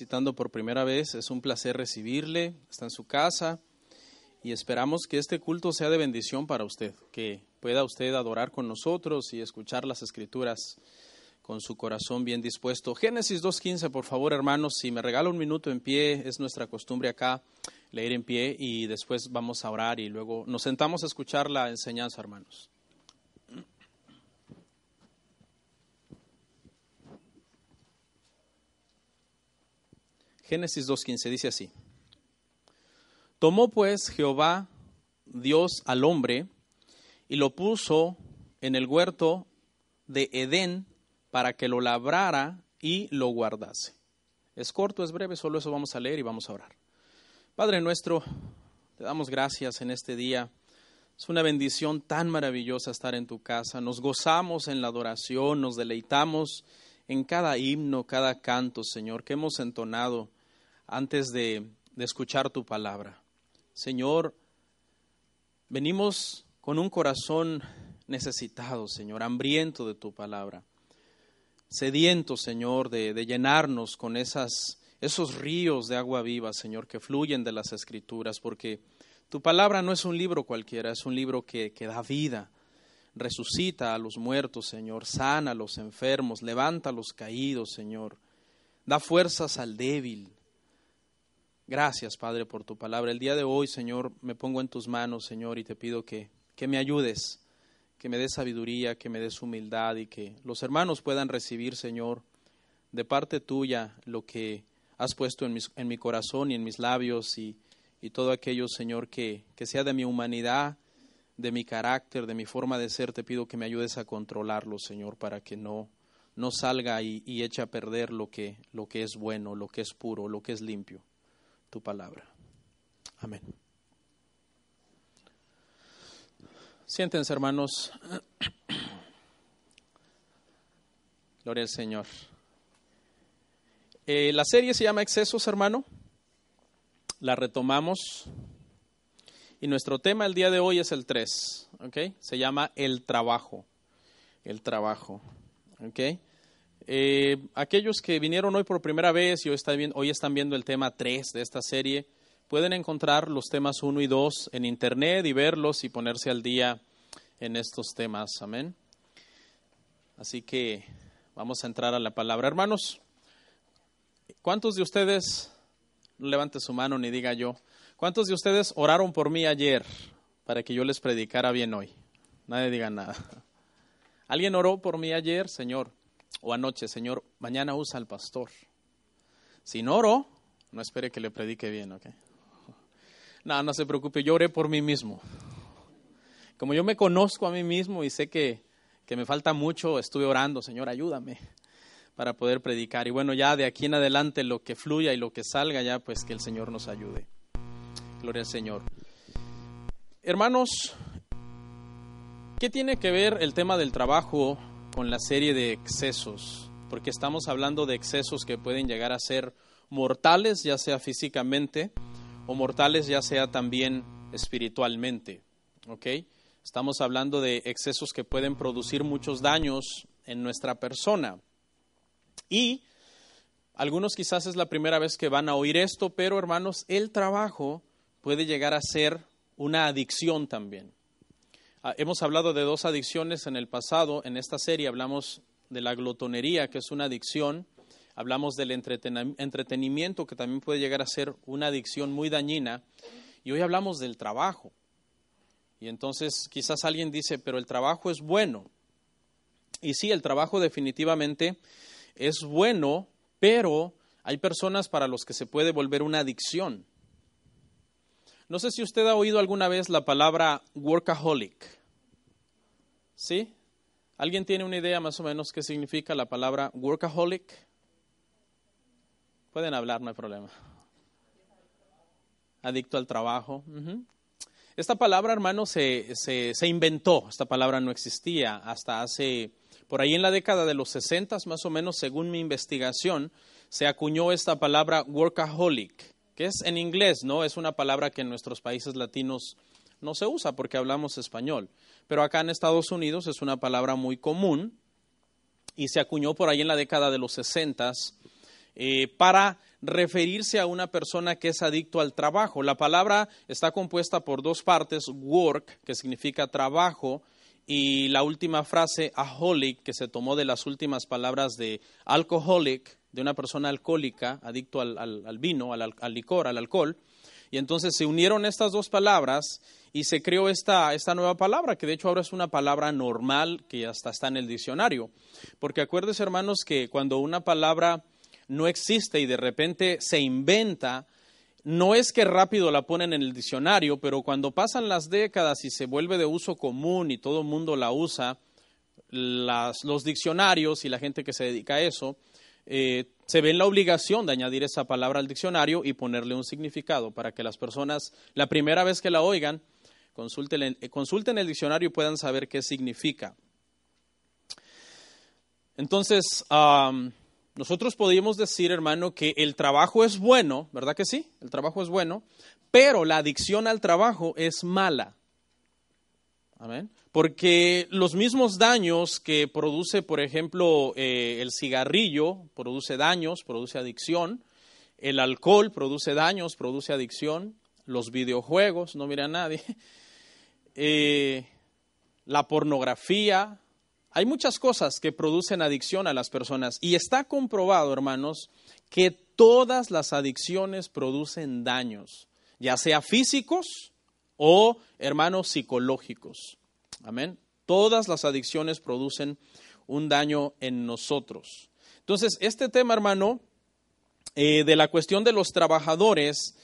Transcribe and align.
Visitando 0.00 0.32
por 0.34 0.50
primera 0.50 0.82
vez, 0.82 1.14
es 1.14 1.30
un 1.30 1.42
placer 1.42 1.76
recibirle, 1.76 2.54
está 2.70 2.86
en 2.86 2.90
su 2.90 3.04
casa 3.04 3.60
y 4.42 4.52
esperamos 4.52 5.02
que 5.06 5.18
este 5.18 5.40
culto 5.40 5.72
sea 5.72 5.90
de 5.90 5.98
bendición 5.98 6.46
para 6.46 6.64
usted, 6.64 6.94
que 7.12 7.44
pueda 7.60 7.84
usted 7.84 8.14
adorar 8.14 8.50
con 8.50 8.66
nosotros 8.66 9.34
y 9.34 9.42
escuchar 9.42 9.84
las 9.84 10.00
escrituras 10.00 10.78
con 11.42 11.60
su 11.60 11.76
corazón 11.76 12.24
bien 12.24 12.40
dispuesto. 12.40 12.94
Génesis 12.94 13.42
2.15, 13.42 13.90
por 13.90 14.06
favor, 14.06 14.32
hermanos, 14.32 14.78
si 14.80 14.90
me 14.90 15.02
regala 15.02 15.28
un 15.28 15.36
minuto 15.36 15.70
en 15.70 15.80
pie, 15.80 16.22
es 16.26 16.40
nuestra 16.40 16.66
costumbre 16.66 17.10
acá 17.10 17.42
leer 17.90 18.12
en 18.12 18.22
pie 18.22 18.56
y 18.58 18.86
después 18.86 19.28
vamos 19.30 19.66
a 19.66 19.70
orar 19.70 20.00
y 20.00 20.08
luego 20.08 20.44
nos 20.46 20.62
sentamos 20.62 21.02
a 21.02 21.08
escuchar 21.08 21.50
la 21.50 21.68
enseñanza, 21.68 22.22
hermanos. 22.22 22.70
Génesis 30.50 30.88
2.15 30.88 31.30
dice 31.30 31.46
así. 31.46 31.70
Tomó 33.38 33.68
pues 33.68 34.08
Jehová 34.08 34.66
Dios 35.24 35.84
al 35.86 36.02
hombre 36.02 36.48
y 37.28 37.36
lo 37.36 37.54
puso 37.54 38.16
en 38.60 38.74
el 38.74 38.88
huerto 38.88 39.46
de 40.08 40.28
Edén 40.32 40.86
para 41.30 41.52
que 41.52 41.68
lo 41.68 41.80
labrara 41.80 42.58
y 42.80 43.06
lo 43.14 43.28
guardase. 43.28 43.94
Es 44.56 44.72
corto, 44.72 45.04
es 45.04 45.12
breve, 45.12 45.36
solo 45.36 45.60
eso 45.60 45.70
vamos 45.70 45.94
a 45.94 46.00
leer 46.00 46.18
y 46.18 46.22
vamos 46.22 46.50
a 46.50 46.54
orar. 46.54 46.74
Padre 47.54 47.80
nuestro, 47.80 48.24
te 48.98 49.04
damos 49.04 49.30
gracias 49.30 49.80
en 49.82 49.92
este 49.92 50.16
día. 50.16 50.50
Es 51.16 51.28
una 51.28 51.42
bendición 51.42 52.00
tan 52.00 52.28
maravillosa 52.28 52.90
estar 52.90 53.14
en 53.14 53.28
tu 53.28 53.40
casa. 53.40 53.80
Nos 53.80 54.00
gozamos 54.00 54.66
en 54.66 54.80
la 54.80 54.88
adoración, 54.88 55.60
nos 55.60 55.76
deleitamos 55.76 56.64
en 57.06 57.22
cada 57.22 57.56
himno, 57.56 58.02
cada 58.02 58.40
canto, 58.40 58.82
Señor, 58.82 59.22
que 59.22 59.34
hemos 59.34 59.60
entonado 59.60 60.28
antes 60.90 61.28
de, 61.28 61.70
escuchar 61.96 62.50
tu 62.50 62.64
palabra. 62.64 63.22
Señor, 63.74 64.34
venimos 65.68 66.46
con 66.60 66.78
un 66.78 66.90
corazón 66.90 67.62
necesitado, 68.06 68.88
Señor, 68.88 69.22
hambriento 69.22 69.86
de 69.86 69.94
tu 69.94 70.12
palabra, 70.12 70.64
sediento, 71.68 72.36
Señor, 72.36 72.90
de, 72.90 73.14
llenarnos 73.24 73.96
con 73.96 74.16
esas, 74.16 74.80
esos 75.00 75.36
ríos 75.36 75.86
de 75.86 75.96
agua 75.96 76.22
viva, 76.22 76.52
Señor, 76.52 76.88
que 76.88 76.98
fluyen 76.98 77.44
de 77.44 77.52
las 77.52 77.72
escrituras, 77.72 78.40
porque 78.40 78.80
tu 79.28 79.40
palabra 79.40 79.82
no 79.82 79.92
es 79.92 80.04
un 80.04 80.18
libro 80.18 80.44
cualquiera, 80.44 80.90
es 80.90 81.06
un 81.06 81.14
libro 81.14 81.42
que, 81.42 81.72
que 81.72 81.86
da 81.86 82.02
vida, 82.02 82.50
resucita 83.14 83.94
a 83.94 83.98
los 83.98 84.16
muertos, 84.16 84.66
Señor, 84.66 85.04
sana 85.04 85.52
a 85.52 85.54
los 85.54 85.78
enfermos, 85.78 86.42
levanta 86.42 86.90
a 86.90 86.92
los 86.92 87.12
caídos, 87.12 87.72
Señor, 87.74 88.16
da 88.86 88.98
fuerzas 88.98 89.58
al 89.58 89.76
débil, 89.76 90.32
Gracias, 91.70 92.16
Padre, 92.16 92.46
por 92.46 92.64
tu 92.64 92.76
palabra. 92.76 93.12
El 93.12 93.20
día 93.20 93.36
de 93.36 93.44
hoy, 93.44 93.68
Señor, 93.68 94.10
me 94.22 94.34
pongo 94.34 94.60
en 94.60 94.66
tus 94.66 94.88
manos, 94.88 95.24
Señor, 95.24 95.56
y 95.56 95.62
te 95.62 95.76
pido 95.76 96.04
que, 96.04 96.28
que 96.56 96.66
me 96.66 96.78
ayudes, 96.78 97.38
que 97.96 98.08
me 98.08 98.18
des 98.18 98.32
sabiduría, 98.32 98.98
que 98.98 99.08
me 99.08 99.20
des 99.20 99.40
humildad 99.40 99.94
y 99.94 100.08
que 100.08 100.34
los 100.42 100.64
hermanos 100.64 101.00
puedan 101.00 101.28
recibir, 101.28 101.76
Señor, 101.76 102.24
de 102.90 103.04
parte 103.04 103.38
tuya 103.38 103.94
lo 104.04 104.26
que 104.26 104.64
has 104.98 105.14
puesto 105.14 105.46
en, 105.46 105.56
en 105.76 105.86
mi 105.86 105.96
corazón 105.96 106.50
y 106.50 106.56
en 106.56 106.64
mis 106.64 106.80
labios 106.80 107.38
y, 107.38 107.56
y 108.02 108.10
todo 108.10 108.32
aquello, 108.32 108.66
Señor, 108.66 109.06
que, 109.06 109.44
que 109.54 109.64
sea 109.64 109.84
de 109.84 109.92
mi 109.92 110.04
humanidad, 110.04 110.76
de 111.36 111.52
mi 111.52 111.64
carácter, 111.64 112.26
de 112.26 112.34
mi 112.34 112.46
forma 112.46 112.78
de 112.78 112.90
ser, 112.90 113.12
te 113.12 113.22
pido 113.22 113.46
que 113.46 113.56
me 113.56 113.66
ayudes 113.66 113.96
a 113.96 114.04
controlarlo, 114.04 114.80
Señor, 114.80 115.16
para 115.16 115.40
que 115.40 115.56
no, 115.56 115.88
no 116.34 116.50
salga 116.50 117.00
y, 117.00 117.22
y 117.24 117.44
eche 117.44 117.62
a 117.62 117.70
perder 117.70 118.10
lo 118.10 118.28
que, 118.28 118.58
lo 118.72 118.86
que 118.86 119.04
es 119.04 119.14
bueno, 119.14 119.54
lo 119.54 119.68
que 119.68 119.82
es 119.82 119.94
puro, 119.94 120.26
lo 120.26 120.42
que 120.42 120.50
es 120.50 120.62
limpio 120.62 121.04
tu 121.70 121.80
palabra. 121.80 122.24
Amén. 123.20 123.40
Siéntense, 126.86 127.32
hermanos. 127.32 127.92
Gloria 131.44 131.62
al 131.62 131.68
Señor. 131.68 132.06
Eh, 134.06 134.32
la 134.32 134.44
serie 134.44 134.74
se 134.74 134.84
llama 134.84 135.02
Excesos, 135.02 135.46
hermano. 135.46 135.84
La 137.20 137.36
retomamos. 137.36 138.24
Y 139.60 139.68
nuestro 139.68 140.00
tema 140.00 140.26
el 140.26 140.34
día 140.34 140.50
de 140.50 140.58
hoy 140.58 140.80
es 140.80 140.90
el 140.90 141.06
3. 141.06 141.70
¿ok? 141.80 141.96
Se 142.18 142.38
llama 142.38 142.72
el 142.74 143.04
trabajo. 143.04 143.64
El 144.44 144.62
trabajo. 144.62 145.20
¿ok? 145.78 146.18
Eh, 146.92 147.36
aquellos 147.54 148.02
que 148.02 148.18
vinieron 148.18 148.56
hoy 148.56 148.64
por 148.64 148.82
primera 148.82 149.12
vez 149.12 149.46
y 149.46 149.48
hoy 149.48 149.54
están, 149.54 149.78
viendo, 149.78 149.96
hoy 149.96 150.10
están 150.10 150.34
viendo 150.34 150.56
el 150.56 150.64
tema 150.64 150.90
3 150.90 151.32
de 151.32 151.40
esta 151.40 151.62
serie, 151.62 152.08
pueden 152.48 152.72
encontrar 152.72 153.28
los 153.28 153.44
temas 153.44 153.84
1 153.84 154.00
y 154.00 154.08
2 154.08 154.50
en 154.52 154.64
internet 154.64 155.24
y 155.24 155.32
verlos 155.32 155.84
y 155.84 155.88
ponerse 155.88 156.30
al 156.30 156.42
día 156.42 156.82
en 157.38 157.54
estos 157.54 157.94
temas. 157.94 158.42
Amén. 158.42 158.74
Así 160.16 160.42
que 160.42 160.84
vamos 161.36 161.62
a 161.62 161.68
entrar 161.68 161.94
a 161.94 162.00
la 162.00 162.10
palabra. 162.10 162.48
Hermanos, 162.48 163.00
¿cuántos 164.42 164.74
de 164.74 164.82
ustedes, 164.82 165.52
no 166.18 166.26
levante 166.26 166.58
su 166.58 166.72
mano 166.72 166.98
ni 166.98 167.12
diga 167.12 167.34
yo, 167.34 167.54
cuántos 167.98 168.26
de 168.26 168.34
ustedes 168.34 168.72
oraron 168.74 169.12
por 169.12 169.30
mí 169.30 169.46
ayer 169.46 169.86
para 170.44 170.64
que 170.64 170.74
yo 170.74 170.82
les 170.82 170.98
predicara 170.98 171.52
bien 171.52 171.72
hoy? 171.72 171.94
Nadie 172.48 172.68
diga 172.68 172.90
nada. 172.90 173.14
¿Alguien 174.26 174.56
oró 174.56 174.82
por 174.82 174.98
mí 174.98 175.12
ayer, 175.12 175.48
Señor? 175.48 175.92
O 176.40 176.52
anoche, 176.52 176.88
Señor, 176.88 177.22
mañana 177.38 177.74
usa 177.74 177.98
al 177.98 178.06
pastor. 178.06 178.50
Si 179.62 179.82
no 179.82 179.96
oro, 179.96 180.26
no 180.72 180.80
espere 180.82 181.10
que 181.10 181.20
le 181.20 181.30
predique 181.30 181.70
bien, 181.70 181.92
¿ok? 181.92 182.06
No, 183.44 183.62
no 183.62 183.74
se 183.74 183.86
preocupe, 183.86 184.22
yo 184.22 184.34
oré 184.34 184.48
por 184.48 184.68
mí 184.68 184.82
mismo. 184.82 185.20
Como 186.56 186.74
yo 186.74 186.84
me 186.84 186.96
conozco 186.96 187.46
a 187.46 187.50
mí 187.50 187.62
mismo 187.62 188.04
y 188.04 188.10
sé 188.10 188.28
que, 188.28 188.62
que 189.06 189.16
me 189.16 189.24
falta 189.24 189.52
mucho, 189.52 189.98
estuve 189.98 190.26
orando, 190.26 190.62
Señor, 190.62 190.88
ayúdame 190.88 191.38
para 192.16 192.34
poder 192.34 192.60
predicar. 192.60 193.08
Y 193.08 193.10
bueno, 193.10 193.32
ya 193.32 193.56
de 193.56 193.64
aquí 193.64 193.86
en 193.86 193.94
adelante 193.94 194.44
lo 194.44 194.62
que 194.62 194.76
fluya 194.76 195.14
y 195.14 195.16
lo 195.16 195.32
que 195.32 195.42
salga 195.42 195.80
ya, 195.80 196.00
pues 196.00 196.24
que 196.24 196.34
el 196.34 196.40
Señor 196.40 196.70
nos 196.70 196.86
ayude. 196.86 197.26
Gloria 198.20 198.40
al 198.40 198.46
Señor. 198.46 198.82
Hermanos, 200.22 200.94
¿qué 202.58 202.68
tiene 202.68 202.98
que 202.98 203.10
ver 203.10 203.38
el 203.40 203.54
tema 203.54 203.78
del 203.78 203.90
trabajo 203.90 204.58
con 204.94 205.10
la 205.10 205.18
serie 205.18 205.54
de 205.54 205.72
excesos, 205.72 206.70
porque 206.88 207.10
estamos 207.10 207.48
hablando 207.48 207.86
de 207.86 207.94
excesos 207.94 208.44
que 208.44 208.58
pueden 208.58 208.88
llegar 208.88 209.12
a 209.12 209.18
ser 209.18 209.54
mortales, 209.88 210.62
ya 210.64 210.78
sea 210.78 210.98
físicamente, 210.98 211.92
o 212.46 212.54
mortales 212.54 213.06
ya 213.06 213.22
sea 213.22 213.50
también 213.50 214.04
espiritualmente. 214.32 215.42
¿Ok? 215.88 216.06
Estamos 216.64 217.00
hablando 217.00 217.40
de 217.40 217.62
excesos 217.64 218.12
que 218.12 218.24
pueden 218.24 218.56
producir 218.56 219.04
muchos 219.04 219.40
daños 219.40 220.06
en 220.26 220.42
nuestra 220.42 220.76
persona. 220.76 221.38
Y 222.48 222.82
algunos 223.74 224.14
quizás 224.14 224.46
es 224.46 224.56
la 224.56 224.68
primera 224.68 224.98
vez 224.98 225.16
que 225.16 225.28
van 225.28 225.48
a 225.48 225.54
oír 225.54 225.76
esto, 225.76 226.10
pero 226.10 226.38
hermanos, 226.38 226.84
el 226.88 227.10
trabajo 227.10 227.82
puede 228.20 228.44
llegar 228.44 228.74
a 228.74 228.82
ser 228.82 229.24
una 229.56 229.86
adicción 229.86 230.46
también. 230.46 230.92
Ah, 231.82 231.94
hemos 231.96 232.22
hablado 232.22 232.52
de 232.52 232.60
dos 232.60 232.84
adicciones 232.84 233.46
en 233.46 233.56
el 233.56 233.66
pasado. 233.66 234.20
En 234.26 234.36
esta 234.36 234.58
serie 234.58 234.86
hablamos 234.86 235.40
de 235.70 235.80
la 235.80 235.94
glotonería, 235.94 236.68
que 236.68 236.76
es 236.76 236.90
una 236.90 237.04
adicción. 237.04 237.66
Hablamos 238.14 238.54
del 238.56 238.70
entretenimiento, 238.70 240.26
que 240.26 240.36
también 240.36 240.60
puede 240.60 240.78
llegar 240.78 241.00
a 241.00 241.06
ser 241.06 241.34
una 241.46 241.68
adicción 241.68 242.12
muy 242.12 242.28
dañina. 242.28 242.82
Y 243.44 243.52
hoy 243.52 243.62
hablamos 243.62 243.98
del 243.98 244.18
trabajo. 244.18 244.72
Y 245.80 245.88
entonces 245.88 246.48
quizás 246.50 246.84
alguien 246.84 247.10
dice, 247.10 247.38
pero 247.38 247.56
el 247.56 247.64
trabajo 247.64 248.10
es 248.10 248.20
bueno. 248.20 248.70
Y 249.80 249.94
sí, 249.94 250.10
el 250.10 250.20
trabajo 250.20 250.60
definitivamente 250.60 251.56
es 252.14 252.40
bueno, 252.46 253.08
pero 253.38 253.94
hay 254.22 254.36
personas 254.36 254.90
para 254.90 255.08
los 255.08 255.24
que 255.24 255.32
se 255.32 255.46
puede 255.46 255.72
volver 255.72 256.02
una 256.02 256.18
adicción. 256.18 256.84
No 258.50 258.58
sé 258.58 258.72
si 258.72 258.82
usted 258.82 259.06
ha 259.06 259.14
oído 259.14 259.38
alguna 259.38 259.68
vez 259.68 259.88
la 259.88 260.04
palabra 260.04 260.62
workaholic. 260.74 261.68
¿Sí? 263.14 263.54
¿Alguien 264.16 264.44
tiene 264.44 264.64
una 264.64 264.76
idea 264.76 264.98
más 264.98 265.20
o 265.20 265.22
menos 265.22 265.52
qué 265.52 265.62
significa 265.62 266.16
la 266.16 266.26
palabra 266.26 266.72
workaholic? 266.74 267.44
Pueden 269.52 269.72
hablar, 269.72 270.00
no 270.00 270.08
hay 270.08 270.16
problema. 270.16 270.48
Adicto 272.62 272.98
al 272.98 273.06
trabajo. 273.06 273.62
Esta 274.74 274.96
palabra, 274.96 275.32
hermano, 275.32 275.64
se, 275.64 276.16
se, 276.16 276.66
inventó. 276.66 277.28
Esta 277.28 277.44
palabra 277.44 277.78
no 277.78 277.92
existía 277.92 278.56
hasta 278.56 279.00
hace, 279.00 279.52
por 279.86 280.00
ahí 280.00 280.16
en 280.16 280.22
la 280.22 280.32
década 280.32 280.66
de 280.66 280.74
los 280.74 280.88
60, 280.88 281.36
más 281.46 281.64
o 281.64 281.70
menos, 281.70 281.98
según 281.98 282.32
mi 282.32 282.40
investigación, 282.40 283.30
se 283.68 283.86
acuñó 283.86 284.32
esta 284.32 284.58
palabra 284.58 285.04
workaholic, 285.06 286.16
que 286.40 286.46
es 286.46 286.62
en 286.64 286.78
inglés, 286.78 287.18
¿no? 287.22 287.44
Es 287.44 287.58
una 287.58 287.72
palabra 287.72 288.08
que 288.08 288.22
en 288.22 288.30
nuestros 288.30 288.62
países 288.62 288.96
latinos 288.96 289.58
no 290.00 290.14
se 290.14 290.24
usa 290.24 290.52
porque 290.52 290.78
hablamos 290.78 291.18
español. 291.18 291.68
Pero 292.08 292.22
acá 292.22 292.40
en 292.40 292.48
Estados 292.48 292.92
Unidos 292.92 293.26
es 293.26 293.42
una 293.42 293.58
palabra 293.58 293.94
muy 293.94 294.16
común 294.16 294.78
y 295.76 295.88
se 295.88 296.00
acuñó 296.00 296.32
por 296.32 296.48
ahí 296.48 296.62
en 296.62 296.68
la 296.68 296.76
década 296.76 297.10
de 297.10 297.18
los 297.18 297.32
60 297.32 297.92
eh, 298.74 299.08
para 299.18 299.58
referirse 299.82 300.58
a 300.58 300.64
una 300.64 300.86
persona 300.86 301.36
que 301.36 301.48
es 301.48 301.60
adicto 301.60 302.00
al 302.00 302.14
trabajo. 302.14 302.62
La 302.62 302.78
palabra 302.78 303.28
está 303.46 303.72
compuesta 303.72 304.20
por 304.20 304.42
dos 304.42 304.62
partes, 304.62 305.08
work, 305.08 305.78
que 305.84 305.94
significa 305.94 306.46
trabajo, 306.46 307.20
y 307.66 308.08
la 308.08 308.22
última 308.22 308.64
frase, 308.64 309.12
aholic, 309.14 309.82
que 309.82 309.92
se 309.92 310.08
tomó 310.08 310.36
de 310.36 310.46
las 310.46 310.64
últimas 310.64 311.04
palabras 311.04 311.56
de 311.58 311.82
alcoholic, 312.06 312.98
de 313.12 313.22
una 313.22 313.34
persona 313.34 313.68
alcohólica, 313.68 314.38
adicto 314.42 314.80
al, 314.80 315.38
vino, 315.38 315.72
al, 315.72 316.14
licor, 316.14 316.46
al 316.46 316.58
alcohol. 316.58 316.96
Y 317.50 317.58
entonces 317.58 317.94
se 317.96 318.06
unieron 318.06 318.44
estas 318.44 318.72
dos 318.72 318.88
palabras 318.88 319.60
y 319.92 320.04
se 320.04 320.22
creó 320.22 320.48
esta, 320.48 320.94
esta 320.94 321.14
nueva 321.14 321.36
palabra, 321.36 321.76
que 321.76 321.86
de 321.86 321.94
hecho 321.94 322.08
ahora 322.08 322.20
es 322.20 322.32
una 322.32 322.48
palabra 322.48 322.92
normal 322.92 323.64
que 323.68 323.86
hasta 323.86 324.10
está 324.10 324.28
en 324.28 324.36
el 324.36 324.46
diccionario. 324.46 325.10
Porque 325.58 325.80
acuérdense, 325.80 326.22
hermanos, 326.22 326.58
que 326.64 326.88
cuando 326.88 327.18
una 327.18 327.40
palabra 327.40 328.04
no 328.46 328.68
existe 328.68 329.20
y 329.20 329.26
de 329.26 329.36
repente 329.36 329.98
se 330.00 330.20
inventa, 330.20 331.06
no 331.64 331.94
es 331.94 332.12
que 332.12 332.24
rápido 332.24 332.70
la 332.70 332.82
ponen 332.82 333.12
en 333.12 333.22
el 333.22 333.32
diccionario, 333.32 333.98
pero 333.98 334.22
cuando 334.22 334.52
pasan 334.52 334.88
las 334.88 335.08
décadas 335.08 335.64
y 335.64 335.70
se 335.70 335.86
vuelve 335.86 336.18
de 336.18 336.26
uso 336.26 336.56
común 336.56 337.10
y 337.10 337.18
todo 337.18 337.40
el 337.40 337.46
mundo 337.46 337.76
la 337.76 337.92
usa, 337.92 338.38
los 339.10 340.04
diccionarios 340.04 340.84
y 340.84 340.88
la 340.88 340.98
gente 340.98 341.24
que 341.24 341.32
se 341.32 341.44
dedica 341.44 341.74
a 341.74 341.80
eso, 341.80 342.16
eh, 342.66 343.06
se 343.26 343.40
ve 343.40 343.50
en 343.50 343.58
la 343.58 343.66
obligación 343.66 344.26
de 344.26 344.32
añadir 344.32 344.62
esa 344.62 344.84
palabra 344.84 345.20
al 345.20 345.26
diccionario 345.26 345.82
y 345.84 345.92
ponerle 345.92 346.34
un 346.34 346.44
significado 346.44 347.10
para 347.10 347.32
que 347.32 347.42
las 347.42 347.56
personas, 347.56 348.12
la 348.34 348.48
primera 348.48 348.84
vez 348.84 349.00
que 349.00 349.10
la 349.10 349.22
oigan, 349.22 349.62
consulten, 350.12 350.76
eh, 350.80 350.88
consulten 350.88 351.38
el 351.38 351.46
diccionario 351.46 351.88
y 351.88 351.92
puedan 351.92 352.16
saber 352.16 352.48
qué 352.48 352.62
significa. 352.62 353.36
Entonces, 355.76 356.44
nosotros 356.50 357.96
podríamos 357.96 358.36
decir, 358.36 358.70
hermano, 358.70 359.14
que 359.14 359.32
el 359.36 359.54
trabajo 359.54 360.04
es 360.04 360.18
bueno, 360.18 360.68
¿verdad 360.72 360.94
que 360.94 361.06
sí? 361.06 361.30
El 361.40 361.48
trabajo 361.48 361.82
es 361.82 361.88
bueno, 361.88 362.22
pero 362.70 363.06
la 363.06 363.16
adicción 363.16 363.66
al 363.66 363.80
trabajo 363.80 364.34
es 364.36 364.62
mala. 364.62 365.16
Amén. 366.60 366.90
Porque 367.10 367.88
los 367.90 368.14
mismos 368.14 368.58
daños 368.58 369.18
que 369.18 369.48
produce, 369.48 370.02
por 370.02 370.20
ejemplo, 370.20 370.92
eh, 370.94 371.38
el 371.40 371.52
cigarrillo, 371.58 372.50
produce 372.54 372.98
daños, 372.98 373.44
produce 373.44 373.78
adicción, 373.78 374.44
el 374.98 375.20
alcohol 375.20 375.72
produce 375.72 376.12
daños, 376.12 376.56
produce 376.56 376.92
adicción, 376.92 377.58
los 377.86 378.10
videojuegos, 378.10 378.94
no 378.94 379.06
mira 379.06 379.24
a 379.24 379.28
nadie, 379.28 379.62
eh, 380.74 381.46
la 382.26 382.46
pornografía, 382.46 383.58
hay 384.10 384.26
muchas 384.26 384.58
cosas 384.58 385.00
que 385.00 385.12
producen 385.12 385.62
adicción 385.62 386.06
a 386.06 386.12
las 386.12 386.28
personas. 386.28 386.76
Y 386.82 386.94
está 386.94 387.24
comprobado, 387.24 387.90
hermanos, 387.90 388.50
que 388.90 389.10
todas 389.10 389.90
las 389.90 390.12
adicciones 390.12 390.90
producen 390.90 391.64
daños, 391.64 392.28
ya 392.58 392.76
sea 392.76 393.00
físicos 393.00 393.94
o, 394.42 394.78
hermanos, 394.98 395.48
psicológicos. 395.48 396.56
Amén. 397.04 397.38
Todas 397.66 398.08
las 398.08 398.24
adicciones 398.24 398.80
producen 398.80 399.36
un 399.86 400.08
daño 400.08 400.54
en 400.60 400.86
nosotros. 400.86 401.68
Entonces, 401.98 402.38
este 402.40 402.70
tema, 402.70 402.94
hermano, 402.94 403.40
eh, 404.34 404.64
de 404.64 404.76
la 404.76 404.88
cuestión 404.88 405.24
de 405.24 405.32
los 405.32 405.52
trabajadores, 405.52 406.56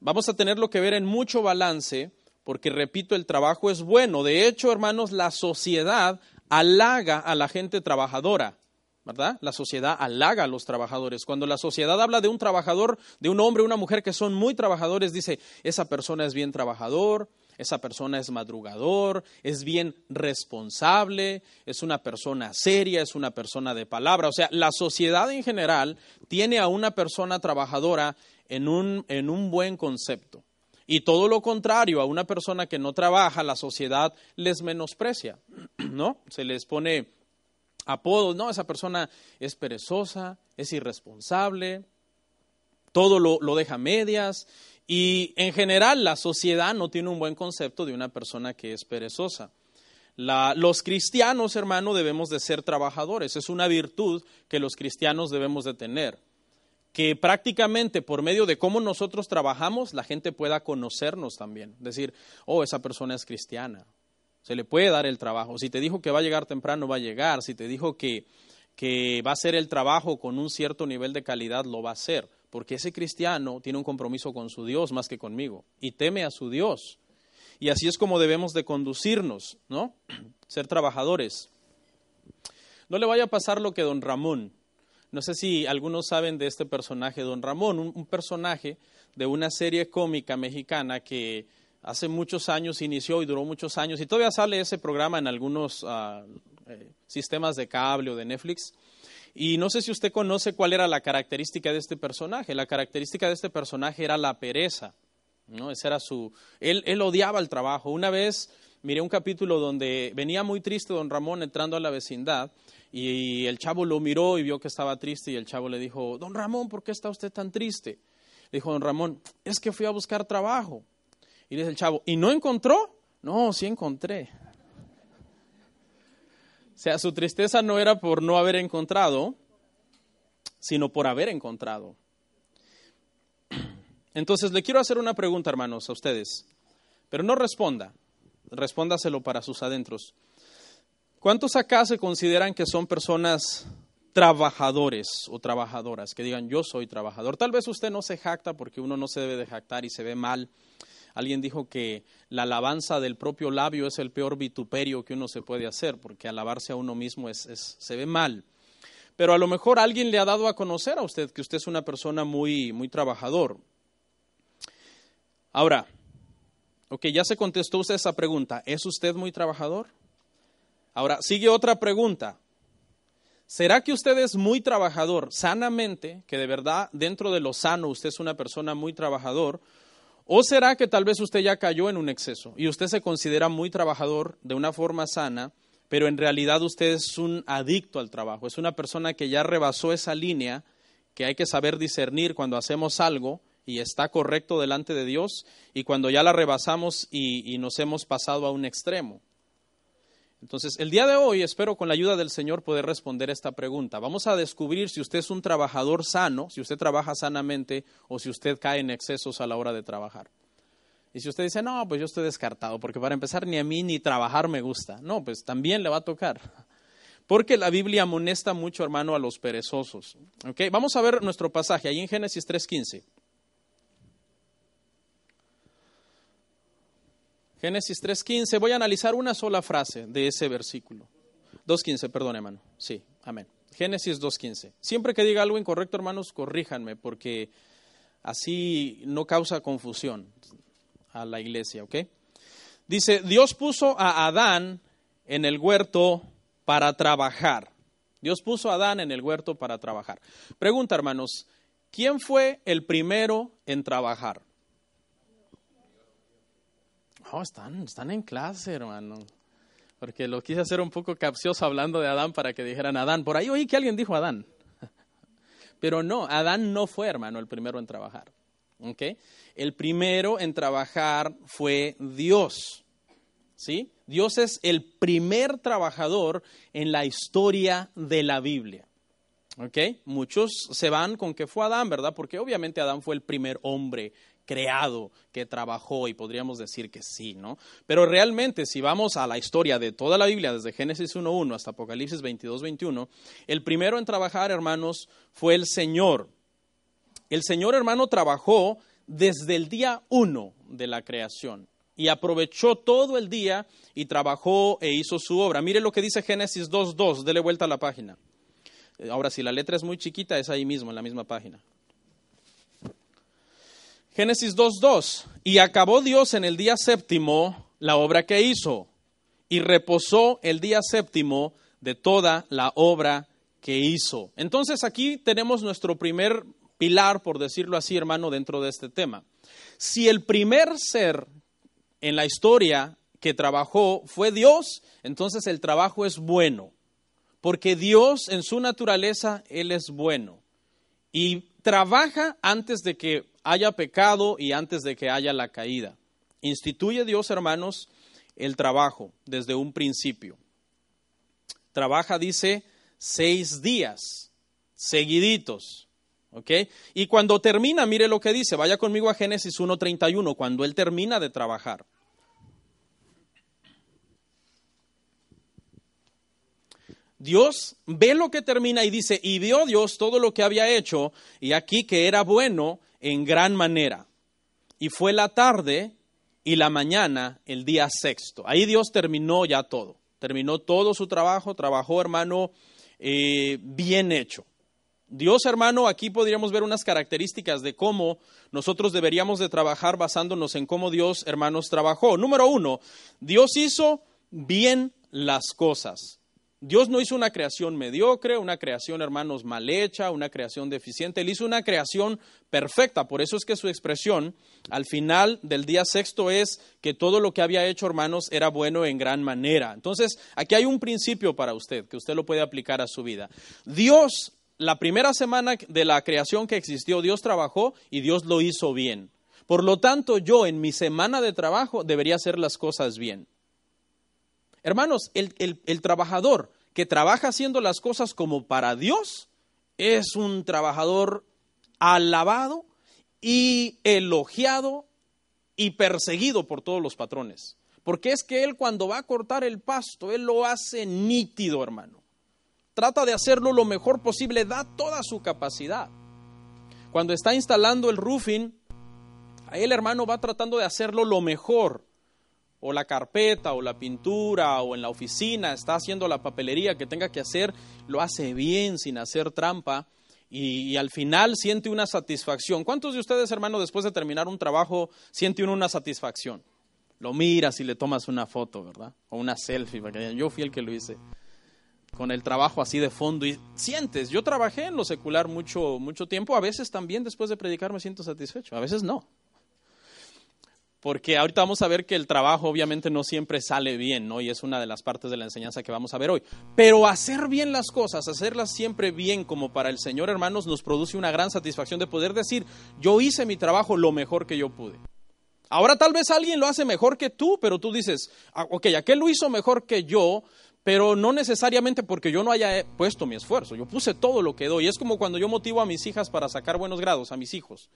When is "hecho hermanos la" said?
4.48-5.30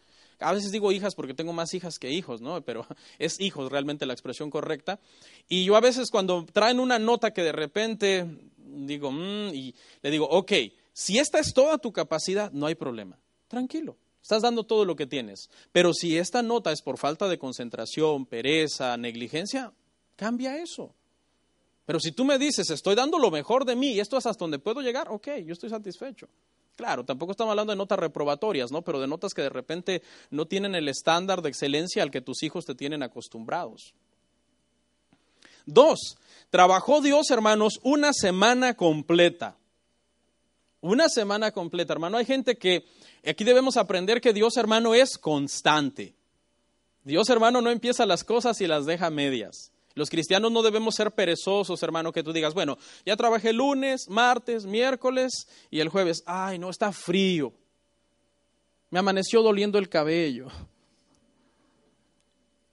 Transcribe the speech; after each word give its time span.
A 0.44 0.52
veces 0.52 0.72
digo 0.72 0.92
hijas 0.92 1.14
porque 1.14 1.34
tengo 1.34 1.52
más 1.52 1.74
hijas 1.74 1.98
que 1.98 2.10
hijos, 2.10 2.40
¿no? 2.40 2.62
Pero 2.62 2.86
es 3.18 3.40
hijos 3.40 3.70
realmente 3.70 4.06
la 4.06 4.12
expresión 4.12 4.50
correcta. 4.50 5.00
Y 5.48 5.64
yo 5.64 5.76
a 5.76 5.80
veces 5.80 6.10
cuando 6.10 6.44
traen 6.52 6.80
una 6.80 6.98
nota 6.98 7.32
que 7.32 7.42
de 7.42 7.52
repente 7.52 8.26
digo, 8.56 9.10
mm", 9.10 9.54
y 9.54 9.74
le 10.02 10.10
digo, 10.10 10.26
ok, 10.28 10.52
si 10.92 11.18
esta 11.18 11.38
es 11.38 11.52
toda 11.52 11.78
tu 11.78 11.92
capacidad, 11.92 12.52
no 12.52 12.66
hay 12.66 12.74
problema, 12.74 13.18
tranquilo. 13.48 13.96
Estás 14.22 14.42
dando 14.42 14.64
todo 14.64 14.84
lo 14.86 14.96
que 14.96 15.06
tienes. 15.06 15.50
Pero 15.70 15.92
si 15.92 16.16
esta 16.16 16.42
nota 16.42 16.72
es 16.72 16.80
por 16.80 16.96
falta 16.96 17.28
de 17.28 17.38
concentración, 17.38 18.24
pereza, 18.24 18.96
negligencia, 18.96 19.72
cambia 20.16 20.56
eso. 20.56 20.94
Pero 21.84 22.00
si 22.00 22.12
tú 22.12 22.24
me 22.24 22.38
dices, 22.38 22.70
estoy 22.70 22.94
dando 22.94 23.18
lo 23.18 23.30
mejor 23.30 23.66
de 23.66 23.76
mí 23.76 23.92
y 23.92 24.00
esto 24.00 24.16
es 24.16 24.24
hasta 24.24 24.42
donde 24.42 24.58
puedo 24.58 24.80
llegar, 24.80 25.08
ok, 25.10 25.28
yo 25.44 25.52
estoy 25.52 25.68
satisfecho. 25.68 26.28
Claro, 26.76 27.04
tampoco 27.04 27.32
estamos 27.32 27.52
hablando 27.52 27.72
de 27.72 27.76
notas 27.76 27.98
reprobatorias, 27.98 28.72
¿no? 28.72 28.82
Pero 28.82 29.00
de 29.00 29.06
notas 29.06 29.32
que 29.32 29.42
de 29.42 29.48
repente 29.48 30.02
no 30.30 30.46
tienen 30.46 30.74
el 30.74 30.88
estándar 30.88 31.40
de 31.40 31.48
excelencia 31.48 32.02
al 32.02 32.10
que 32.10 32.20
tus 32.20 32.42
hijos 32.42 32.64
te 32.64 32.74
tienen 32.74 33.02
acostumbrados. 33.02 33.94
Dos, 35.66 36.18
trabajó 36.50 37.00
Dios, 37.00 37.30
hermanos, 37.30 37.78
una 37.82 38.12
semana 38.12 38.74
completa. 38.74 39.56
Una 40.80 41.08
semana 41.08 41.52
completa, 41.52 41.94
hermano. 41.94 42.18
Hay 42.18 42.26
gente 42.26 42.58
que 42.58 42.84
aquí 43.24 43.44
debemos 43.44 43.76
aprender 43.76 44.20
que 44.20 44.32
Dios, 44.32 44.56
hermano, 44.56 44.94
es 44.94 45.16
constante. 45.16 46.14
Dios, 47.04 47.30
hermano, 47.30 47.60
no 47.60 47.70
empieza 47.70 48.04
las 48.04 48.24
cosas 48.24 48.60
y 48.60 48.66
las 48.66 48.84
deja 48.84 49.10
medias. 49.10 49.72
Los 49.94 50.10
cristianos 50.10 50.50
no 50.50 50.62
debemos 50.62 50.96
ser 50.96 51.12
perezosos, 51.12 51.82
hermano, 51.82 52.12
que 52.12 52.24
tú 52.24 52.32
digas, 52.32 52.52
bueno, 52.52 52.78
ya 53.06 53.16
trabajé 53.16 53.52
lunes, 53.52 54.08
martes, 54.08 54.66
miércoles 54.66 55.46
y 55.70 55.80
el 55.80 55.88
jueves, 55.88 56.22
ay, 56.26 56.58
no, 56.58 56.70
está 56.70 56.92
frío. 56.92 57.52
Me 58.90 58.98
amaneció 58.98 59.42
doliendo 59.42 59.78
el 59.78 59.88
cabello. 59.88 60.48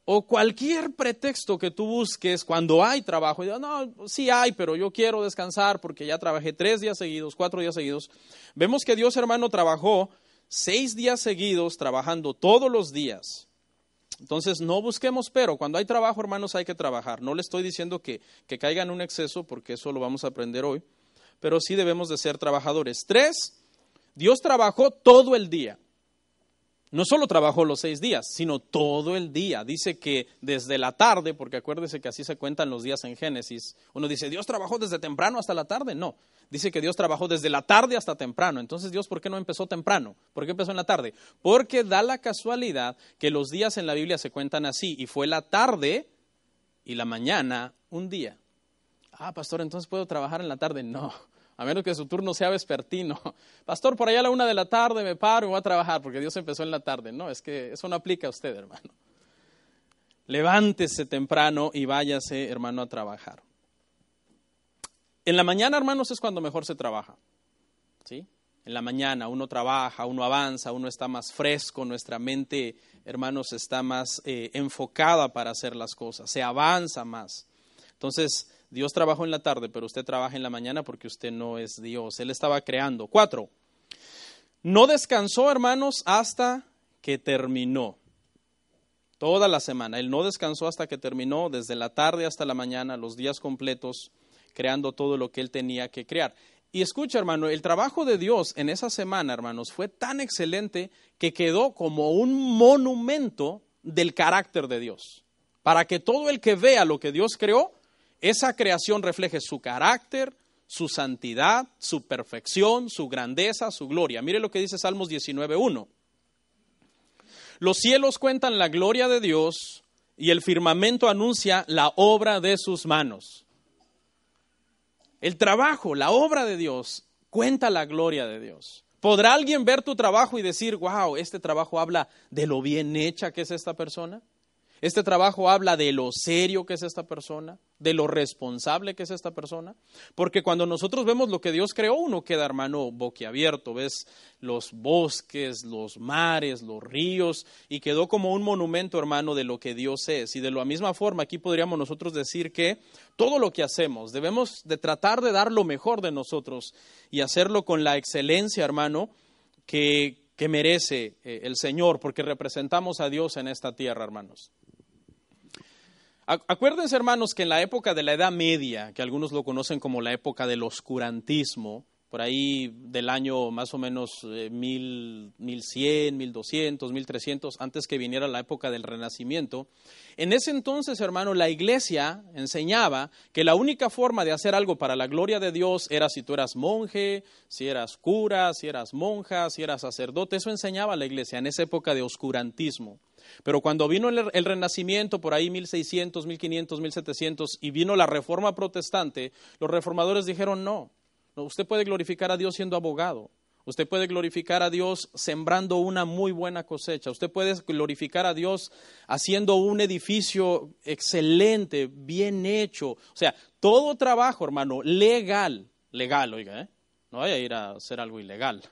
O 0.04 0.24
cualquier 0.26 0.96
pretexto 0.96 1.60
que 1.60 1.70
tú 1.70 1.86
busques 1.86 2.44
cuando 2.44 2.84
hay 2.84 3.04
trabajo. 3.04 3.44
no, 3.44 3.94
sí 4.08 4.32
hay, 4.32 4.52
pero 4.52 4.76
yo 4.76 4.92
quiero 4.92 5.24
descansar 5.24 5.80
porque 5.80 6.08
ya 6.08 6.18
trabajé 6.18 6.54
tres 6.54 6.82
días 6.82 6.98
seguidos, 6.98 7.36
cuatro 7.36 7.62
días 7.62 7.76
seguidos. 7.76 8.10
Vemos 8.56 8.82
que 8.84 8.96
Dios, 8.96 9.16
hermano, 9.16 9.48
trabajó 9.50 10.10
seis 10.48 10.96
días 10.96 11.22
seguidos, 11.22 11.78
trabajando 11.78 12.34
todos 12.34 12.70
los 12.72 12.92
días. 12.92 13.48
Entonces, 14.20 14.62
no 14.62 14.82
busquemos 14.82 15.30
pero. 15.30 15.58
Cuando 15.58 15.78
hay 15.78 15.86
trabajo, 15.86 16.22
hermanos, 16.22 16.56
hay 16.56 16.66
que 16.66 16.76
trabajar. 16.76 17.22
No 17.22 17.34
le 17.34 17.42
estoy 17.42 17.64
diciendo 17.64 18.00
que, 18.00 18.22
que 18.48 18.60
caiga 18.60 18.84
en 18.84 18.92
un 18.92 19.02
exceso, 19.02 19.44
porque 19.44 19.74
eso 19.74 19.92
lo 19.92 20.00
vamos 20.00 20.24
a 20.24 20.28
aprender 20.28 20.66
hoy, 20.66 20.82
pero 21.40 21.60
sí 21.60 21.76
debemos 21.76 22.10
de 22.10 22.18
ser 22.18 22.38
trabajadores. 22.38 23.06
Tres, 23.08 23.62
Dios 24.16 24.40
trabajó 24.42 24.92
todo 24.92 25.36
el 25.36 25.50
día. 25.50 25.78
No 26.92 27.06
solo 27.06 27.26
trabajó 27.26 27.64
los 27.64 27.80
seis 27.80 28.02
días, 28.02 28.26
sino 28.34 28.60
todo 28.60 29.16
el 29.16 29.32
día. 29.32 29.64
Dice 29.64 29.98
que 29.98 30.28
desde 30.42 30.78
la 30.78 30.92
tarde, 30.92 31.34
porque 31.34 31.58
acuérdese 31.58 32.02
que 32.02 32.10
así 32.10 32.26
se 32.26 32.36
cuentan 32.36 32.70
los 32.70 32.84
días 32.84 33.02
en 33.06 33.16
Génesis, 33.16 33.78
uno 33.94 34.10
dice, 34.10 34.30
Dios 34.30 34.46
trabajó 34.46 34.78
desde 34.78 35.00
temprano 35.00 35.40
hasta 35.40 35.54
la 35.54 35.64
tarde. 35.64 35.96
No, 35.96 36.18
dice 36.52 36.70
que 36.70 36.82
Dios 36.82 36.96
trabajó 36.96 37.28
desde 37.28 37.50
la 37.50 37.64
tarde 37.64 37.98
hasta 37.98 38.16
temprano. 38.16 38.60
Entonces, 38.60 38.92
Dios, 38.92 39.08
¿por 39.08 39.22
qué 39.22 39.30
no 39.30 39.38
empezó 39.38 39.66
temprano? 39.66 40.16
¿Por 40.34 40.46
qué 40.46 40.52
empezó 40.52 40.70
en 40.70 40.78
la 40.78 40.84
tarde? 40.84 41.16
Porque 41.42 41.84
da 41.84 42.04
la 42.04 42.20
casualidad 42.20 42.96
que 43.18 43.32
los 43.32 43.50
días 43.50 43.78
en 43.78 43.88
la 43.88 43.96
Biblia 43.96 44.20
se 44.20 44.30
cuentan 44.30 44.68
así, 44.68 44.96
y 45.00 45.08
fue 45.08 45.26
la 45.26 45.42
tarde 45.42 46.08
y 46.86 46.96
la 46.96 47.06
mañana 47.06 47.74
un 47.90 48.10
día. 48.10 48.38
Ah, 49.14 49.34
pastor, 49.34 49.62
entonces 49.62 49.88
puedo 49.88 50.06
trabajar 50.06 50.42
en 50.42 50.50
la 50.50 50.58
tarde. 50.58 50.84
No, 50.84 51.14
a 51.58 51.66
menos 51.66 51.84
que 51.84 51.96
su 51.96 52.06
turno 52.06 52.34
sea 52.34 52.50
vespertino. 52.50 53.20
Pastor, 53.66 53.96
por 53.96 54.10
allá 54.10 54.22
a 54.22 54.24
la 54.24 54.30
una 54.30 54.46
de 54.46 54.54
la 54.54 54.66
tarde 54.66 55.04
me 55.04 55.16
paro 55.16 55.48
y 55.48 55.50
voy 55.50 55.58
a 55.58 55.62
trabajar, 55.62 56.02
porque 56.02 56.20
Dios 56.20 56.36
empezó 56.36 56.64
en 56.64 56.72
la 56.72 56.80
tarde. 56.80 57.12
No, 57.12 57.30
es 57.30 57.42
que 57.42 57.74
eso 57.74 57.88
no 57.88 57.96
aplica 57.96 58.28
a 58.28 58.30
usted, 58.32 58.56
hermano. 58.56 58.90
Levántese 60.28 61.06
temprano 61.06 61.72
y 61.74 61.86
váyase, 61.86 62.50
hermano, 62.50 62.82
a 62.82 62.88
trabajar. 62.88 63.44
En 65.26 65.38
la 65.38 65.44
mañana, 65.44 65.78
hermanos, 65.78 66.12
es 66.12 66.20
cuando 66.20 66.42
mejor 66.42 66.66
se 66.66 66.76
trabaja. 66.76 67.16
¿Sí? 68.06 68.26
En 68.66 68.74
la 68.74 68.82
mañana 68.82 69.28
uno 69.28 69.48
trabaja, 69.48 70.06
uno 70.06 70.24
avanza, 70.24 70.72
uno 70.72 70.88
está 70.88 71.08
más 71.08 71.32
fresco, 71.34 71.84
nuestra 71.84 72.20
mente, 72.20 72.76
hermanos, 73.06 73.54
está 73.54 73.82
más 73.82 74.22
eh, 74.26 74.52
enfocada 74.54 75.34
para 75.34 75.52
hacer 75.52 75.76
las 75.76 75.96
cosas, 75.96 76.30
se 76.30 76.44
avanza 76.44 77.04
más. 77.04 77.48
Entonces, 77.94 78.52
Dios 78.70 78.94
trabajó 78.94 79.26
en 79.26 79.32
la 79.32 79.40
tarde, 79.40 79.70
pero 79.70 79.86
usted 79.86 80.06
trabaja 80.06 80.36
en 80.36 80.44
la 80.44 80.50
mañana 80.50 80.84
porque 80.84 81.08
usted 81.08 81.32
no 81.32 81.58
es 81.58 81.82
Dios. 81.82 82.20
Él 82.20 82.30
estaba 82.30 82.62
creando. 82.62 83.08
Cuatro, 83.08 83.50
no 84.64 84.86
descansó, 84.86 85.50
hermanos, 85.50 86.04
hasta 86.06 86.66
que 87.02 87.18
terminó. 87.18 87.98
Toda 89.18 89.48
la 89.48 89.60
semana. 89.60 90.00
Él 90.00 90.10
no 90.10 90.24
descansó 90.24 90.68
hasta 90.68 90.88
que 90.88 90.98
terminó, 90.98 91.50
desde 91.50 91.76
la 91.76 91.94
tarde 91.94 92.26
hasta 92.26 92.46
la 92.46 92.54
mañana, 92.54 92.98
los 92.98 93.16
días 93.16 93.40
completos 93.40 94.12
creando 94.54 94.92
todo 94.92 95.18
lo 95.18 95.32
que 95.32 95.42
él 95.42 95.52
tenía 95.52 95.90
que 95.90 96.06
crear. 96.06 96.34
Y 96.72 96.82
escucha, 96.82 97.20
hermano, 97.20 97.50
el 97.50 97.62
trabajo 97.62 98.06
de 98.06 98.18
Dios 98.18 98.54
en 98.56 98.70
esa 98.70 98.90
semana, 98.90 99.34
hermanos, 99.34 99.72
fue 99.74 99.90
tan 99.90 100.22
excelente 100.22 100.90
que 101.18 101.34
quedó 101.34 101.74
como 101.74 102.12
un 102.12 102.34
monumento 102.34 103.62
del 103.84 104.14
carácter 104.14 104.68
de 104.68 104.80
Dios. 104.80 105.24
Para 105.64 105.86
que 105.86 106.00
todo 106.00 106.30
el 106.30 106.40
que 106.40 106.56
vea 106.56 106.86
lo 106.86 107.00
que 107.00 107.12
Dios 107.12 107.34
creó, 107.38 107.74
esa 108.22 108.56
creación 108.56 109.04
refleje 109.04 109.40
su 109.42 109.60
carácter, 109.60 110.34
su 110.66 110.88
santidad, 110.88 111.68
su 111.78 112.04
perfección, 112.04 112.90
su 112.90 113.10
grandeza, 113.10 113.72
su 113.72 113.88
gloria. 113.88 114.22
Mire 114.22 114.40
lo 114.40 114.50
que 114.50 114.60
dice 114.60 114.78
Salmos 114.78 115.10
19.1. 115.10 115.88
Los 117.60 117.78
cielos 117.78 118.18
cuentan 118.18 118.58
la 118.58 118.70
gloria 118.70 119.08
de 119.08 119.20
Dios 119.20 119.84
y 120.18 120.30
el 120.30 120.42
firmamento 120.42 121.10
anuncia 121.10 121.66
la 121.68 121.92
obra 121.96 122.40
de 122.40 122.56
sus 122.58 122.86
manos. 122.86 123.46
El 125.22 125.38
trabajo, 125.38 125.94
la 125.94 126.10
obra 126.10 126.46
de 126.46 126.58
Dios, 126.58 127.08
cuenta 127.30 127.70
la 127.70 127.86
gloria 127.86 128.26
de 128.26 128.40
Dios. 128.40 128.86
¿Podrá 129.00 129.34
alguien 129.34 129.66
ver 129.66 129.84
tu 129.84 129.96
trabajo 129.96 130.38
y 130.38 130.42
decir, 130.42 130.76
wow, 130.78 131.16
este 131.16 131.40
trabajo 131.40 131.80
habla 131.80 132.10
de 132.32 132.48
lo 132.48 132.62
bien 132.62 132.96
hecha 132.96 133.32
que 133.32 133.42
es 133.42 133.52
esta 133.52 133.76
persona? 133.76 134.22
Este 134.82 135.04
trabajo 135.04 135.48
habla 135.48 135.78
de 135.78 135.92
lo 135.92 136.10
serio 136.12 136.66
que 136.66 136.74
es 136.74 136.82
esta 136.82 137.04
persona, 137.04 137.60
de 137.78 137.94
lo 137.94 138.08
responsable 138.08 138.96
que 138.96 139.04
es 139.04 139.12
esta 139.12 139.30
persona, 139.30 139.76
porque 140.16 140.42
cuando 140.42 140.66
nosotros 140.66 141.06
vemos 141.06 141.30
lo 141.30 141.40
que 141.40 141.52
Dios 141.52 141.76
creó, 141.76 141.94
uno 141.94 142.24
queda, 142.24 142.46
hermano, 142.46 142.92
boquiabierto, 142.92 143.76
ves 143.76 144.08
los 144.40 144.72
bosques, 144.72 145.64
los 145.64 146.00
mares, 146.00 146.64
los 146.64 146.82
ríos, 146.82 147.46
y 147.70 147.80
quedó 147.80 148.08
como 148.08 148.34
un 148.34 148.42
monumento, 148.42 148.98
hermano, 148.98 149.36
de 149.36 149.44
lo 149.44 149.60
que 149.60 149.76
Dios 149.76 150.10
es. 150.10 150.36
Y 150.36 150.40
de 150.40 150.50
la 150.50 150.66
misma 150.66 150.96
forma, 150.96 151.24
aquí 151.24 151.38
podríamos 151.38 151.78
nosotros 151.78 152.12
decir 152.12 152.52
que 152.52 152.80
todo 153.18 153.38
lo 153.38 153.54
que 153.54 153.62
hacemos, 153.62 154.12
debemos 154.12 154.64
de 154.66 154.78
tratar 154.78 155.22
de 155.22 155.32
dar 155.32 155.52
lo 155.52 155.64
mejor 155.64 156.02
de 156.02 156.12
nosotros 156.12 156.74
y 157.12 157.22
hacerlo 157.22 157.66
con 157.66 157.84
la 157.84 157.98
excelencia, 157.98 158.66
hermano, 158.66 159.12
que, 159.68 160.24
que 160.36 160.48
merece 160.48 161.18
eh, 161.24 161.42
el 161.44 161.56
Señor, 161.56 162.00
porque 162.00 162.24
representamos 162.24 163.00
a 163.00 163.12
Dios 163.12 163.38
en 163.38 163.48
esta 163.48 163.76
tierra, 163.76 164.04
hermanos. 164.04 164.52
Acuérdense, 166.48 166.96
hermanos, 166.96 167.36
que 167.36 167.44
en 167.44 167.50
la 167.50 167.62
época 167.62 167.94
de 167.94 168.04
la 168.04 168.14
Edad 168.14 168.32
Media, 168.32 168.94
que 168.94 169.02
algunos 169.02 169.34
lo 169.34 169.44
conocen 169.44 169.82
como 169.82 170.00
la 170.00 170.14
época 170.14 170.48
del 170.48 170.64
oscurantismo, 170.64 171.86
por 172.12 172.22
ahí 172.22 172.74
del 172.76 173.10
año 173.10 173.52
más 173.52 173.74
o 173.74 173.78
menos 173.78 174.26
eh, 174.26 174.50
mil, 174.50 175.32
1100, 175.38 176.18
1200, 176.18 176.92
1300, 176.92 177.56
antes 177.58 177.88
que 177.88 177.98
viniera 177.98 178.28
la 178.28 178.40
época 178.42 178.70
del 178.70 178.84
Renacimiento. 178.84 179.68
En 180.18 180.34
ese 180.34 180.52
entonces, 180.52 181.00
hermano, 181.00 181.34
la 181.34 181.48
iglesia 181.48 182.22
enseñaba 182.36 183.12
que 183.32 183.46
la 183.46 183.56
única 183.56 183.90
forma 183.90 184.26
de 184.26 184.34
hacer 184.34 184.56
algo 184.56 184.78
para 184.78 184.98
la 184.98 185.08
gloria 185.08 185.40
de 185.40 185.54
Dios 185.54 185.88
era 185.90 186.10
si 186.10 186.22
tú 186.22 186.34
eras 186.34 186.58
monje, 186.58 187.24
si 187.48 187.70
eras 187.70 187.96
cura, 187.96 188.54
si 188.54 188.68
eras 188.68 188.94
monja, 188.94 189.50
si 189.50 189.64
eras 189.64 189.80
sacerdote. 189.80 190.36
Eso 190.36 190.50
enseñaba 190.50 190.98
la 190.98 191.06
iglesia 191.06 191.40
en 191.40 191.48
esa 191.48 191.64
época 191.64 191.96
de 191.96 192.02
oscurantismo. 192.02 193.00
Pero 193.44 193.62
cuando 193.62 193.88
vino 193.88 194.10
el, 194.10 194.30
el, 194.34 194.46
Renacimiento, 194.46 195.22
por 195.22 195.34
ahí 195.34 195.50
1600, 195.50 196.26
1500, 196.26 196.82
1700, 196.82 197.58
y 197.62 197.72
vino 197.72 197.96
la 197.96 198.06
Reforma 198.06 198.54
Protestante, 198.54 199.32
los 199.62 199.70
reformadores 199.70 200.26
dijeron 200.26 200.66
no, 200.66 200.92
Usted 201.36 201.66
puede 201.66 201.84
glorificar 201.84 202.32
a 202.32 202.38
Dios 202.38 202.56
siendo 202.56 202.76
abogado. 202.76 203.32
Usted 203.66 203.88
puede 203.88 204.08
glorificar 204.08 204.64
a 204.64 204.70
Dios 204.70 205.10
sembrando 205.14 205.78
una 205.78 206.04
muy 206.04 206.32
buena 206.32 206.64
cosecha. 206.66 207.12
Usted 207.12 207.32
puede 207.32 207.54
glorificar 207.66 208.26
a 208.26 208.34
Dios 208.34 208.72
haciendo 209.08 209.56
un 209.56 209.82
edificio 209.82 210.74
excelente, 210.84 211.88
bien 211.92 212.46
hecho. 212.46 212.92
O 212.92 213.16
sea, 213.16 213.36
todo 213.60 213.96
trabajo, 213.96 214.44
hermano, 214.44 214.82
legal, 214.82 215.70
legal, 215.92 216.34
oiga, 216.34 216.62
¿eh? 216.62 216.68
no 217.12 217.20
vaya 217.20 217.36
a 217.36 217.38
ir 217.38 217.54
a 217.54 217.72
hacer 217.72 218.00
algo 218.00 218.20
ilegal. 218.20 218.64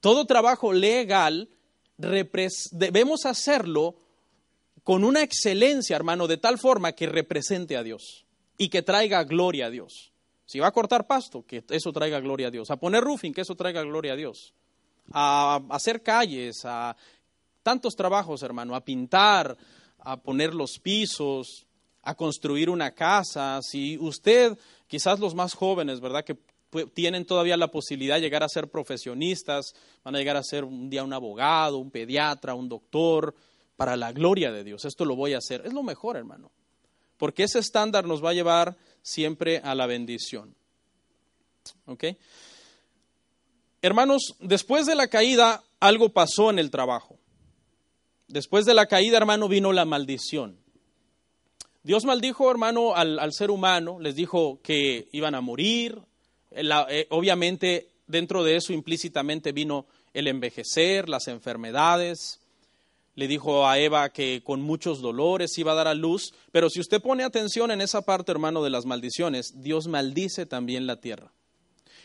Todo 0.00 0.24
trabajo 0.24 0.72
legal 0.72 1.50
debemos 1.98 3.26
hacerlo 3.26 3.96
con 4.82 5.04
una 5.04 5.22
excelencia, 5.22 5.96
hermano, 5.96 6.26
de 6.26 6.38
tal 6.38 6.58
forma 6.58 6.92
que 6.92 7.06
represente 7.06 7.76
a 7.76 7.82
Dios 7.82 8.24
y 8.56 8.70
que 8.70 8.80
traiga 8.80 9.24
gloria 9.24 9.66
a 9.66 9.70
Dios. 9.70 10.09
Si 10.50 10.58
va 10.58 10.66
a 10.66 10.72
cortar 10.72 11.06
pasto, 11.06 11.46
que 11.46 11.62
eso 11.70 11.92
traiga 11.92 12.18
gloria 12.18 12.48
a 12.48 12.50
Dios. 12.50 12.72
A 12.72 12.76
poner 12.76 13.04
roofing, 13.04 13.32
que 13.32 13.42
eso 13.42 13.54
traiga 13.54 13.84
gloria 13.84 14.14
a 14.14 14.16
Dios. 14.16 14.52
A 15.12 15.60
hacer 15.68 16.02
calles, 16.02 16.64
a 16.64 16.96
tantos 17.62 17.94
trabajos, 17.94 18.42
hermano, 18.42 18.74
a 18.74 18.80
pintar, 18.80 19.56
a 20.00 20.16
poner 20.16 20.52
los 20.52 20.80
pisos, 20.80 21.68
a 22.02 22.16
construir 22.16 22.68
una 22.68 22.90
casa. 22.90 23.60
Si 23.62 23.96
usted, 23.98 24.58
quizás 24.88 25.20
los 25.20 25.36
más 25.36 25.54
jóvenes, 25.54 26.00
¿verdad? 26.00 26.24
Que 26.24 26.36
tienen 26.94 27.26
todavía 27.26 27.56
la 27.56 27.70
posibilidad 27.70 28.16
de 28.16 28.22
llegar 28.22 28.42
a 28.42 28.48
ser 28.48 28.72
profesionistas, 28.72 29.76
van 30.02 30.16
a 30.16 30.18
llegar 30.18 30.36
a 30.36 30.42
ser 30.42 30.64
un 30.64 30.90
día 30.90 31.04
un 31.04 31.12
abogado, 31.12 31.78
un 31.78 31.92
pediatra, 31.92 32.56
un 32.56 32.68
doctor, 32.68 33.36
para 33.76 33.96
la 33.96 34.10
gloria 34.10 34.50
de 34.50 34.64
Dios. 34.64 34.84
Esto 34.84 35.04
lo 35.04 35.14
voy 35.14 35.34
a 35.34 35.38
hacer. 35.38 35.64
Es 35.64 35.72
lo 35.72 35.84
mejor, 35.84 36.16
hermano. 36.16 36.50
Porque 37.20 37.42
ese 37.42 37.58
estándar 37.58 38.06
nos 38.06 38.24
va 38.24 38.30
a 38.30 38.34
llevar 38.34 38.78
siempre 39.02 39.58
a 39.58 39.74
la 39.74 39.86
bendición. 39.86 40.56
Hermanos, 43.82 44.36
después 44.40 44.86
de 44.86 44.94
la 44.94 45.08
caída 45.08 45.62
algo 45.80 46.14
pasó 46.14 46.48
en 46.48 46.58
el 46.58 46.70
trabajo. 46.70 47.18
Después 48.26 48.64
de 48.64 48.72
la 48.72 48.86
caída, 48.86 49.18
hermano, 49.18 49.48
vino 49.48 49.70
la 49.74 49.84
maldición. 49.84 50.56
Dios 51.82 52.06
maldijo, 52.06 52.50
hermano, 52.50 52.94
al, 52.94 53.32
ser 53.34 53.50
humano, 53.50 54.00
les 54.00 54.14
dijo 54.14 54.58
que 54.62 55.08
iban 55.12 55.34
a 55.34 55.42
morir. 55.42 56.00
Eh, 56.52 57.06
obviamente, 57.10 57.90
dentro 58.06 58.44
de 58.44 58.56
eso 58.56 58.72
implícitamente 58.72 59.52
vino 59.52 59.84
el 60.14 60.26
envejecer, 60.26 61.10
las 61.10 61.28
enfermedades, 61.28 62.39
le 63.20 63.28
dijo 63.28 63.68
a 63.68 63.78
Eva 63.78 64.08
que 64.08 64.42
con 64.42 64.62
muchos 64.62 65.02
dolores 65.02 65.58
iba 65.58 65.72
a 65.72 65.74
dar 65.74 65.88
a 65.88 65.92
luz, 65.92 66.32
pero 66.52 66.70
si 66.70 66.80
usted 66.80 67.02
pone 67.02 67.22
atención 67.22 67.70
en 67.70 67.82
esa 67.82 68.00
parte, 68.00 68.32
hermano, 68.32 68.64
de 68.64 68.70
las 68.70 68.86
maldiciones, 68.86 69.60
Dios 69.60 69.88
maldice 69.88 70.46
también 70.46 70.86
la 70.86 71.02
tierra. 71.02 71.30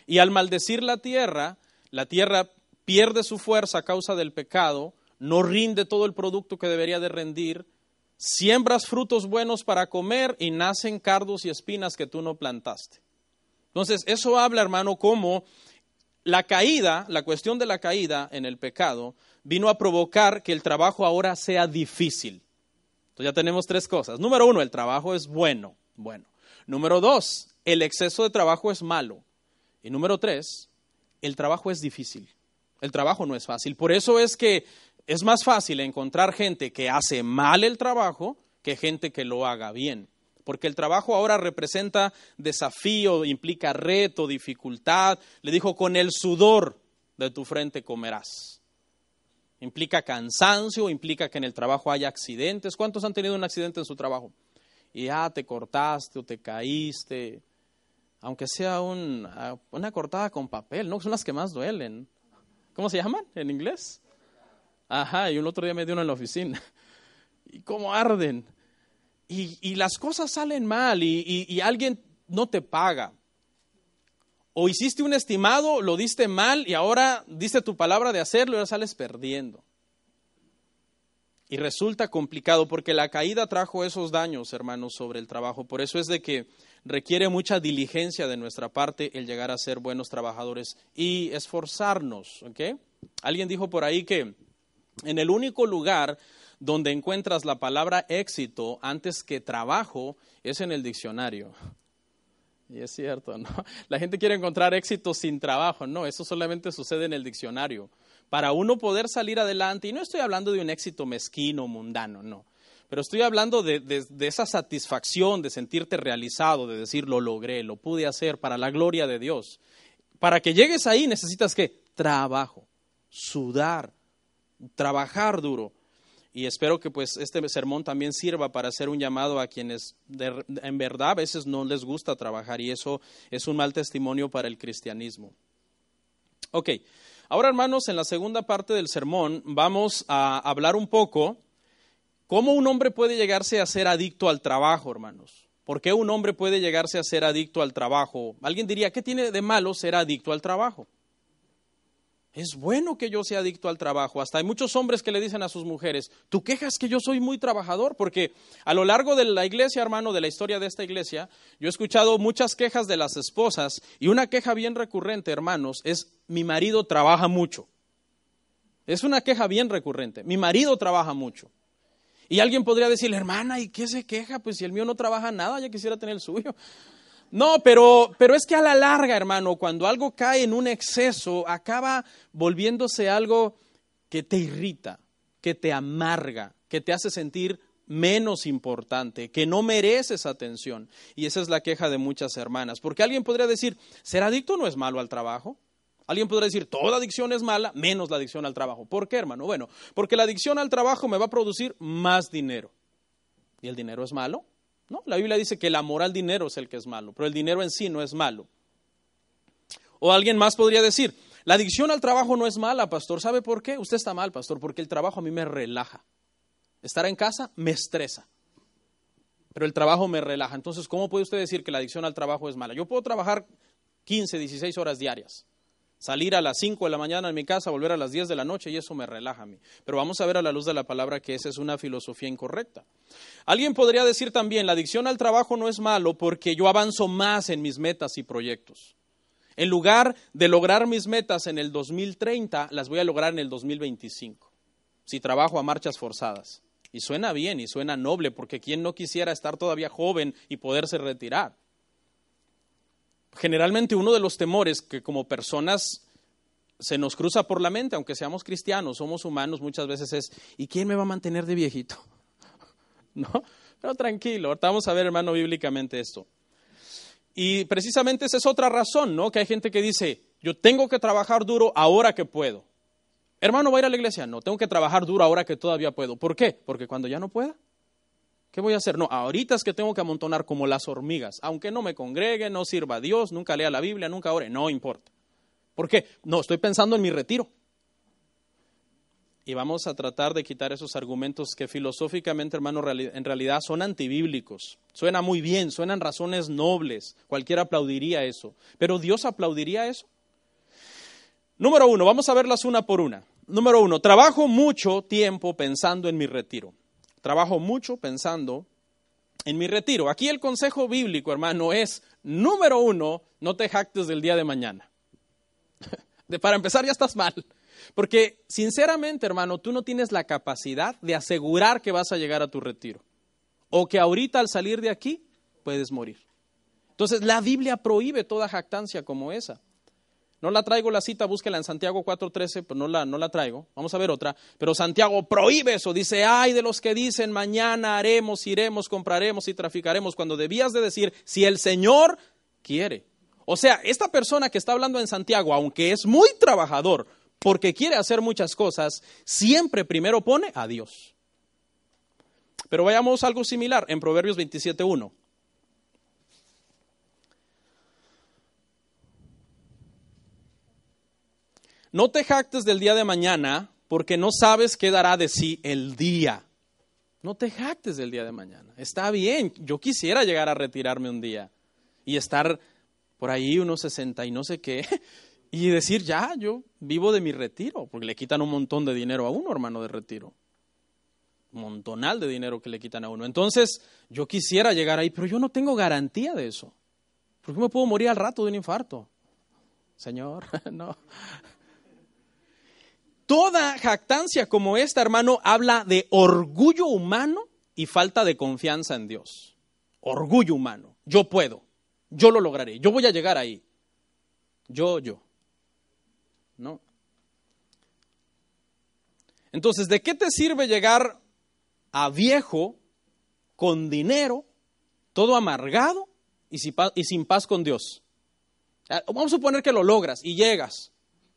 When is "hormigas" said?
280.87-281.39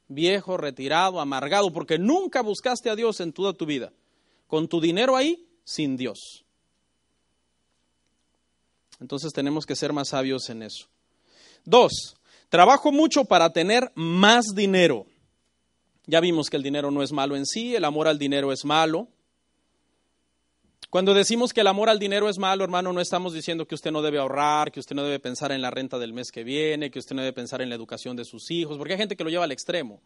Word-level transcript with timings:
viejo, 0.08 0.56
retirado, 0.56 1.20
amargado, 1.20 1.72
porque 1.72 1.98
nunca 1.98 2.42
buscaste 2.42 2.90
a 2.90 2.96
Dios 2.96 3.20
en 3.20 3.32
toda 3.32 3.52
tu 3.52 3.66
vida. 3.66 3.92
Con 4.46 4.68
tu 4.68 4.80
dinero 4.80 5.16
ahí, 5.16 5.46
sin 5.64 5.96
Dios. 5.96 6.44
Entonces 9.00 9.32
tenemos 9.32 9.66
que 9.66 9.76
ser 9.76 9.92
más 9.92 10.08
sabios 10.08 10.48
en 10.50 10.62
eso. 10.62 10.88
Dos, 11.64 12.16
trabajo 12.48 12.90
mucho 12.90 13.24
para 13.24 13.52
tener 13.52 13.92
más 13.94 14.46
dinero. 14.54 15.06
Ya 16.06 16.20
vimos 16.20 16.48
que 16.48 16.56
el 16.56 16.62
dinero 16.62 16.90
no 16.90 17.02
es 17.02 17.12
malo 17.12 17.36
en 17.36 17.44
sí, 17.44 17.76
el 17.76 17.84
amor 17.84 18.08
al 18.08 18.18
dinero 18.18 18.50
es 18.52 18.64
malo. 18.64 19.08
Cuando 20.90 21.12
decimos 21.12 21.52
que 21.52 21.60
el 21.60 21.66
amor 21.66 21.90
al 21.90 21.98
dinero 21.98 22.30
es 22.30 22.38
malo, 22.38 22.64
hermano, 22.64 22.94
no 22.94 23.02
estamos 23.02 23.34
diciendo 23.34 23.66
que 23.66 23.74
usted 23.74 23.90
no 23.90 24.00
debe 24.00 24.18
ahorrar, 24.18 24.72
que 24.72 24.80
usted 24.80 24.96
no 24.96 25.04
debe 25.04 25.20
pensar 25.20 25.52
en 25.52 25.60
la 25.60 25.70
renta 25.70 25.98
del 25.98 26.14
mes 26.14 26.32
que 26.32 26.44
viene, 26.44 26.90
que 26.90 26.98
usted 26.98 27.14
no 27.14 27.20
debe 27.20 27.34
pensar 27.34 27.60
en 27.60 27.68
la 27.68 27.74
educación 27.74 28.16
de 28.16 28.24
sus 28.24 28.50
hijos, 28.50 28.78
porque 28.78 28.94
hay 28.94 28.98
gente 28.98 29.14
que 29.14 29.22
lo 29.22 29.28
lleva 29.28 29.44
al 29.44 29.52
extremo. 29.52 30.00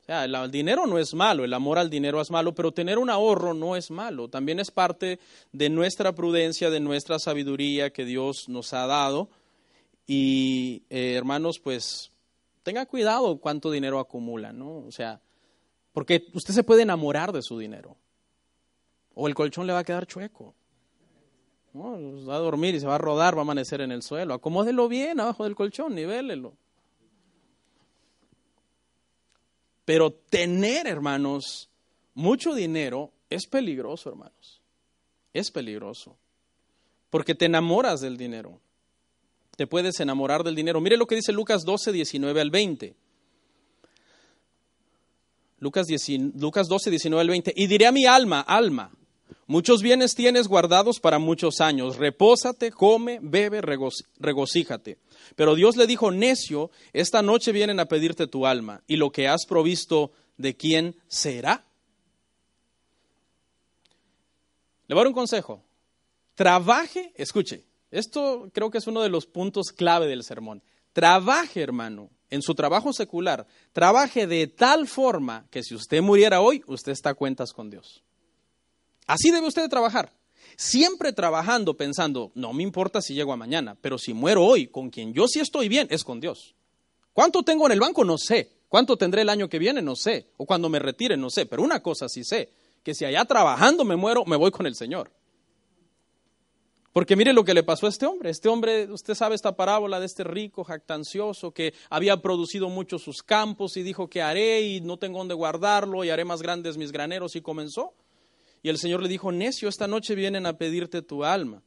O 0.00 0.04
sea, 0.06 0.24
el, 0.24 0.50
dinero 0.50 0.86
no 0.86 0.98
es 0.98 1.12
malo, 1.12 1.44
el 1.44 1.52
amor 1.52 1.78
al 1.78 1.90
dinero 1.90 2.18
es 2.22 2.30
malo, 2.30 2.54
pero 2.54 2.72
tener 2.72 2.96
un 2.96 3.10
ahorro 3.10 3.52
no 3.52 3.76
es 3.76 3.90
malo. 3.90 4.28
También 4.28 4.58
es 4.58 4.70
parte 4.70 5.18
de 5.52 5.68
nuestra 5.68 6.14
prudencia, 6.14 6.70
de 6.70 6.80
nuestra 6.80 7.18
sabiduría 7.18 7.90
que 7.90 8.06
Dios 8.06 8.48
nos 8.48 8.72
ha 8.72 8.86
dado. 8.86 9.28
Y 10.06 10.82
eh, 10.88 11.12
hermanos, 11.14 11.58
pues 11.58 12.10
tenga 12.62 12.86
cuidado 12.86 13.36
cuánto 13.36 13.70
dinero 13.70 13.98
acumula, 13.98 14.50
¿no? 14.50 14.78
O 14.78 14.92
sea, 14.92 15.20
porque 15.92 16.26
usted 16.32 16.54
se 16.54 16.64
puede 16.64 16.82
enamorar 16.82 17.32
de 17.32 17.42
su 17.42 17.58
dinero 17.58 17.98
o 19.14 19.28
el 19.28 19.34
colchón 19.34 19.66
le 19.66 19.72
va 19.72 19.80
a 19.80 19.84
quedar 19.84 20.06
chueco. 20.06 20.54
No, 21.72 22.24
va 22.26 22.36
a 22.36 22.38
dormir 22.38 22.74
y 22.74 22.80
se 22.80 22.86
va 22.86 22.94
a 22.94 22.98
rodar, 22.98 23.34
va 23.34 23.40
a 23.40 23.42
amanecer 23.42 23.80
en 23.80 23.90
el 23.90 24.02
suelo. 24.02 24.34
Acomódelo 24.34 24.88
bien 24.88 25.18
abajo 25.18 25.44
del 25.44 25.56
colchón, 25.56 25.94
nivélelo. 25.94 26.54
Pero 29.84 30.12
tener, 30.12 30.86
hermanos, 30.86 31.68
mucho 32.14 32.54
dinero 32.54 33.12
es 33.28 33.46
peligroso, 33.46 34.08
hermanos. 34.08 34.62
Es 35.32 35.50
peligroso. 35.50 36.16
Porque 37.10 37.34
te 37.34 37.46
enamoras 37.46 38.00
del 38.00 38.16
dinero. 38.16 38.60
Te 39.56 39.66
puedes 39.66 39.98
enamorar 40.00 40.42
del 40.42 40.54
dinero. 40.54 40.80
Mire 40.80 40.96
lo 40.96 41.06
que 41.06 41.16
dice 41.16 41.32
Lucas 41.32 41.62
12, 41.64 41.92
19 41.92 42.40
al 42.40 42.50
20. 42.50 42.96
Lucas, 45.58 45.86
12, 45.88 46.90
19 46.90 47.20
al 47.20 47.28
20. 47.28 47.52
Y 47.56 47.66
diré 47.66 47.86
a 47.86 47.92
mi 47.92 48.04
alma, 48.04 48.40
alma, 48.40 48.92
muchos 49.46 49.82
bienes 49.82 50.14
tienes 50.14 50.48
guardados 50.48 51.00
para 51.00 51.18
muchos 51.18 51.60
años. 51.60 51.96
Repósate, 51.96 52.70
come, 52.70 53.18
bebe, 53.22 53.60
regocíjate. 53.60 54.98
Pero 55.36 55.54
Dios 55.54 55.76
le 55.76 55.86
dijo, 55.86 56.10
necio, 56.10 56.70
esta 56.92 57.22
noche 57.22 57.52
vienen 57.52 57.80
a 57.80 57.86
pedirte 57.86 58.26
tu 58.26 58.46
alma. 58.46 58.82
Y 58.86 58.96
lo 58.96 59.10
que 59.10 59.28
has 59.28 59.46
provisto, 59.46 60.12
¿de 60.36 60.56
quién 60.56 60.96
será? 61.08 61.64
Le 64.86 64.94
voy 64.94 65.00
a 65.00 65.04
dar 65.04 65.08
un 65.08 65.14
consejo. 65.14 65.62
Trabaje, 66.34 67.12
escuche, 67.16 67.64
esto 67.90 68.50
creo 68.52 68.70
que 68.70 68.78
es 68.78 68.86
uno 68.86 69.02
de 69.02 69.08
los 69.08 69.26
puntos 69.26 69.72
clave 69.72 70.06
del 70.06 70.24
sermón. 70.24 70.62
Trabaje, 70.92 71.60
hermano, 71.60 72.10
en 72.30 72.42
su 72.42 72.54
trabajo 72.54 72.92
secular, 72.92 73.46
trabaje 73.72 74.26
de 74.26 74.46
tal 74.46 74.86
forma 74.86 75.46
que 75.50 75.62
si 75.62 75.74
usted 75.74 76.02
muriera 76.02 76.40
hoy, 76.40 76.62
usted 76.66 76.92
está 76.92 77.10
a 77.10 77.14
cuentas 77.14 77.52
con 77.52 77.70
Dios. 77.70 78.03
Así 79.06 79.30
debe 79.30 79.46
usted 79.46 79.68
trabajar. 79.68 80.12
Siempre 80.56 81.12
trabajando 81.12 81.76
pensando, 81.76 82.30
no 82.34 82.52
me 82.52 82.62
importa 82.62 83.02
si 83.02 83.14
llego 83.14 83.32
a 83.32 83.36
mañana, 83.36 83.76
pero 83.80 83.98
si 83.98 84.14
muero 84.14 84.44
hoy, 84.44 84.68
con 84.68 84.90
quien 84.90 85.12
yo 85.12 85.26
sí 85.26 85.40
estoy 85.40 85.68
bien, 85.68 85.88
es 85.90 86.04
con 86.04 86.20
Dios. 86.20 86.54
¿Cuánto 87.12 87.42
tengo 87.42 87.66
en 87.66 87.72
el 87.72 87.80
banco? 87.80 88.04
No 88.04 88.18
sé. 88.18 88.50
¿Cuánto 88.68 88.96
tendré 88.96 89.22
el 89.22 89.28
año 89.28 89.48
que 89.48 89.58
viene? 89.58 89.82
No 89.82 89.94
sé. 89.94 90.30
O 90.36 90.46
cuando 90.46 90.68
me 90.68 90.78
retire, 90.78 91.16
no 91.16 91.30
sé. 91.30 91.46
Pero 91.46 91.62
una 91.62 91.80
cosa 91.80 92.08
sí 92.08 92.24
sé, 92.24 92.50
que 92.82 92.94
si 92.94 93.04
allá 93.04 93.24
trabajando 93.24 93.84
me 93.84 93.96
muero, 93.96 94.24
me 94.24 94.36
voy 94.36 94.50
con 94.50 94.66
el 94.66 94.74
Señor. 94.74 95.12
Porque 96.92 97.16
mire 97.16 97.32
lo 97.32 97.44
que 97.44 97.54
le 97.54 97.64
pasó 97.64 97.86
a 97.86 97.88
este 97.88 98.06
hombre. 98.06 98.30
Este 98.30 98.48
hombre, 98.48 98.90
usted 98.90 99.14
sabe 99.14 99.34
esta 99.34 99.56
parábola 99.56 99.98
de 99.98 100.06
este 100.06 100.22
rico 100.22 100.62
jactancioso 100.62 101.52
que 101.52 101.74
había 101.90 102.22
producido 102.22 102.68
mucho 102.68 102.98
sus 102.98 103.22
campos 103.22 103.76
y 103.76 103.82
dijo 103.82 104.08
que 104.08 104.22
haré 104.22 104.62
y 104.62 104.80
no 104.80 104.96
tengo 104.96 105.18
dónde 105.18 105.34
guardarlo 105.34 106.04
y 106.04 106.10
haré 106.10 106.24
más 106.24 106.40
grandes 106.40 106.76
mis 106.76 106.92
graneros 106.92 107.34
y 107.34 107.40
comenzó. 107.40 107.94
Y 108.64 108.70
el 108.70 108.78
Señor 108.78 109.02
le 109.02 109.10
dijo, 109.10 109.30
necio, 109.30 109.68
esta 109.68 109.86
noche 109.86 110.14
vienen 110.14 110.46
a 110.46 110.56
pedirte 110.56 111.02
tu 111.02 111.22
alma. 111.22 111.62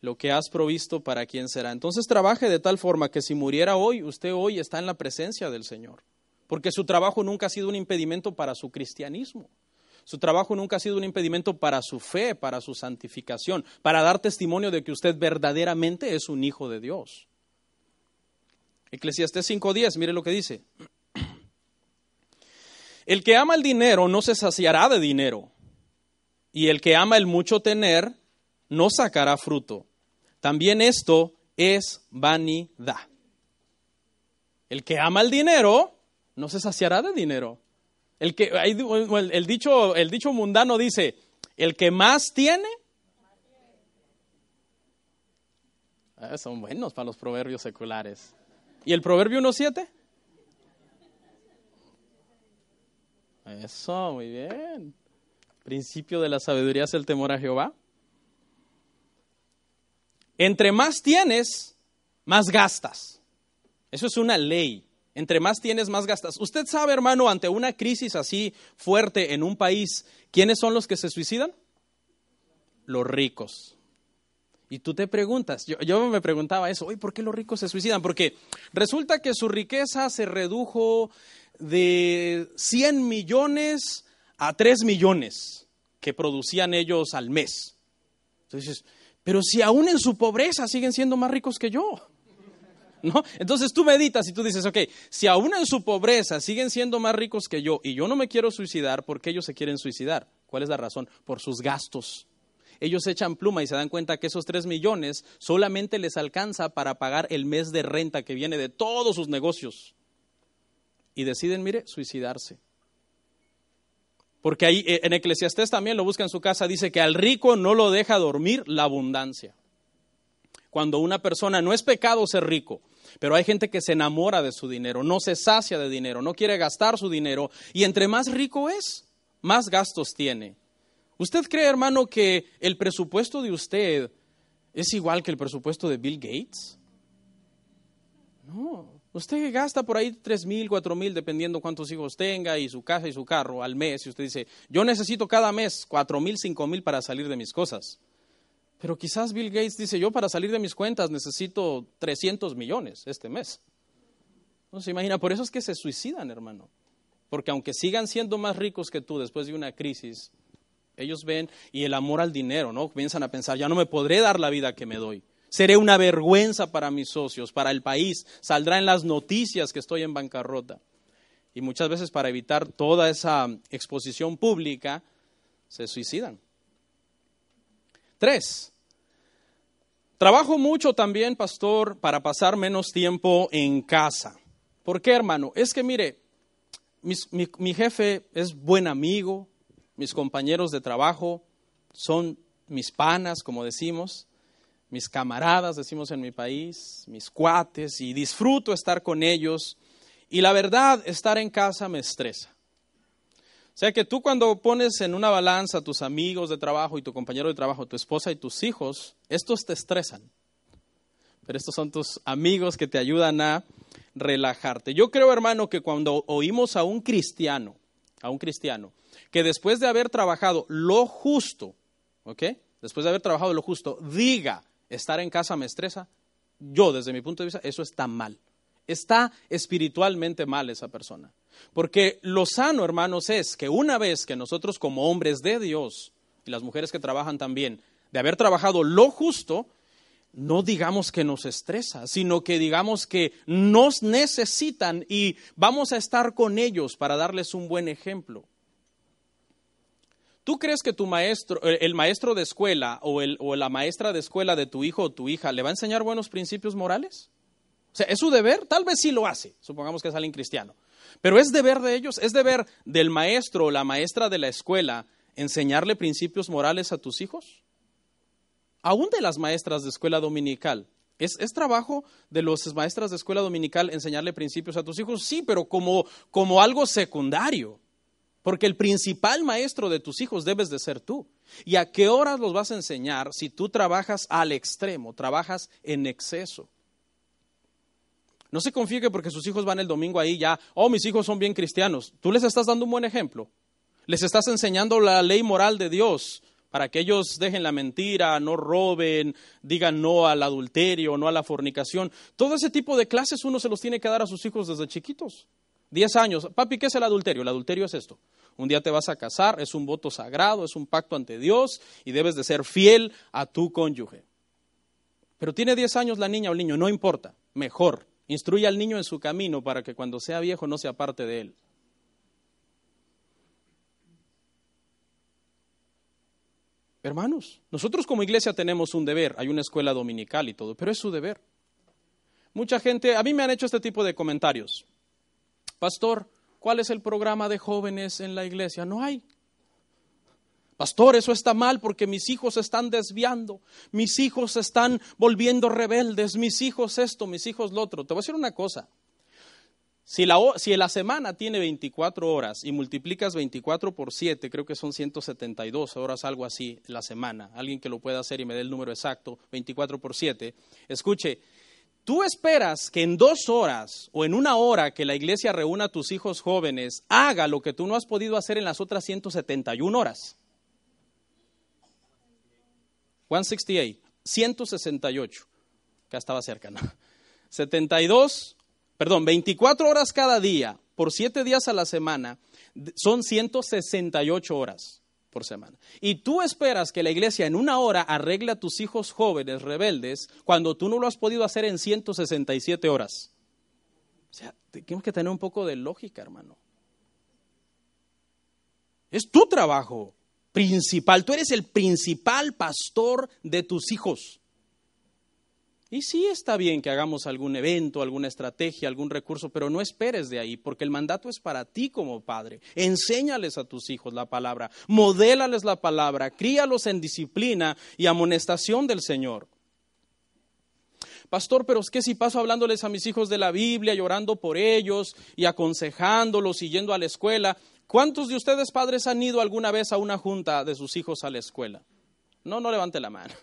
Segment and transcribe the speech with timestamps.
[0.00, 1.70] Lo que has provisto para quién será.
[1.70, 5.50] Entonces trabaje de tal forma que si muriera hoy, usted hoy está en la presencia
[5.50, 6.02] del Señor.
[6.48, 9.48] Porque su trabajo nunca ha sido un impedimento para su cristianismo.
[10.02, 14.18] Su trabajo nunca ha sido un impedimento para su fe, para su santificación, para dar
[14.18, 17.28] testimonio de que usted verdaderamente es un hijo de Dios.
[18.90, 20.64] Eclesiastés 5.10, mire lo que dice.
[23.06, 25.52] El que ama el dinero no se saciará de dinero,
[26.56, 28.10] y el que ama el mucho tener
[28.70, 29.84] no sacará fruto.
[30.40, 32.96] También esto es vanidad.
[34.70, 35.92] El que ama el dinero
[36.34, 37.58] no se saciará de dinero.
[38.18, 41.16] El, que, el, dicho, el dicho mundano dice,
[41.58, 42.68] el que más tiene,
[46.16, 48.34] ah, son buenos para los proverbios seculares.
[48.86, 49.86] ¿Y el proverbio 1.7?
[53.62, 54.94] Eso, muy bien.
[55.66, 57.74] Principio de la sabiduría es el temor a Jehová.
[60.38, 61.76] Entre más tienes,
[62.24, 63.20] más gastas.
[63.90, 64.86] Eso es una ley.
[65.16, 66.36] Entre más tienes, más gastas.
[66.38, 70.96] Usted sabe, hermano, ante una crisis así fuerte en un país, ¿quiénes son los que
[70.96, 71.52] se suicidan?
[72.84, 73.76] Los ricos.
[74.70, 78.02] Y tú te preguntas, yo, me preguntaba eso, ¿por qué los ricos se suicidan?
[78.02, 78.36] Porque
[78.72, 81.10] resulta que su riqueza se redujo
[81.58, 84.05] de 100 millones
[84.38, 85.66] a 3 millones
[86.00, 87.76] que producían ellos al mes.
[88.44, 88.84] Entonces,
[89.24, 92.08] pero si aún en su pobreza siguen siendo más ricos que yo.
[93.38, 94.78] Entonces tú meditas y tú dices, ok,
[95.10, 98.28] si aún en su pobreza siguen siendo más ricos que yo y yo no me
[98.28, 100.28] quiero suicidar, ¿por qué ellos se quieren suicidar?
[100.46, 101.08] ¿Cuál es la razón?
[101.24, 102.26] Por sus gastos.
[102.78, 106.96] Ellos echan pluma y se dan cuenta que esos tres millones solamente les alcanza para
[106.96, 109.94] pagar el mes de renta que viene de todos sus negocios.
[111.14, 112.58] Y deciden, mire, suicidarse.
[114.46, 117.56] Porque ahí eh, en Eclesiastés también lo busca en su casa, dice que al rico
[117.56, 119.56] no lo deja dormir la abundancia
[120.70, 122.80] cuando una persona no es pecado ser rico,
[123.18, 126.32] pero hay gente que se enamora de su dinero, no se sacia de dinero, no
[126.32, 129.08] quiere gastar su dinero y entre más rico es,
[129.42, 130.54] más gastos tiene.
[131.18, 134.12] ¿Usted cree, hermano, que el presupuesto de usted
[134.72, 136.78] es igual que el presupuesto de Bill Gates?
[138.46, 138.95] No.
[139.16, 143.08] Usted gasta por ahí tres mil, cuatro mil, dependiendo cuántos hijos tenga y su casa
[143.08, 144.04] y su carro al mes.
[144.04, 147.50] Y usted dice, yo necesito cada mes cuatro mil, cinco mil para salir de mis
[147.50, 147.98] cosas.
[148.78, 153.30] Pero quizás Bill Gates dice, yo para salir de mis cuentas necesito 300 millones este
[153.30, 153.62] mes.
[154.70, 156.68] No se imagina, por eso es que se suicidan, hermano.
[157.30, 160.30] Porque aunque sigan siendo más ricos que tú después de una crisis,
[160.94, 162.90] ellos ven y el amor al dinero, ¿no?
[162.90, 165.22] Comienzan a pensar, ya no me podré dar la vida que me doy.
[165.56, 168.26] Seré una vergüenza para mis socios, para el país.
[168.42, 170.82] Saldrá en las noticias que estoy en bancarrota.
[171.54, 175.02] Y muchas veces para evitar toda esa exposición pública,
[175.66, 176.38] se suicidan.
[178.18, 178.70] Tres,
[180.18, 184.38] trabajo mucho también, pastor, para pasar menos tiempo en casa.
[184.82, 185.52] ¿Por qué, hermano?
[185.56, 186.18] Es que, mire,
[187.00, 189.48] mi, jefe es buen amigo,
[189.96, 191.42] mis compañeros de trabajo
[191.94, 194.26] son mis panas, como decimos,
[194.90, 199.76] mis camaradas, decimos en mi país, mis cuates, y disfruto estar con ellos.
[200.28, 202.56] Y la verdad, estar en casa me estresa.
[203.76, 207.02] O sea que tú cuando pones en una balanza a tus amigos de trabajo y
[207.02, 210.22] tu compañero de trabajo, tu esposa y tus hijos, estos te estresan.
[211.44, 213.64] Pero estos son tus amigos que te ayudan a
[214.14, 214.94] relajarte.
[214.94, 217.76] Yo creo, hermano, que cuando oímos a un cristiano,
[218.22, 218.92] a un cristiano,
[219.30, 221.74] que después de haber trabajado lo justo,
[222.24, 222.44] ¿ok?
[222.80, 226.08] Después de haber trabajado lo justo, diga, estar en casa me estresa,
[226.58, 228.38] yo desde mi punto de vista, eso está mal.
[228.86, 231.32] Está espiritualmente mal esa persona.
[231.72, 236.12] Porque lo sano, hermanos, es que una vez que nosotros como hombres de Dios,
[236.44, 237.80] y las mujeres que trabajan también,
[238.12, 239.66] de haber trabajado lo justo,
[240.32, 246.34] no digamos que nos estresa, sino que digamos que nos necesitan y vamos a estar
[246.34, 248.44] con ellos para darles un buen ejemplo.
[250.46, 254.66] ¿Tú crees que tu maestro, el maestro de escuela o, la maestra de escuela de
[254.66, 257.32] tu hijo o tu hija le va a enseñar buenos principios morales?
[257.92, 258.64] O sea, ¿es su deber?
[258.64, 260.76] Tal vez sí lo hace, supongamos que es alguien cristiano.
[261.20, 265.06] Pero es deber de ellos, es deber del maestro o la maestra de la escuela
[265.34, 267.64] enseñarle principios morales a tus hijos.
[268.82, 270.86] Aún de las maestras de escuela dominical.
[271.18, 275.24] ¿Es, ¿Es, trabajo de los maestras de escuela dominical enseñarle principios a tus hijos?
[275.24, 277.80] Sí, pero como algo secundario.
[278.46, 281.26] Porque el principal maestro de tus hijos debes de ser tú.
[281.64, 286.06] ¿Y a qué horas los vas a enseñar si tú trabajas al extremo, trabajas en
[286.06, 286.68] exceso?
[288.52, 291.26] No se confíe que porque sus hijos van el domingo ahí ya, oh, mis hijos
[291.26, 292.12] son bien cristianos.
[292.20, 293.50] Tú les estás dando un buen ejemplo.
[294.06, 296.40] Les estás enseñando la ley moral de Dios
[296.70, 301.42] para que ellos dejen la mentira, no roben, digan no al adulterio, no a la
[301.42, 302.12] fornicación.
[302.36, 304.86] Todo ese tipo de clases uno se los tiene que dar a sus hijos desde
[304.86, 305.48] chiquitos.
[305.90, 306.48] Diez años.
[306.54, 307.42] Papi, ¿qué es el adulterio?
[307.42, 308.18] El adulterio es esto.
[308.56, 311.80] Un día te vas a casar, es un voto sagrado, es un pacto ante Dios
[312.04, 314.24] y debes de ser fiel a tu cónyuge.
[315.38, 318.06] Pero tiene 10 años la niña o el niño, no importa, mejor.
[318.28, 321.40] Instruye al niño en su camino para que cuando sea viejo no se aparte de
[321.40, 321.54] él.
[327.02, 330.98] Hermanos, nosotros como iglesia tenemos un deber, hay una escuela dominical y todo, pero es
[330.98, 331.40] su deber.
[332.52, 334.86] Mucha gente, a mí me han hecho este tipo de comentarios.
[335.78, 336.28] Pastor,
[336.66, 338.84] ¿Cuál es el programa de jóvenes en la iglesia?
[338.84, 339.22] No hay.
[340.76, 343.60] Pastor, eso está mal porque mis hijos se están desviando,
[343.92, 348.04] mis hijos se están volviendo rebeldes, mis hijos esto, mis hijos lo otro.
[348.04, 348.88] Te voy a decir una cosa.
[350.02, 354.74] Si la, si la semana tiene 24 horas y multiplicas 24 por 7, creo que
[354.74, 357.50] son 172 horas, algo así, la semana.
[357.54, 360.52] Alguien que lo pueda hacer y me dé el número exacto, 24 por 7.
[360.88, 361.38] Escuche,
[362.06, 365.88] Tú esperas que en dos horas o en una hora que la iglesia reúna a
[365.88, 369.98] tus hijos jóvenes haga lo que tú no has podido hacer en las otras 171
[369.98, 370.36] horas.
[373.26, 375.46] 168, 168,
[376.08, 376.78] que estaba cerca, ¿no?
[377.48, 378.56] 72,
[378.96, 382.38] perdón, 24 horas cada día por 7 días a la semana
[382.94, 385.02] son 168 horas
[385.36, 385.78] por semana.
[386.00, 390.30] Y tú esperas que la iglesia en una hora arregle a tus hijos jóvenes rebeldes
[390.46, 393.34] cuando tú no lo has podido hacer en 167 horas.
[394.30, 396.56] O sea, tenemos que tener un poco de lógica, hermano.
[399.10, 400.14] Es tu trabajo
[400.52, 401.26] principal.
[401.26, 404.40] Tú eres el principal pastor de tus hijos.
[405.88, 410.28] Y sí está bien que hagamos algún evento, alguna estrategia, algún recurso, pero no esperes
[410.28, 412.60] de ahí, porque el mandato es para ti como padre.
[412.74, 419.00] Enséñales a tus hijos la palabra, modélales la palabra, críalos en disciplina y amonestación del
[419.00, 419.46] Señor.
[421.30, 424.56] Pastor, pero es que si paso hablándoles a mis hijos de la Biblia, llorando por
[424.56, 427.56] ellos y aconsejándolos y yendo a la escuela,
[427.86, 431.30] ¿cuántos de ustedes padres han ido alguna vez a una junta de sus hijos a
[431.30, 431.82] la escuela?
[432.42, 433.34] No, no levante la mano.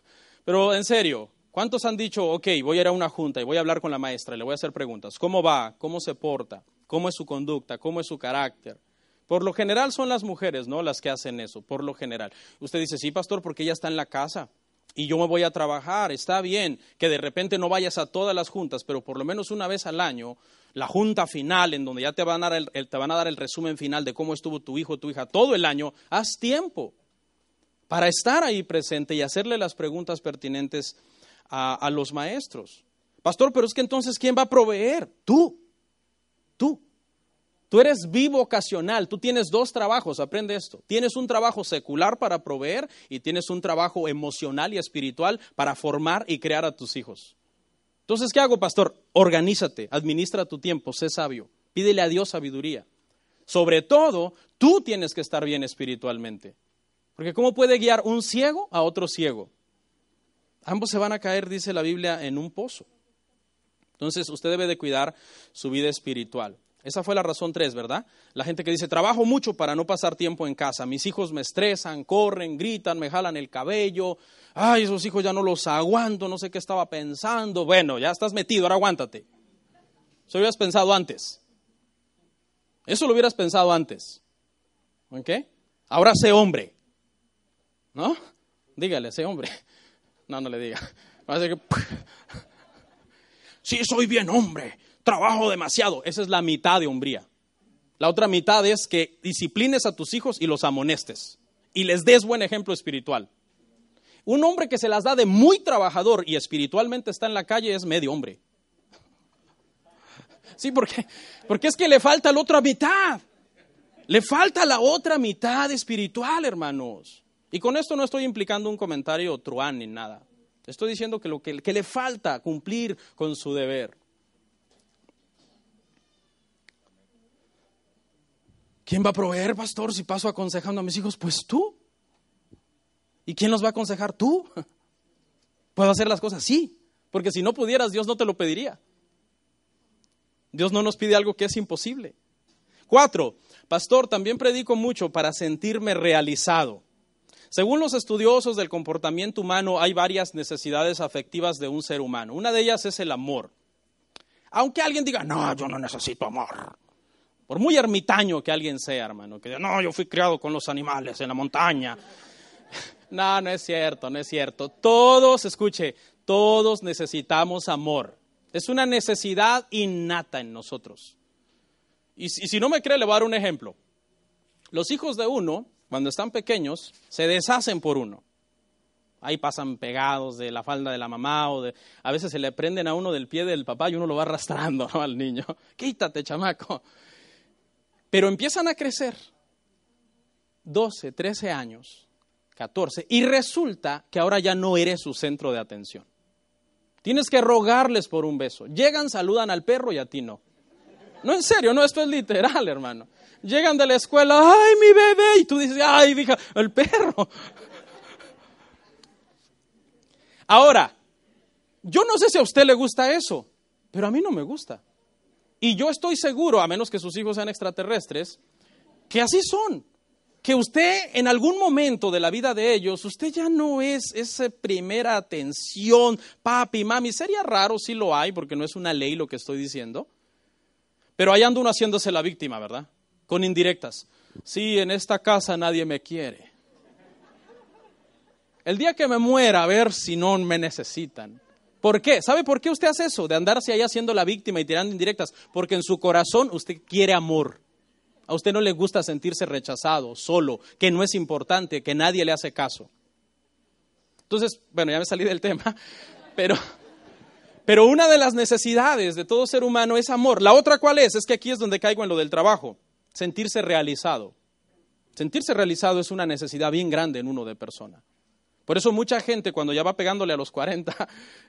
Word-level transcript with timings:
Pero 0.46 0.74
en 0.74 0.84
serio, 0.84 1.30
¿Cuántos 1.54 1.86
han 1.86 1.96
dicho, 1.96 2.26
ok, 2.32 2.48
voy 2.64 2.80
a 2.80 2.82
ir 2.82 2.88
a 2.88 2.92
una 2.92 3.10
junta 3.10 3.40
y 3.40 3.44
voy 3.44 3.58
a 3.58 3.60
hablar 3.60 3.80
con 3.80 3.92
la 3.92 4.00
maestra 4.00 4.34
y 4.34 4.40
le 4.40 4.44
voy 4.44 4.54
a 4.54 4.56
hacer 4.56 4.72
preguntas? 4.72 5.20
¿Cómo 5.20 5.44
va? 5.44 5.76
¿Cómo 5.78 6.00
se 6.00 6.16
porta? 6.16 6.64
¿Cómo 6.88 7.10
es 7.10 7.14
su 7.14 7.28
conducta? 7.28 7.78
¿Cómo 7.78 8.00
es 8.00 8.08
su 8.08 8.18
carácter? 8.18 8.80
Por 9.28 9.44
lo 9.44 9.54
general 9.54 9.92
son 9.92 10.10
las 10.10 10.24
mujeres, 10.24 10.68
¿no? 10.68 10.82
Las 10.82 11.00
que 11.00 11.12
hacen 11.12 11.40
eso, 11.40 11.62
por 11.62 11.84
lo 11.84 11.94
general. 11.94 12.34
Usted 12.60 12.80
dice, 12.80 12.98
sí, 12.98 13.12
pastor, 13.12 13.44
porque 13.44 13.62
ella 13.62 13.74
está 13.74 13.88
en 13.88 13.96
la 13.96 14.08
casa 14.08 14.50
y 14.96 15.06
yo 15.06 15.16
me 15.20 15.28
voy 15.28 15.44
a 15.44 15.52
trabajar. 15.52 16.12
Está 16.12 16.42
bien 16.42 16.80
que 16.98 17.08
de 17.08 17.20
repente 17.20 17.60
no 17.60 17.70
vayas 17.70 18.00
a 18.00 18.08
todas 18.08 18.34
las 18.34 18.50
juntas, 18.50 18.84
pero 18.84 19.02
por 19.02 19.20
lo 19.20 19.24
menos 19.24 19.52
una 19.52 19.68
vez 19.68 19.86
al 19.86 20.02
año, 20.02 20.38
la 20.74 20.88
junta 20.88 21.28
final, 21.28 21.76
en 21.76 21.86
donde 21.86 22.02
ya 22.02 22.14
te 22.14 22.24
van 22.24 22.44
a 22.44 22.50
dar 22.50 22.68
el, 22.74 22.88
te 22.88 22.98
van 22.98 23.12
a 23.12 23.16
dar 23.16 23.28
el 23.28 23.38
resumen 23.38 23.78
final 23.78 24.04
de 24.04 24.16
cómo 24.16 24.34
estuvo 24.34 24.60
tu 24.60 24.80
hijo 24.80 24.94
o 24.94 24.98
tu 24.98 25.12
hija 25.12 25.28
todo 25.28 25.54
el 25.54 25.66
año, 25.66 25.94
haz 26.10 26.40
tiempo 26.40 26.96
para 27.88 28.08
estar 28.08 28.44
ahí 28.44 28.64
presente 28.64 29.14
y 29.14 29.22
hacerle 29.22 29.60
las 29.60 29.76
preguntas 29.76 30.20
pertinentes 30.20 30.96
a, 31.50 31.90
los 31.92 32.14
maestros. 32.14 32.84
Pastor, 33.22 33.54
pero 33.54 33.66
es 33.66 33.74
que 33.74 33.82
entonces, 33.82 34.18
¿quién 34.18 34.36
va 34.38 34.44
a 34.44 34.50
proveer? 34.50 35.10
Tú, 35.24 35.60
tú. 36.58 36.82
Tú 37.70 37.82
eres 37.82 38.08
bivocacional, 38.10 39.08
tú 39.08 39.18
tienes 39.18 39.48
dos 39.50 39.72
trabajos, 39.72 40.20
aprende 40.20 40.56
esto. 40.56 40.84
Tienes 40.86 41.16
un 41.16 41.26
trabajo 41.26 41.64
secular 41.64 42.20
para 42.20 42.44
proveer 42.44 42.88
y 43.10 43.20
tienes 43.20 43.50
un 43.50 43.62
trabajo 43.62 44.08
emocional 44.08 44.74
y 44.74 44.78
espiritual 44.78 45.40
para 45.56 45.74
formar 45.74 46.24
y 46.28 46.38
crear 46.38 46.66
a 46.66 46.76
tus 46.76 46.96
hijos. 46.96 47.36
Entonces, 48.02 48.32
¿qué 48.32 48.40
hago, 48.40 48.60
pastor? 48.60 48.94
Organízate, 49.14 49.88
administra 49.90 50.46
tu 50.46 50.60
tiempo, 50.60 50.94
sé 50.94 51.10
sabio, 51.10 51.50
pídele 51.74 52.02
a 52.02 52.10
Dios 52.10 52.30
sabiduría. 52.30 52.86
Sobre 53.46 53.82
todo, 53.82 54.34
tú 54.58 54.82
tienes 54.82 55.14
que 55.14 55.22
estar 55.22 55.44
bien 55.44 55.64
espiritualmente. 55.64 56.56
Porque 57.16 57.34
¿cómo 57.34 57.54
puede 57.54 57.78
guiar 57.78 58.02
un 58.06 58.22
ciego 58.22 58.68
a 58.72 58.82
otro 58.82 59.08
ciego? 59.08 59.50
Ambos 60.66 60.90
se 60.90 60.98
van 60.98 61.12
a 61.12 61.20
caer, 61.20 61.50
dice 61.50 61.74
la 61.74 61.82
Biblia, 61.82 62.26
en 62.26 62.38
un 62.38 62.52
pozo. 62.52 62.86
Entonces 63.94 64.30
usted 64.30 64.50
debe 64.50 64.68
de 64.68 64.78
cuidar 64.78 65.16
su 65.52 65.70
vida 65.70 65.90
espiritual. 65.90 66.58
Esa 66.84 67.02
fue 67.02 67.16
la 67.16 67.24
razón 67.24 67.54
tres, 67.54 67.74
¿verdad? 67.74 68.06
La 68.34 68.44
gente 68.44 68.64
que 68.64 68.72
dice, 68.72 68.90
trabajo 68.90 69.24
mucho 69.24 69.54
para 69.54 69.74
no 69.74 69.86
pasar 69.86 70.18
tiempo 70.18 70.46
en 70.48 70.54
casa. 70.54 70.86
Mis 70.86 71.06
hijos 71.06 71.32
me 71.32 71.40
estresan, 71.40 72.04
corren, 72.04 72.58
gritan, 72.58 73.00
me 73.00 73.10
jalan 73.10 73.38
el 73.38 73.50
cabello. 73.50 74.18
Ay, 74.54 74.84
esos 74.84 75.06
hijos 75.06 75.24
ya 75.24 75.32
no 75.32 75.42
los 75.42 75.66
aguanto, 75.68 76.28
no 76.28 76.38
sé 76.38 76.52
qué 76.52 76.58
estaba 76.58 76.90
pensando. 76.90 77.64
Bueno, 77.64 78.00
ya 78.00 78.12
estás 78.12 78.34
metido, 78.34 78.66
ahora 78.66 78.76
aguántate. 78.76 79.26
Eso 80.28 80.38
lo 80.38 80.40
hubieras 80.40 80.58
pensado 80.58 80.94
antes. 80.94 81.42
Eso 82.86 83.08
lo 83.08 83.14
hubieras 83.14 83.34
pensado 83.34 83.72
antes. 83.72 84.22
¿Ok? 85.10 85.30
Ahora 85.88 86.12
sé 86.16 86.34
hombre. 86.34 86.74
¿No? 87.94 88.18
Dígale, 88.76 89.14
sé 89.14 89.26
hombre. 89.26 89.50
No, 90.28 90.42
no 90.42 90.50
le 90.50 90.60
diga. 90.60 90.80
Va 91.30 91.36
a 91.36 91.40
que... 91.40 91.58
Sí, 93.62 93.80
soy 93.84 94.08
bien 94.08 94.30
hombre 94.30 94.78
trabajo 95.04 95.50
demasiado. 95.50 96.04
Esa 96.06 96.22
es 96.22 96.30
la 96.30 96.42
mitad 96.42 96.80
de 96.80 96.88
hombría. 96.88 97.28
La 98.00 98.10
otra 98.10 98.28
mitad 98.28 98.66
es 98.66 98.88
que 98.88 99.20
disciplines 99.22 99.86
a 99.86 99.96
tus 99.96 100.14
hijos 100.14 100.42
y 100.42 100.48
los 100.48 100.64
amonestes 100.64 101.40
y 101.74 101.84
les 101.84 102.04
des 102.04 102.26
buen 102.26 102.42
ejemplo 102.42 102.74
espiritual. 102.74 103.30
Un 104.26 104.44
hombre 104.44 104.70
que 104.70 104.78
se 104.78 104.90
las 104.90 105.04
da 105.04 105.16
de 105.16 105.26
muy 105.26 105.60
trabajador 105.60 106.24
y 106.28 106.36
espiritualmente 106.36 107.12
está 107.12 107.26
en 107.26 107.34
la 107.34 107.44
calle 107.44 107.74
es 107.74 107.86
medio 107.86 108.12
hombre. 108.12 108.40
Sí, 110.56 110.72
porque, 110.72 111.06
porque 111.48 111.68
es 111.68 111.76
que 111.76 111.88
le 111.88 112.00
falta 112.00 112.32
la 112.32 112.40
otra 112.40 112.62
mitad. 112.62 113.20
Le 114.08 114.22
falta 114.22 114.66
la 114.66 114.80
otra 114.80 115.18
mitad 115.18 115.72
espiritual, 115.72 116.46
hermanos. 116.46 117.23
Y 117.54 117.60
con 117.60 117.78
esto 117.78 117.96
no 117.96 118.04
estoy 118.04 118.24
implicando 118.24 118.68
un 118.68 118.78
comentario 118.78 119.38
truán 119.38 119.78
ni 119.78 119.86
nada. 119.86 120.26
Estoy 120.66 120.90
diciendo 120.90 121.20
que 121.20 121.30
lo 121.30 121.40
que, 121.40 121.54
le 121.54 121.84
falta 121.84 122.40
cumplir 122.40 122.98
con 123.14 123.36
su 123.36 123.54
deber. 123.54 123.96
¿Quién 128.84 129.06
va 129.06 129.12
a 129.12 129.14
proveer, 129.14 129.56
pastor, 129.56 129.94
si 129.94 130.02
paso 130.02 130.28
aconsejando 130.28 130.82
a 130.82 130.84
mis 130.84 130.98
hijos? 130.98 131.16
Pues 131.16 131.46
tú. 131.46 131.78
¿Y 133.24 133.36
quién 133.36 133.52
los 133.52 133.62
va 133.62 133.68
a 133.68 133.70
aconsejar? 133.70 134.14
Tú. 134.14 134.50
¿Puedo 135.76 135.92
hacer 135.92 136.08
las 136.08 136.22
cosas? 136.22 136.44
Sí, 136.44 136.80
porque 137.12 137.32
si 137.32 137.44
no 137.44 137.54
pudieras, 137.54 137.92
Dios 137.92 138.08
no 138.08 138.16
te 138.16 138.26
lo 138.26 138.36
pediría. 138.36 138.80
Dios 140.52 140.72
no 140.72 140.82
nos 140.82 140.98
pide 140.98 141.16
algo 141.16 141.36
que 141.36 141.46
es 141.46 141.56
imposible. 141.56 142.16
Cuatro, 142.88 143.36
pastor, 143.68 144.08
también 144.08 144.40
predico 144.40 144.76
mucho 144.76 145.12
para 145.12 145.32
sentirme 145.34 145.94
realizado. 145.94 146.82
Según 147.54 147.80
los 147.80 147.94
estudiosos 147.94 148.56
del 148.56 148.68
comportamiento 148.68 149.42
humano, 149.42 149.80
hay 149.80 149.94
varias 149.94 150.34
necesidades 150.34 151.00
afectivas 151.00 151.60
de 151.60 151.68
un 151.68 151.84
ser 151.84 152.02
humano. 152.02 152.34
Una 152.34 152.52
de 152.52 152.62
ellas 152.62 152.84
es 152.88 153.00
el 153.00 153.12
amor. 153.12 153.52
Aunque 154.50 154.82
alguien 154.82 155.06
diga, 155.06 155.24
no, 155.24 155.56
yo 155.56 155.68
no 155.68 155.78
necesito 155.78 156.26
amor. 156.26 156.76
Por 157.46 157.60
muy 157.60 157.78
ermitaño 157.78 158.42
que 158.42 158.52
alguien 158.52 158.80
sea, 158.80 159.06
hermano, 159.06 159.40
que 159.40 159.50
diga, 159.50 159.60
no, 159.60 159.80
yo 159.84 159.92
fui 159.92 160.08
criado 160.08 160.40
con 160.40 160.52
los 160.52 160.68
animales 160.68 161.22
en 161.22 161.28
la 161.28 161.36
montaña. 161.36 161.96
No, 163.12 163.40
no 163.42 163.52
es 163.52 163.62
cierto, 163.62 164.10
no 164.10 164.18
es 164.18 164.28
cierto. 164.28 164.70
Todos, 164.70 165.46
escuche, 165.46 165.94
todos 166.26 166.82
necesitamos 166.82 167.70
amor. 167.70 168.18
Es 168.52 168.68
una 168.68 168.88
necesidad 168.88 169.68
innata 169.70 170.40
en 170.40 170.54
nosotros. 170.54 171.20
Y, 172.16 172.30
si 172.30 172.60
no 172.60 172.70
me 172.70 172.82
cree, 172.82 172.98
le 172.98 173.06
voy 173.06 173.12
a 173.12 173.18
dar 173.18 173.24
un 173.24 173.36
ejemplo. 173.36 173.76
Los 174.72 174.90
hijos 174.90 175.18
de 175.18 175.28
uno, 175.28 175.68
cuando 175.94 176.10
están 176.10 176.32
pequeños, 176.32 176.92
se 177.08 177.28
deshacen 177.28 177.80
por 177.80 178.00
uno. 178.00 178.24
Ahí 179.22 179.38
pasan 179.38 179.78
pegados 179.78 180.40
de 180.40 180.50
la 180.50 180.64
falda 180.64 180.92
de 180.92 180.98
la 180.98 181.08
mamá 181.08 181.52
o 181.52 181.62
de, 181.62 181.76
a 182.02 182.12
veces 182.12 182.32
se 182.32 182.40
le 182.40 182.52
prenden 182.52 182.88
a 182.88 182.96
uno 182.96 183.12
del 183.12 183.28
pie 183.28 183.46
del 183.46 183.64
papá 183.64 183.92
y 183.92 183.96
uno 183.96 184.08
lo 184.08 184.16
va 184.16 184.24
arrastrando 184.24 184.90
al 185.00 185.16
niño. 185.16 185.46
Quítate, 185.76 186.24
chamaco. 186.24 186.82
Pero 188.10 188.28
empiezan 188.28 188.68
a 188.68 188.74
crecer 188.74 189.16
12, 190.64 191.12
13 191.12 191.52
años, 191.52 192.08
14, 192.56 193.06
y 193.08 193.24
resulta 193.24 194.04
que 194.10 194.18
ahora 194.18 194.40
ya 194.40 194.56
no 194.56 194.78
eres 194.78 195.00
su 195.00 195.14
centro 195.14 195.52
de 195.52 195.60
atención. 195.60 196.06
Tienes 197.04 197.30
que 197.30 197.40
rogarles 197.40 198.08
por 198.08 198.26
un 198.26 198.40
beso. 198.40 198.66
Llegan, 198.66 199.12
saludan 199.12 199.52
al 199.52 199.64
perro 199.64 199.92
y 199.92 200.00
a 200.00 200.08
ti 200.08 200.24
no. 200.24 200.42
No, 201.22 201.34
en 201.34 201.44
serio, 201.44 201.72
no, 201.72 201.84
esto 201.84 202.02
es 202.02 202.08
literal, 202.08 202.68
hermano. 202.68 203.08
Llegan 203.44 203.78
de 203.78 203.86
la 203.86 203.96
escuela, 203.96 204.40
ay, 204.42 204.74
mi 204.80 204.94
bebé, 204.94 205.40
y 205.42 205.46
tú 205.46 205.60
dices, 205.60 205.78
ay, 205.84 206.18
hija, 206.18 206.38
el 206.56 206.72
perro. 206.72 207.30
Ahora, 210.48 210.96
yo 211.82 212.04
no 212.06 212.18
sé 212.18 212.30
si 212.30 212.38
a 212.38 212.42
usted 212.42 212.64
le 212.64 212.74
gusta 212.74 213.14
eso, 213.14 213.46
pero 213.92 214.08
a 214.08 214.12
mí 214.12 214.22
no 214.22 214.32
me 214.32 214.42
gusta. 214.42 214.82
Y 215.60 215.76
yo 215.76 215.90
estoy 215.90 216.16
seguro, 216.16 216.62
a 216.62 216.68
menos 216.68 216.90
que 216.90 217.00
sus 217.00 217.18
hijos 217.18 217.36
sean 217.36 217.50
extraterrestres, 217.50 218.40
que 219.10 219.22
así 219.22 219.42
son. 219.44 219.86
Que 220.42 220.56
usted 220.56 221.10
en 221.14 221.28
algún 221.28 221.58
momento 221.58 222.12
de 222.12 222.20
la 222.20 222.30
vida 222.30 222.54
de 222.54 222.74
ellos, 222.74 223.04
usted 223.06 223.32
ya 223.32 223.48
no 223.48 223.82
es 223.82 224.14
esa 224.14 224.50
primera 224.50 225.16
atención, 225.16 226.20
papi, 226.42 226.84
mami. 226.84 227.14
Sería 227.14 227.44
raro 227.44 227.80
si 227.80 227.94
lo 227.94 228.14
hay, 228.14 228.32
porque 228.34 228.56
no 228.56 228.66
es 228.66 228.76
una 228.76 228.94
ley 228.94 229.16
lo 229.16 229.28
que 229.28 229.38
estoy 229.38 229.58
diciendo. 229.58 230.08
Pero 231.16 231.32
ahí 231.32 231.44
anda 231.44 231.62
uno 231.62 231.70
haciéndose 231.70 232.12
la 232.12 232.22
víctima, 232.22 232.60
¿verdad? 232.60 232.90
Con 233.26 233.44
indirectas. 233.44 234.08
Sí, 234.44 234.80
en 234.80 234.92
esta 234.92 235.20
casa 235.20 235.58
nadie 235.58 235.86
me 235.86 236.02
quiere. 236.02 236.52
El 238.66 238.78
día 238.78 238.94
que 238.94 239.08
me 239.08 239.18
muera, 239.18 239.64
a 239.64 239.68
ver 239.68 239.92
si 239.92 240.16
no 240.16 240.38
me 240.38 240.58
necesitan. 240.58 241.42
¿Por 241.82 242.02
qué? 242.02 242.22
¿Sabe 242.22 242.46
por 242.46 242.62
qué 242.62 242.70
usted 242.70 242.88
hace 242.88 243.06
eso? 243.06 243.28
De 243.28 243.36
andarse 243.36 243.74
ahí 243.74 243.82
haciendo 243.82 244.14
la 244.14 244.24
víctima 244.24 244.62
y 244.62 244.66
tirando 244.66 244.94
indirectas. 244.94 245.34
Porque 245.52 245.76
en 245.76 245.84
su 245.84 246.00
corazón 246.00 246.50
usted 246.54 246.82
quiere 246.88 247.14
amor. 247.14 247.60
A 248.26 248.34
usted 248.34 248.54
no 248.54 248.62
le 248.62 248.72
gusta 248.72 249.04
sentirse 249.04 249.46
rechazado, 249.46 250.16
solo, 250.16 250.62
que 250.80 250.92
no 250.92 251.04
es 251.04 251.14
importante, 251.14 251.84
que 251.84 251.94
nadie 251.94 252.24
le 252.24 252.32
hace 252.32 252.54
caso. 252.54 252.90
Entonces, 254.22 254.62
bueno, 254.72 254.94
ya 254.94 255.00
me 255.00 255.06
salí 255.06 255.26
del 255.26 255.42
tema, 255.42 255.76
pero, 256.36 256.56
pero 257.66 257.86
una 257.86 258.08
de 258.08 258.18
las 258.18 258.34
necesidades 258.34 259.16
de 259.16 259.26
todo 259.26 259.46
ser 259.46 259.64
humano 259.64 259.98
es 259.98 260.10
amor. 260.10 260.42
La 260.42 260.54
otra 260.54 260.78
cuál 260.78 261.00
es? 261.00 261.16
Es 261.16 261.26
que 261.26 261.34
aquí 261.34 261.52
es 261.52 261.60
donde 261.60 261.82
caigo 261.82 262.02
en 262.02 262.10
lo 262.10 262.18
del 262.18 262.30
trabajo, 262.30 262.78
sentirse 263.14 263.62
realizado. 263.62 264.36
Sentirse 265.16 265.54
realizado 265.54 266.00
es 266.00 266.12
una 266.12 266.26
necesidad 266.26 266.72
bien 266.72 266.90
grande 266.90 267.20
en 267.20 267.28
uno 267.28 267.46
de 267.46 267.56
persona. 267.56 268.04
Por 268.66 268.78
eso 268.78 268.92
mucha 268.92 269.20
gente 269.20 269.52
cuando 269.52 269.74
ya 269.74 269.84
va 269.84 269.96
pegándole 269.96 270.34
a 270.34 270.38
los 270.38 270.52
40 270.52 271.08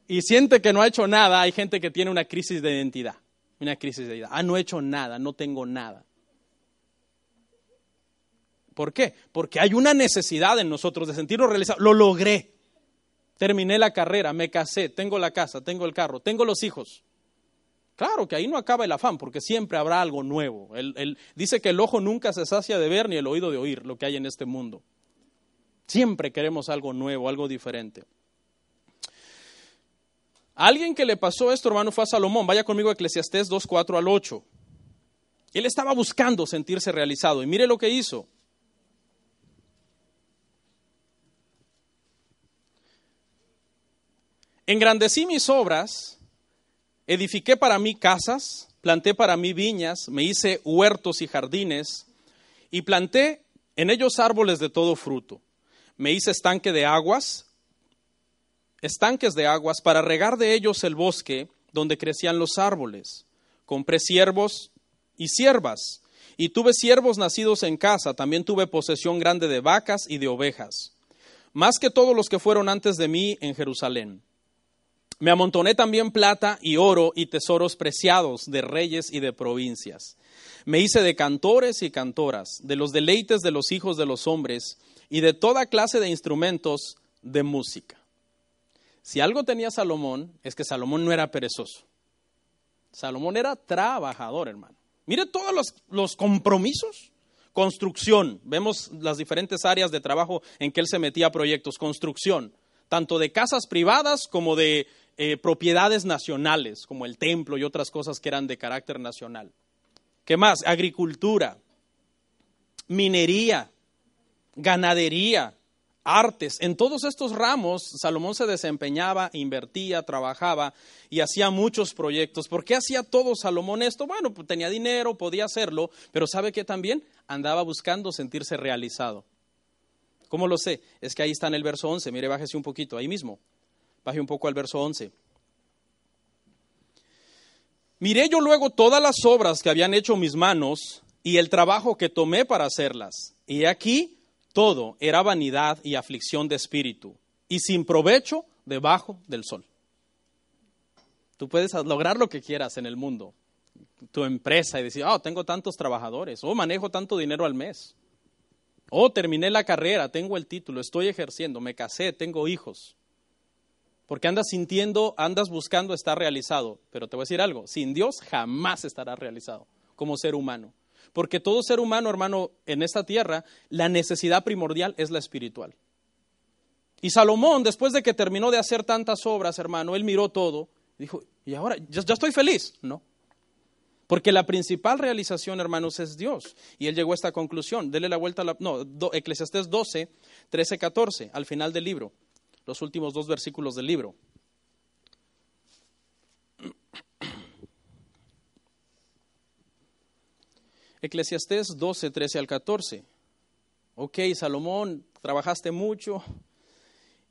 y 0.08 0.22
siente 0.22 0.60
que 0.60 0.72
no 0.72 0.82
ha 0.82 0.86
hecho 0.86 1.06
nada, 1.06 1.40
hay 1.40 1.52
gente 1.52 1.80
que 1.80 1.90
tiene 1.90 2.10
una 2.10 2.24
crisis 2.24 2.60
de 2.60 2.74
identidad. 2.74 3.14
Una 3.60 3.76
crisis 3.76 4.06
de 4.06 4.16
identidad. 4.16 4.30
Ah, 4.32 4.42
no 4.42 4.56
he 4.56 4.60
hecho 4.60 4.82
nada, 4.82 5.18
no 5.18 5.32
tengo 5.32 5.64
nada. 5.64 6.04
¿Por 8.74 8.92
qué? 8.92 9.14
Porque 9.32 9.60
hay 9.60 9.72
una 9.72 9.94
necesidad 9.94 10.58
en 10.58 10.68
nosotros 10.68 11.06
de 11.08 11.14
sentirnos 11.14 11.48
realizados. 11.48 11.80
Lo 11.80 11.94
logré. 11.94 12.52
Terminé 13.38 13.78
la 13.78 13.92
carrera, 13.92 14.32
me 14.32 14.50
casé, 14.50 14.88
tengo 14.88 15.18
la 15.18 15.30
casa, 15.32 15.60
tengo 15.60 15.86
el 15.86 15.94
carro, 15.94 16.20
tengo 16.20 16.44
los 16.44 16.62
hijos. 16.62 17.04
Claro 17.96 18.26
que 18.26 18.36
ahí 18.36 18.48
no 18.48 18.56
acaba 18.56 18.84
el 18.84 18.92
afán, 18.92 19.18
porque 19.18 19.40
siempre 19.40 19.78
habrá 19.78 20.00
algo 20.02 20.22
nuevo. 20.22 20.74
él 20.74 21.18
dice 21.34 21.60
que 21.60 21.70
el 21.70 21.80
ojo 21.80 22.00
nunca 22.00 22.32
se 22.32 22.44
sacia 22.44 22.78
de 22.78 22.88
ver 22.88 23.08
ni 23.08 23.16
el 23.16 23.26
oído 23.26 23.50
de 23.50 23.58
oír 23.58 23.86
lo 23.86 23.96
que 23.96 24.06
hay 24.06 24.16
en 24.16 24.26
este 24.26 24.44
mundo. 24.44 24.82
Siempre 25.86 26.32
queremos 26.32 26.68
algo 26.68 26.92
nuevo, 26.92 27.28
algo 27.28 27.48
diferente. 27.48 28.04
alguien 30.54 30.94
que 30.94 31.04
le 31.04 31.16
pasó 31.16 31.52
esto, 31.52 31.68
hermano, 31.68 31.92
fue 31.92 32.04
a 32.04 32.06
Salomón. 32.06 32.46
Vaya 32.46 32.64
conmigo 32.64 32.88
a 32.88 32.92
Eclesiastés 32.92 33.48
2, 33.48 33.66
4 33.66 33.98
al 33.98 34.08
8. 34.08 34.44
Él 35.52 35.66
estaba 35.66 35.92
buscando 35.92 36.46
sentirse 36.46 36.90
realizado 36.90 37.42
y 37.42 37.46
mire 37.46 37.66
lo 37.66 37.78
que 37.78 37.88
hizo. 37.88 38.26
Engrandecí 44.66 45.26
mis 45.26 45.48
obras, 45.50 46.13
edifiqué 47.06 47.56
para 47.56 47.78
mí 47.78 47.94
casas, 47.94 48.68
planté 48.80 49.14
para 49.14 49.36
mí 49.36 49.52
viñas, 49.52 50.08
me 50.08 50.22
hice 50.22 50.60
huertos 50.64 51.22
y 51.22 51.26
jardines 51.26 52.06
y 52.70 52.82
planté 52.82 53.42
en 53.76 53.90
ellos 53.90 54.18
árboles 54.18 54.58
de 54.58 54.68
todo 54.68 54.96
fruto 54.96 55.40
me 55.96 56.12
hice 56.12 56.30
estanque 56.30 56.72
de 56.72 56.84
aguas, 56.84 57.46
estanques 58.80 59.34
de 59.34 59.46
aguas 59.46 59.80
para 59.82 60.02
regar 60.02 60.36
de 60.36 60.54
ellos 60.54 60.84
el 60.84 60.94
bosque 60.94 61.48
donde 61.72 61.98
crecían 61.98 62.38
los 62.38 62.58
árboles. 62.58 63.26
Compré 63.64 63.98
siervos 63.98 64.70
y 65.16 65.28
siervas, 65.28 66.02
y 66.36 66.48
tuve 66.48 66.72
siervos 66.74 67.16
nacidos 67.16 67.62
en 67.62 67.76
casa, 67.76 68.14
también 68.14 68.44
tuve 68.44 68.66
posesión 68.66 69.18
grande 69.18 69.46
de 69.46 69.60
vacas 69.60 70.06
y 70.08 70.18
de 70.18 70.26
ovejas, 70.26 70.92
más 71.52 71.78
que 71.78 71.90
todos 71.90 72.14
los 72.16 72.28
que 72.28 72.40
fueron 72.40 72.68
antes 72.68 72.96
de 72.96 73.08
mí 73.08 73.38
en 73.40 73.54
Jerusalén. 73.54 74.22
Me 75.18 75.30
amontoné 75.30 75.74
también 75.74 76.10
plata 76.10 76.58
y 76.60 76.76
oro 76.76 77.12
y 77.14 77.26
tesoros 77.26 77.76
preciados 77.76 78.42
de 78.46 78.62
reyes 78.62 79.12
y 79.12 79.20
de 79.20 79.32
provincias. 79.32 80.16
Me 80.64 80.80
hice 80.80 81.02
de 81.02 81.14
cantores 81.14 81.82
y 81.82 81.90
cantoras, 81.90 82.48
de 82.62 82.76
los 82.76 82.90
deleites 82.90 83.40
de 83.40 83.50
los 83.50 83.70
hijos 83.70 83.96
de 83.96 84.06
los 84.06 84.26
hombres, 84.26 84.78
y 85.08 85.20
de 85.20 85.32
toda 85.32 85.66
clase 85.66 86.00
de 86.00 86.08
instrumentos 86.08 86.96
de 87.22 87.42
música. 87.42 87.98
Si 89.02 89.20
algo 89.20 89.44
tenía 89.44 89.70
Salomón, 89.70 90.32
es 90.42 90.54
que 90.54 90.64
Salomón 90.64 91.04
no 91.04 91.12
era 91.12 91.30
perezoso. 91.30 91.84
Salomón 92.90 93.36
era 93.36 93.54
trabajador, 93.54 94.48
hermano. 94.48 94.74
Mire 95.06 95.26
todos 95.26 95.54
los, 95.54 95.74
los 95.90 96.16
compromisos. 96.16 97.12
Construcción, 97.52 98.40
vemos 98.42 98.90
las 98.92 99.18
diferentes 99.18 99.64
áreas 99.64 99.90
de 99.90 100.00
trabajo 100.00 100.42
en 100.58 100.72
que 100.72 100.80
él 100.80 100.88
se 100.88 100.98
metía 100.98 101.26
a 101.26 101.32
proyectos. 101.32 101.76
Construcción, 101.78 102.52
tanto 102.88 103.18
de 103.18 103.30
casas 103.30 103.66
privadas 103.68 104.26
como 104.28 104.56
de 104.56 104.86
eh, 105.16 105.36
propiedades 105.36 106.04
nacionales, 106.04 106.86
como 106.86 107.06
el 107.06 107.18
templo 107.18 107.56
y 107.56 107.64
otras 107.64 107.90
cosas 107.90 108.20
que 108.20 108.28
eran 108.28 108.46
de 108.46 108.58
carácter 108.58 108.98
nacional. 108.98 109.52
¿Qué 110.24 110.36
más? 110.36 110.60
Agricultura, 110.66 111.58
minería, 112.88 113.70
ganadería, 114.56 115.54
artes. 116.04 116.58
En 116.60 116.76
todos 116.76 117.04
estos 117.04 117.32
ramos 117.32 117.82
Salomón 118.00 118.34
se 118.34 118.46
desempeñaba, 118.46 119.30
invertía, 119.32 120.02
trabajaba 120.02 120.74
y 121.10 121.20
hacía 121.20 121.50
muchos 121.50 121.94
proyectos. 121.94 122.48
¿Por 122.48 122.64
qué 122.64 122.76
hacía 122.76 123.02
todo 123.02 123.34
Salomón 123.34 123.82
esto? 123.82 124.06
Bueno, 124.06 124.32
pues 124.32 124.46
tenía 124.46 124.68
dinero, 124.68 125.16
podía 125.16 125.46
hacerlo, 125.46 125.90
pero 126.12 126.26
¿sabe 126.26 126.52
que 126.52 126.64
también? 126.64 127.02
Andaba 127.26 127.62
buscando 127.62 128.12
sentirse 128.12 128.56
realizado. 128.56 129.24
¿Cómo 130.28 130.48
lo 130.48 130.58
sé? 130.58 130.82
Es 131.00 131.14
que 131.14 131.22
ahí 131.22 131.30
está 131.30 131.46
en 131.46 131.54
el 131.54 131.62
verso 131.62 131.88
11. 131.88 132.10
Mire, 132.12 132.28
bájese 132.28 132.56
un 132.56 132.62
poquito, 132.62 132.96
ahí 132.96 133.08
mismo. 133.08 133.38
Baje 134.04 134.20
un 134.20 134.26
poco 134.26 134.48
al 134.48 134.54
verso 134.54 134.80
11. 134.80 135.10
Miré 138.00 138.28
yo 138.28 138.40
luego 138.40 138.70
todas 138.70 139.02
las 139.02 139.24
obras 139.24 139.62
que 139.62 139.70
habían 139.70 139.94
hecho 139.94 140.16
mis 140.16 140.34
manos 140.34 141.02
y 141.22 141.38
el 141.38 141.48
trabajo 141.48 141.96
que 141.96 142.10
tomé 142.10 142.44
para 142.44 142.66
hacerlas. 142.66 143.34
Y 143.46 143.64
aquí 143.64 144.18
todo 144.52 144.96
era 145.00 145.22
vanidad 145.22 145.78
y 145.82 145.96
aflicción 145.96 146.46
de 146.46 146.56
espíritu, 146.56 147.16
y 147.48 147.58
sin 147.58 147.84
provecho 147.84 148.44
debajo 148.64 149.18
del 149.26 149.42
sol. 149.44 149.64
Tú 151.36 151.48
puedes 151.48 151.74
lograr 151.74 152.16
lo 152.18 152.28
que 152.28 152.40
quieras 152.40 152.76
en 152.76 152.86
el 152.86 152.96
mundo, 152.96 153.34
tu 154.12 154.24
empresa, 154.24 154.78
y 154.78 154.84
decir, 154.84 155.04
oh, 155.04 155.18
tengo 155.18 155.44
tantos 155.44 155.76
trabajadores, 155.76 156.40
oh, 156.44 156.54
manejo 156.54 156.90
tanto 156.90 157.16
dinero 157.18 157.44
al 157.44 157.54
mes, 157.54 157.96
oh, 158.90 159.10
terminé 159.10 159.50
la 159.50 159.64
carrera, 159.64 160.10
tengo 160.10 160.36
el 160.36 160.46
título, 160.46 160.80
estoy 160.80 161.08
ejerciendo, 161.08 161.60
me 161.60 161.74
casé, 161.74 162.12
tengo 162.12 162.46
hijos. 162.46 162.96
Porque 164.06 164.28
andas 164.28 164.48
sintiendo, 164.50 165.14
andas 165.16 165.48
buscando 165.48 165.94
estar 165.94 166.18
realizado. 166.18 166.78
Pero 166.90 167.08
te 167.08 167.16
voy 167.16 167.22
a 167.22 167.24
decir 167.24 167.40
algo, 167.40 167.66
sin 167.66 167.94
Dios 167.94 168.20
jamás 168.28 168.84
estarás 168.84 169.18
realizado 169.18 169.66
como 169.96 170.16
ser 170.16 170.34
humano. 170.34 170.72
Porque 171.12 171.40
todo 171.40 171.62
ser 171.62 171.80
humano, 171.80 172.10
hermano, 172.10 172.50
en 172.66 172.82
esta 172.82 173.04
tierra, 173.04 173.44
la 173.68 173.88
necesidad 173.88 174.44
primordial 174.44 174.94
es 174.98 175.10
la 175.10 175.18
espiritual. 175.18 175.74
Y 177.00 177.10
Salomón, 177.10 177.62
después 177.62 177.92
de 177.92 178.02
que 178.02 178.14
terminó 178.14 178.50
de 178.50 178.58
hacer 178.58 178.82
tantas 178.82 179.26
obras, 179.26 179.58
hermano, 179.58 179.94
él 179.94 180.04
miró 180.04 180.30
todo 180.30 180.68
y 180.98 181.04
dijo, 181.04 181.22
¿y 181.44 181.54
ahora 181.54 181.76
ya, 181.88 182.00
estoy 182.00 182.32
feliz? 182.32 182.74
No. 182.82 183.02
Porque 184.06 184.32
la 184.32 184.44
principal 184.44 184.98
realización, 184.98 185.60
hermanos, 185.60 186.00
es 186.00 186.16
Dios. 186.16 186.56
Y 186.78 186.88
él 186.88 186.94
llegó 186.94 187.12
a 187.12 187.14
esta 187.14 187.32
conclusión. 187.32 187.90
Dele 187.90 188.08
la 188.08 188.16
vuelta 188.16 188.42
a 188.42 188.44
la... 188.44 188.56
No, 188.58 188.84
Eclesiastés 189.12 189.70
12, 189.70 190.08
13, 190.50 190.78
14, 190.78 191.30
al 191.32 191.46
final 191.46 191.72
del 191.72 191.84
libro. 191.84 192.12
Los 192.66 192.80
últimos 192.82 193.12
dos 193.12 193.26
versículos 193.26 193.74
del 193.74 193.86
libro. 193.86 194.14
Eclesiastés 201.02 201.76
12, 201.76 202.10
13 202.10 202.38
al 202.38 202.46
14. 202.46 203.04
Ok, 203.96 204.18
Salomón, 204.34 205.04
trabajaste 205.20 205.70
mucho. 205.70 206.24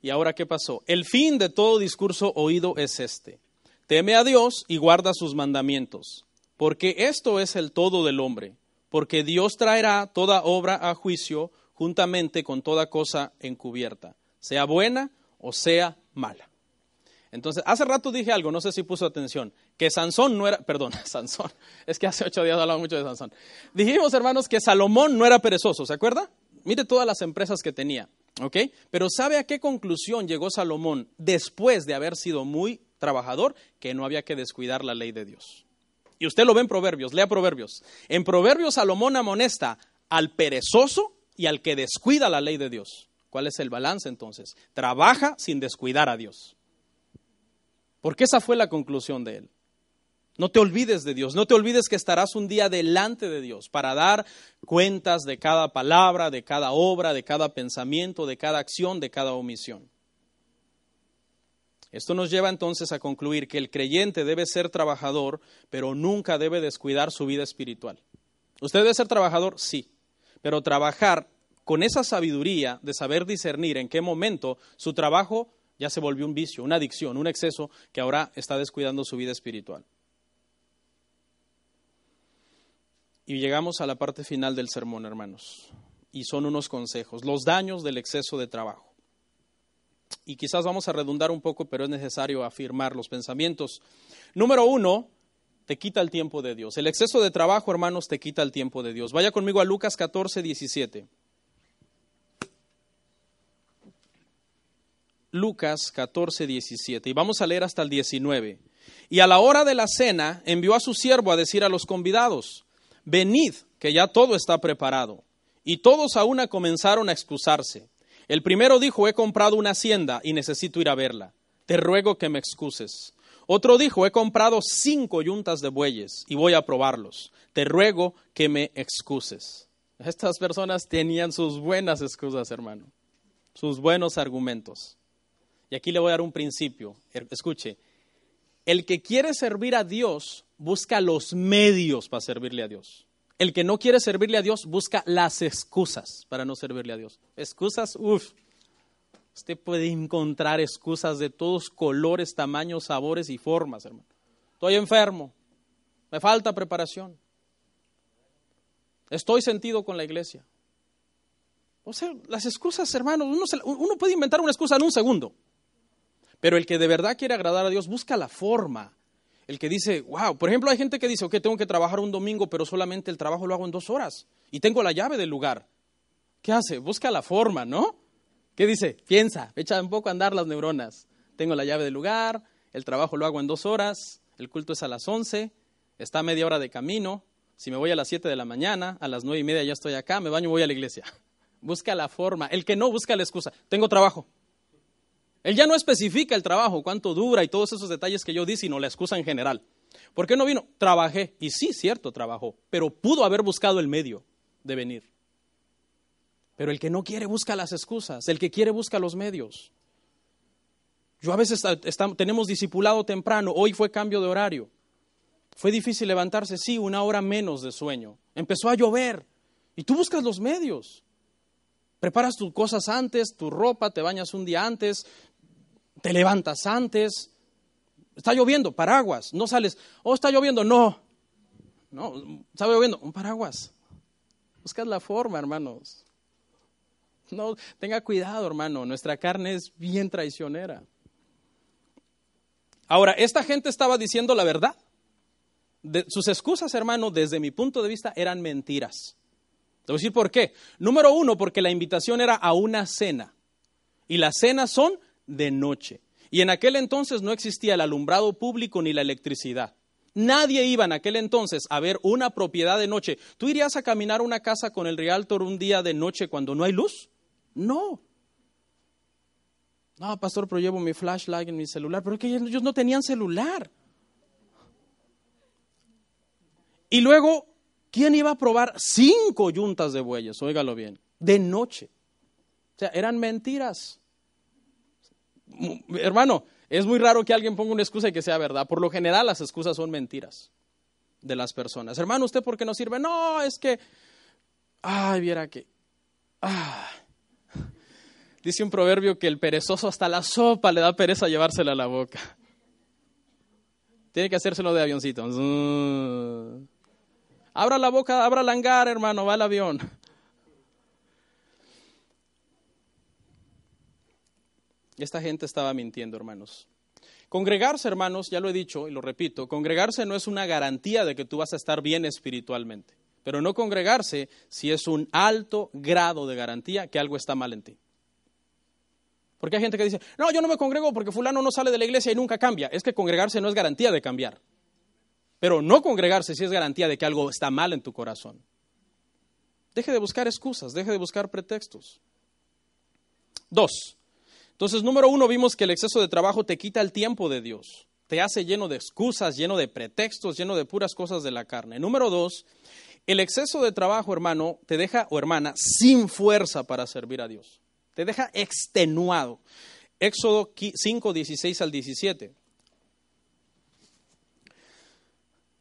¿Y 0.00 0.10
ahora 0.10 0.32
qué 0.32 0.46
pasó? 0.46 0.82
El 0.86 1.04
fin 1.04 1.38
de 1.38 1.48
todo 1.48 1.78
discurso 1.78 2.32
oído 2.36 2.74
es 2.76 3.00
este. 3.00 3.40
Teme 3.86 4.14
a 4.14 4.22
Dios 4.22 4.64
y 4.68 4.76
guarda 4.76 5.12
sus 5.12 5.34
mandamientos, 5.34 6.24
porque 6.56 6.94
esto 6.98 7.40
es 7.40 7.56
el 7.56 7.72
todo 7.72 8.04
del 8.04 8.20
hombre, 8.20 8.54
porque 8.88 9.24
Dios 9.24 9.56
traerá 9.58 10.06
toda 10.06 10.42
obra 10.42 10.90
a 10.90 10.94
juicio 10.94 11.50
juntamente 11.74 12.44
con 12.44 12.62
toda 12.62 12.88
cosa 12.88 13.32
encubierta, 13.40 14.16
sea 14.40 14.64
buena 14.64 15.10
o 15.44 15.52
sea 15.52 15.96
mala. 16.14 16.48
Entonces, 17.30 17.62
hace 17.66 17.84
rato 17.84 18.10
dije 18.10 18.32
algo, 18.32 18.50
no 18.50 18.60
sé 18.60 18.72
si 18.72 18.82
puso 18.82 19.04
atención, 19.04 19.52
que 19.76 19.90
Sansón 19.90 20.38
no 20.38 20.48
era, 20.48 20.58
perdón, 20.58 20.92
Sansón, 21.04 21.52
es 21.86 21.98
que 21.98 22.06
hace 22.06 22.24
ocho 22.24 22.42
días 22.42 22.58
hablaba 22.58 22.78
mucho 22.78 22.96
de 22.96 23.02
Sansón. 23.02 23.32
Dijimos, 23.74 24.14
hermanos, 24.14 24.48
que 24.48 24.60
Salomón 24.60 25.18
no 25.18 25.26
era 25.26 25.40
perezoso, 25.40 25.84
¿se 25.84 25.92
acuerda? 25.92 26.30
Mire 26.64 26.84
todas 26.84 27.06
las 27.06 27.20
empresas 27.20 27.60
que 27.60 27.72
tenía, 27.72 28.08
¿ok? 28.40 28.56
Pero 28.90 29.08
¿sabe 29.10 29.36
a 29.36 29.44
qué 29.44 29.60
conclusión 29.60 30.26
llegó 30.26 30.48
Salomón 30.48 31.08
después 31.18 31.84
de 31.84 31.94
haber 31.94 32.16
sido 32.16 32.46
muy 32.46 32.80
trabajador? 32.98 33.54
Que 33.80 33.92
no 33.92 34.06
había 34.06 34.22
que 34.22 34.36
descuidar 34.36 34.82
la 34.82 34.94
ley 34.94 35.12
de 35.12 35.26
Dios. 35.26 35.66
Y 36.18 36.26
usted 36.26 36.44
lo 36.44 36.54
ve 36.54 36.62
en 36.62 36.68
Proverbios, 36.68 37.12
lea 37.12 37.26
Proverbios. 37.26 37.82
En 38.08 38.24
Proverbios 38.24 38.74
Salomón 38.74 39.16
amonesta 39.16 39.76
al 40.08 40.30
perezoso 40.30 41.12
y 41.36 41.46
al 41.46 41.60
que 41.60 41.76
descuida 41.76 42.30
la 42.30 42.40
ley 42.40 42.56
de 42.56 42.70
Dios. 42.70 43.10
¿Cuál 43.34 43.48
es 43.48 43.58
el 43.58 43.68
balance 43.68 44.08
entonces? 44.08 44.54
Trabaja 44.74 45.34
sin 45.38 45.58
descuidar 45.58 46.08
a 46.08 46.16
Dios. 46.16 46.54
Porque 48.00 48.22
esa 48.22 48.40
fue 48.40 48.54
la 48.54 48.68
conclusión 48.68 49.24
de 49.24 49.38
él. 49.38 49.50
No 50.38 50.50
te 50.50 50.60
olvides 50.60 51.02
de 51.02 51.14
Dios, 51.14 51.34
no 51.34 51.44
te 51.44 51.54
olvides 51.54 51.88
que 51.88 51.96
estarás 51.96 52.36
un 52.36 52.46
día 52.46 52.68
delante 52.68 53.28
de 53.28 53.40
Dios 53.40 53.68
para 53.68 53.96
dar 53.96 54.24
cuentas 54.64 55.22
de 55.22 55.40
cada 55.40 55.72
palabra, 55.72 56.30
de 56.30 56.44
cada 56.44 56.70
obra, 56.70 57.12
de 57.12 57.24
cada 57.24 57.52
pensamiento, 57.54 58.24
de 58.24 58.36
cada 58.36 58.60
acción, 58.60 59.00
de 59.00 59.10
cada 59.10 59.32
omisión. 59.32 59.90
Esto 61.90 62.14
nos 62.14 62.30
lleva 62.30 62.50
entonces 62.50 62.92
a 62.92 63.00
concluir 63.00 63.48
que 63.48 63.58
el 63.58 63.68
creyente 63.68 64.24
debe 64.24 64.46
ser 64.46 64.68
trabajador, 64.68 65.40
pero 65.70 65.96
nunca 65.96 66.38
debe 66.38 66.60
descuidar 66.60 67.10
su 67.10 67.26
vida 67.26 67.42
espiritual. 67.42 68.00
¿Usted 68.60 68.78
debe 68.78 68.94
ser 68.94 69.08
trabajador? 69.08 69.58
Sí, 69.58 69.90
pero 70.40 70.62
trabajar 70.62 71.33
con 71.64 71.82
esa 71.82 72.04
sabiduría 72.04 72.78
de 72.82 72.94
saber 72.94 73.26
discernir 73.26 73.76
en 73.78 73.88
qué 73.88 74.00
momento 74.00 74.58
su 74.76 74.92
trabajo 74.92 75.48
ya 75.78 75.90
se 75.90 76.00
volvió 76.00 76.26
un 76.26 76.34
vicio, 76.34 76.62
una 76.62 76.76
adicción, 76.76 77.16
un 77.16 77.26
exceso 77.26 77.70
que 77.92 78.00
ahora 78.00 78.30
está 78.36 78.58
descuidando 78.58 79.04
su 79.04 79.16
vida 79.16 79.32
espiritual. 79.32 79.84
Y 83.26 83.38
llegamos 83.38 83.80
a 83.80 83.86
la 83.86 83.96
parte 83.96 84.22
final 84.22 84.54
del 84.54 84.68
sermón, 84.68 85.06
hermanos, 85.06 85.70
y 86.12 86.24
son 86.24 86.44
unos 86.44 86.68
consejos, 86.68 87.24
los 87.24 87.42
daños 87.44 87.82
del 87.82 87.96
exceso 87.96 88.36
de 88.38 88.46
trabajo. 88.46 88.92
Y 90.26 90.36
quizás 90.36 90.64
vamos 90.64 90.86
a 90.88 90.92
redundar 90.92 91.30
un 91.30 91.40
poco, 91.40 91.64
pero 91.64 91.84
es 91.84 91.90
necesario 91.90 92.44
afirmar 92.44 92.94
los 92.94 93.08
pensamientos. 93.08 93.80
Número 94.34 94.64
uno, 94.64 95.08
te 95.64 95.78
quita 95.78 96.02
el 96.02 96.10
tiempo 96.10 96.42
de 96.42 96.54
Dios. 96.54 96.76
El 96.76 96.86
exceso 96.86 97.20
de 97.22 97.30
trabajo, 97.30 97.70
hermanos, 97.70 98.06
te 98.06 98.20
quita 98.20 98.42
el 98.42 98.52
tiempo 98.52 98.82
de 98.82 98.92
Dios. 98.92 99.12
Vaya 99.12 99.32
conmigo 99.32 99.60
a 99.60 99.64
Lucas 99.64 99.96
14, 99.96 100.42
17. 100.42 101.08
Lucas 105.34 105.90
14, 105.90 106.46
17. 106.46 107.10
Y 107.10 107.12
vamos 107.12 107.40
a 107.40 107.48
leer 107.48 107.64
hasta 107.64 107.82
el 107.82 107.90
19. 107.90 108.60
Y 109.10 109.18
a 109.18 109.26
la 109.26 109.40
hora 109.40 109.64
de 109.64 109.74
la 109.74 109.88
cena 109.88 110.40
envió 110.46 110.76
a 110.76 110.80
su 110.80 110.94
siervo 110.94 111.32
a 111.32 111.36
decir 111.36 111.64
a 111.64 111.68
los 111.68 111.86
convidados, 111.86 112.64
venid, 113.04 113.54
que 113.80 113.92
ya 113.92 114.06
todo 114.06 114.36
está 114.36 114.58
preparado. 114.58 115.24
Y 115.64 115.78
todos 115.78 116.16
a 116.16 116.22
una 116.22 116.46
comenzaron 116.46 117.08
a 117.08 117.12
excusarse. 117.12 117.88
El 118.28 118.44
primero 118.44 118.78
dijo, 118.78 119.08
he 119.08 119.12
comprado 119.12 119.56
una 119.56 119.70
hacienda 119.70 120.20
y 120.22 120.34
necesito 120.34 120.80
ir 120.80 120.88
a 120.88 120.94
verla. 120.94 121.34
Te 121.66 121.78
ruego 121.78 122.16
que 122.16 122.28
me 122.28 122.38
excuses. 122.38 123.12
Otro 123.48 123.76
dijo, 123.76 124.06
he 124.06 124.12
comprado 124.12 124.60
cinco 124.62 125.20
yuntas 125.20 125.60
de 125.60 125.68
bueyes 125.68 126.24
y 126.28 126.36
voy 126.36 126.54
a 126.54 126.62
probarlos. 126.62 127.32
Te 127.52 127.64
ruego 127.64 128.14
que 128.34 128.48
me 128.48 128.70
excuses. 128.76 129.68
Estas 129.98 130.38
personas 130.38 130.86
tenían 130.88 131.32
sus 131.32 131.58
buenas 131.58 132.02
excusas, 132.02 132.52
hermano, 132.52 132.86
sus 133.52 133.80
buenos 133.80 134.16
argumentos. 134.16 134.96
Y 135.74 135.76
aquí 135.76 135.90
le 135.90 135.98
voy 135.98 136.10
a 136.10 136.12
dar 136.12 136.20
un 136.20 136.30
principio. 136.30 136.94
Er, 137.12 137.26
escuche, 137.32 137.76
el 138.64 138.86
que 138.86 139.02
quiere 139.02 139.34
servir 139.34 139.74
a 139.74 139.82
Dios 139.82 140.44
busca 140.56 141.00
los 141.00 141.34
medios 141.34 142.08
para 142.08 142.20
servirle 142.20 142.62
a 142.62 142.68
Dios. 142.68 143.08
El 143.40 143.52
que 143.52 143.64
no 143.64 143.76
quiere 143.80 143.98
servirle 143.98 144.38
a 144.38 144.42
Dios 144.42 144.66
busca 144.66 145.02
las 145.04 145.42
excusas 145.42 146.26
para 146.28 146.44
no 146.44 146.54
servirle 146.54 146.92
a 146.92 146.96
Dios. 146.96 147.18
Excusas, 147.36 147.96
uff. 147.96 148.34
Usted 149.34 149.58
puede 149.58 149.88
encontrar 149.88 150.60
excusas 150.60 151.18
de 151.18 151.28
todos 151.28 151.70
colores, 151.70 152.36
tamaños, 152.36 152.84
sabores 152.84 153.28
y 153.28 153.36
formas, 153.36 153.84
hermano. 153.84 154.06
Estoy 154.52 154.76
enfermo. 154.76 155.32
Me 156.12 156.20
falta 156.20 156.52
preparación. 156.52 157.18
Estoy 159.10 159.42
sentido 159.42 159.84
con 159.84 159.96
la 159.96 160.04
iglesia. 160.04 160.46
O 161.82 161.92
sea, 161.92 162.14
las 162.28 162.46
excusas, 162.46 162.94
hermanos, 162.94 163.26
uno, 163.26 163.44
uno 163.76 163.96
puede 163.98 164.12
inventar 164.12 164.40
una 164.40 164.52
excusa 164.52 164.76
en 164.76 164.84
un 164.84 164.92
segundo. 164.92 165.34
Pero 166.44 166.58
el 166.58 166.66
que 166.66 166.76
de 166.76 166.86
verdad 166.86 167.16
quiere 167.16 167.32
agradar 167.32 167.64
a 167.64 167.70
Dios 167.70 167.88
busca 167.88 168.18
la 168.18 168.28
forma. 168.28 168.92
El 169.46 169.58
que 169.58 169.70
dice, 169.70 170.02
wow, 170.02 170.36
por 170.36 170.50
ejemplo, 170.50 170.70
hay 170.70 170.76
gente 170.76 170.98
que 170.98 171.08
dice, 171.08 171.24
ok, 171.24 171.36
tengo 171.40 171.56
que 171.56 171.64
trabajar 171.64 172.00
un 172.00 172.12
domingo, 172.12 172.50
pero 172.50 172.66
solamente 172.66 173.10
el 173.10 173.16
trabajo 173.16 173.46
lo 173.46 173.54
hago 173.54 173.64
en 173.64 173.70
dos 173.70 173.88
horas 173.88 174.26
y 174.50 174.60
tengo 174.60 174.82
la 174.82 174.92
llave 174.92 175.16
del 175.16 175.30
lugar. 175.30 175.66
¿Qué 176.42 176.52
hace? 176.52 176.76
Busca 176.76 177.10
la 177.10 177.22
forma, 177.22 177.64
¿no? 177.64 177.96
¿Qué 178.56 178.66
dice? 178.66 178.98
Piensa, 179.06 179.54
echa 179.56 179.80
un 179.80 179.88
poco 179.88 180.10
a 180.10 180.12
andar 180.12 180.34
las 180.34 180.46
neuronas. 180.46 181.08
Tengo 181.36 181.54
la 181.54 181.64
llave 181.64 181.84
del 181.84 181.94
lugar, 181.94 182.42
el 182.74 182.84
trabajo 182.84 183.16
lo 183.16 183.24
hago 183.24 183.40
en 183.40 183.46
dos 183.46 183.64
horas, 183.64 184.20
el 184.36 184.50
culto 184.50 184.74
es 184.74 184.82
a 184.82 184.88
las 184.88 185.08
once, 185.08 185.50
está 185.96 186.18
a 186.18 186.22
media 186.22 186.44
hora 186.44 186.58
de 186.58 186.68
camino, 186.68 187.24
Si 187.56 187.70
me 187.70 187.78
voy 187.78 187.90
a 187.90 187.96
las 187.96 188.08
7 188.08 188.28
de 188.28 188.36
la 188.36 188.44
mañana, 188.44 188.98
a 189.00 189.08
las 189.08 189.24
nueve 189.24 189.38
y 189.38 189.44
media 189.44 189.62
ya 189.62 189.72
estoy 189.72 189.94
acá, 189.94 190.20
me 190.20 190.28
baño 190.28 190.50
y 190.50 190.52
voy 190.52 190.62
a 190.62 190.66
la 190.66 190.74
iglesia. 190.74 191.04
Busca 191.62 191.94
la 191.94 192.10
forma. 192.10 192.48
El 192.48 192.66
que 192.66 192.76
no 192.76 192.90
busca 192.90 193.16
la 193.16 193.22
excusa. 193.22 193.50
Tengo 193.70 193.88
trabajo. 193.88 194.26
Él 195.44 195.54
ya 195.54 195.66
no 195.66 195.74
especifica 195.74 196.34
el 196.34 196.42
trabajo, 196.42 196.82
cuánto 196.82 197.12
dura 197.12 197.44
y 197.44 197.48
todos 197.48 197.72
esos 197.74 197.90
detalles 197.90 198.24
que 198.24 198.32
yo 198.32 198.46
di, 198.46 198.56
sino 198.56 198.80
la 198.80 198.86
excusa 198.86 199.18
en 199.18 199.24
general. 199.24 199.62
¿Por 200.14 200.26
qué 200.26 200.36
no 200.36 200.46
vino? 200.46 200.66
Trabajé. 200.78 201.36
Y 201.38 201.50
sí, 201.50 201.72
cierto, 201.72 202.12
trabajó. 202.12 202.56
Pero 202.70 202.88
pudo 202.88 203.24
haber 203.24 203.42
buscado 203.42 203.78
el 203.78 203.86
medio 203.86 204.24
de 204.64 204.74
venir. 204.74 205.10
Pero 206.56 206.72
el 206.72 206.80
que 206.80 206.88
no 206.88 207.04
quiere 207.04 207.26
busca 207.26 207.56
las 207.56 207.72
excusas. 207.72 208.26
El 208.26 208.38
que 208.38 208.50
quiere 208.50 208.70
busca 208.70 208.98
los 208.98 209.16
medios. 209.16 209.70
Yo 211.20 211.32
a 211.32 211.36
veces 211.36 211.62
tenemos 212.16 212.46
discipulado 212.46 213.04
temprano. 213.04 213.52
Hoy 213.54 213.74
fue 213.74 213.90
cambio 213.90 214.22
de 214.22 214.28
horario. 214.28 214.70
Fue 215.56 215.70
difícil 215.70 216.08
levantarse, 216.08 216.56
sí, 216.56 216.78
una 216.78 217.02
hora 217.02 217.20
menos 217.20 217.60
de 217.60 217.70
sueño. 217.70 218.18
Empezó 218.34 218.70
a 218.70 218.74
llover. 218.76 219.26
Y 219.76 219.84
tú 219.84 219.94
buscas 219.94 220.24
los 220.24 220.40
medios. 220.40 221.04
Preparas 222.04 222.36
tus 222.36 222.52
cosas 222.52 222.88
antes, 222.88 223.34
tu 223.34 223.48
ropa, 223.48 223.90
te 223.90 224.02
bañas 224.02 224.34
un 224.34 224.44
día 224.44 224.66
antes, 224.66 225.06
te 226.04 226.12
levantas 226.12 226.66
antes. 226.66 227.30
Está 228.14 228.34
lloviendo, 228.34 228.72
paraguas. 228.72 229.32
No 229.32 229.46
sales, 229.46 229.78
oh, 230.02 230.12
está 230.12 230.30
lloviendo, 230.30 230.62
no. 230.62 231.00
No, 231.90 232.44
está 232.52 232.66
lloviendo, 232.66 232.98
un 232.98 233.10
paraguas. 233.10 233.72
Buscas 234.62 234.86
la 234.86 235.00
forma, 235.00 235.38
hermanos. 235.38 236.04
No, 237.30 237.56
tenga 237.78 238.02
cuidado, 238.02 238.46
hermano. 238.46 238.84
Nuestra 238.84 239.16
carne 239.16 239.54
es 239.54 239.72
bien 239.78 240.10
traicionera. 240.10 240.82
Ahora, 242.86 243.12
esta 243.12 243.42
gente 243.42 243.70
estaba 243.70 243.96
diciendo 243.96 244.34
la 244.34 244.44
verdad 244.44 244.76
sus 246.08 246.28
excusas, 246.28 246.74
hermano, 246.74 247.10
desde 247.10 247.40
mi 247.40 247.50
punto 247.50 247.82
de 247.82 247.88
vista, 247.88 248.12
eran 248.14 248.42
mentiras. 248.42 249.16
Te 249.86 249.92
voy 249.92 249.96
a 249.96 250.00
decir 250.00 250.12
por 250.12 250.30
qué. 250.30 250.52
Número 250.78 251.14
uno, 251.14 251.38
porque 251.38 251.62
la 251.62 251.70
invitación 251.70 252.20
era 252.20 252.34
a 252.34 252.52
una 252.52 252.84
cena. 252.84 253.34
Y 254.06 254.18
las 254.18 254.34
cenas 254.38 254.70
son 254.70 254.98
de 255.26 255.50
noche. 255.50 256.00
Y 256.30 256.40
en 256.40 256.50
aquel 256.50 256.76
entonces 256.76 257.22
no 257.22 257.32
existía 257.32 257.74
el 257.74 257.80
alumbrado 257.80 258.32
público 258.38 258.82
ni 258.82 258.92
la 258.92 259.02
electricidad. 259.02 259.76
Nadie 260.14 260.64
iba 260.64 260.84
en 260.84 260.92
aquel 260.92 261.16
entonces 261.16 261.64
a 261.70 261.80
ver 261.80 261.98
una 262.02 262.30
propiedad 262.30 262.78
de 262.78 262.86
noche. 262.86 263.18
¿Tú 263.36 263.48
irías 263.48 263.74
a 263.76 263.82
caminar 263.82 264.22
una 264.22 264.40
casa 264.40 264.70
con 264.70 264.86
el 264.86 264.96
realtor 264.96 265.42
un 265.42 265.58
día 265.58 265.82
de 265.82 265.92
noche 265.92 266.28
cuando 266.28 266.54
no 266.54 266.64
hay 266.64 266.72
luz? 266.72 267.10
No. 267.54 268.00
No, 269.98 270.18
pastor, 270.18 270.48
pero 270.48 270.60
llevo 270.60 270.78
mi 270.78 270.92
flashlight 270.92 271.48
en 271.48 271.56
mi 271.56 271.66
celular. 271.66 272.02
Pero 272.02 272.14
es 272.14 272.20
que 272.20 272.28
ellos 272.28 272.62
no 272.62 272.72
tenían 272.72 273.02
celular. 273.02 273.70
Y 276.90 277.00
luego, 277.00 277.46
¿quién 277.90 278.14
iba 278.14 278.30
a 278.30 278.38
probar 278.38 278.72
cinco 278.76 279.50
yuntas 279.50 279.92
de 279.92 280.00
bueyes? 280.00 280.40
Óigalo 280.42 280.76
bien, 280.76 281.00
de 281.18 281.40
noche. 281.40 281.90
O 282.76 282.78
sea, 282.78 282.88
eran 282.88 283.18
mentiras. 283.18 284.00
Hermano, 285.88 286.44
es 286.70 286.86
muy 286.86 286.98
raro 286.98 287.24
que 287.24 287.34
alguien 287.34 287.56
ponga 287.56 287.72
una 287.72 287.82
excusa 287.82 288.08
y 288.08 288.12
que 288.12 288.22
sea 288.22 288.38
verdad. 288.38 288.66
Por 288.66 288.80
lo 288.80 288.90
general, 288.90 289.26
las 289.26 289.40
excusas 289.40 289.76
son 289.76 289.90
mentiras 289.90 290.50
de 291.20 291.36
las 291.36 291.52
personas. 291.52 291.98
Hermano, 291.98 292.24
¿usted 292.24 292.42
por 292.42 292.56
qué 292.56 292.64
no 292.64 292.74
sirve? 292.74 292.98
No, 292.98 293.40
es 293.42 293.58
que, 293.58 293.78
ay, 294.82 295.20
viera 295.20 295.48
que, 295.48 295.66
Dice 298.42 298.62
un 298.62 298.70
proverbio 298.70 299.18
que 299.18 299.26
el 299.26 299.38
perezoso 299.38 299.88
hasta 299.88 300.06
la 300.06 300.22
sopa 300.22 300.70
le 300.70 300.82
da 300.82 300.94
pereza 300.94 301.28
llevársela 301.28 301.72
a 301.72 301.74
la 301.74 301.86
boca. 301.86 302.18
Tiene 304.12 304.28
que 304.28 304.36
hacérselo 304.36 304.74
de 304.74 304.82
avioncito. 304.82 305.24
Abra 307.54 307.78
la 307.78 307.88
boca, 307.88 308.24
abra 308.24 308.42
el 308.42 308.48
hangar, 308.50 308.86
hermano, 308.88 309.24
va 309.24 309.34
el 309.34 309.42
avión. 309.42 309.78
Esta 314.96 315.20
gente 315.20 315.46
estaba 315.46 315.74
mintiendo, 315.74 316.16
hermanos. 316.16 316.68
Congregarse, 317.28 317.88
hermanos, 317.88 318.28
ya 318.30 318.40
lo 318.40 318.48
he 318.48 318.52
dicho 318.52 318.86
y 318.86 318.92
lo 318.92 319.00
repito, 319.00 319.48
congregarse 319.48 320.06
no 320.06 320.14
es 320.14 320.26
una 320.26 320.46
garantía 320.46 321.04
de 321.04 321.16
que 321.16 321.24
tú 321.24 321.38
vas 321.38 321.52
a 321.52 321.56
estar 321.56 321.82
bien 321.82 322.04
espiritualmente, 322.04 322.94
pero 323.24 323.40
no 323.40 323.54
congregarse 323.54 324.28
si 324.48 324.70
es 324.70 324.86
un 324.86 325.08
alto 325.10 325.70
grado 325.72 326.26
de 326.26 326.36
garantía 326.36 326.86
que 326.86 326.98
algo 326.98 327.16
está 327.16 327.34
mal 327.34 327.52
en 327.52 327.62
ti. 327.62 327.76
Porque 329.38 329.56
hay 329.56 329.62
gente 329.62 329.76
que 329.76 329.84
dice, 329.84 330.00
no, 330.16 330.30
yo 330.30 330.40
no 330.40 330.48
me 330.48 330.56
congrego 330.56 330.92
porque 330.92 331.12
fulano 331.12 331.42
no 331.42 331.50
sale 331.50 331.70
de 331.70 331.76
la 331.76 331.84
iglesia 331.84 332.12
y 332.12 332.14
nunca 332.14 332.38
cambia. 332.38 332.68
Es 332.68 332.82
que 332.82 332.94
congregarse 332.94 333.40
no 333.40 333.48
es 333.48 333.54
garantía 333.54 333.90
de 333.90 334.00
cambiar. 334.00 334.40
Pero 335.38 335.60
no 335.60 335.82
congregarse 335.82 336.34
sí 336.34 336.44
es 336.44 336.50
garantía 336.50 336.88
de 336.88 336.96
que 336.96 337.04
algo 337.04 337.28
está 337.28 337.50
mal 337.50 337.74
en 337.74 337.82
tu 337.82 337.92
corazón. 337.92 338.42
Deje 339.74 339.92
de 339.92 339.98
buscar 339.98 340.26
excusas, 340.26 340.72
deje 340.72 340.92
de 340.92 340.96
buscar 340.96 341.30
pretextos. 341.30 342.00
Dos. 343.50 343.98
Entonces, 344.64 344.82
número 344.82 345.10
uno, 345.10 345.28
vimos 345.28 345.56
que 345.56 345.64
el 345.64 345.72
exceso 345.72 346.00
de 346.00 346.08
trabajo 346.08 346.42
te 346.42 346.56
quita 346.56 346.80
el 346.80 346.90
tiempo 346.90 347.28
de 347.28 347.42
Dios. 347.42 347.86
Te 348.06 348.22
hace 348.22 348.46
lleno 348.46 348.66
de 348.66 348.76
excusas, 348.76 349.36
lleno 349.36 349.58
de 349.58 349.68
pretextos, 349.68 350.38
lleno 350.38 350.56
de 350.56 350.64
puras 350.64 350.94
cosas 350.94 351.22
de 351.22 351.30
la 351.30 351.44
carne. 351.44 351.78
Número 351.78 352.08
dos, 352.08 352.46
el 353.06 353.20
exceso 353.20 353.62
de 353.62 353.72
trabajo, 353.72 354.14
hermano, 354.14 354.58
te 354.64 354.78
deja, 354.78 355.06
o 355.10 355.18
hermana, 355.18 355.52
sin 355.54 356.08
fuerza 356.08 356.62
para 356.62 356.86
servir 356.86 357.20
a 357.20 357.28
Dios. 357.28 357.60
Te 357.92 358.06
deja 358.06 358.30
extenuado. 358.32 359.38
Éxodo 360.00 360.50
5, 360.56 361.12
16 361.12 361.60
al 361.60 361.70
17. 361.70 362.32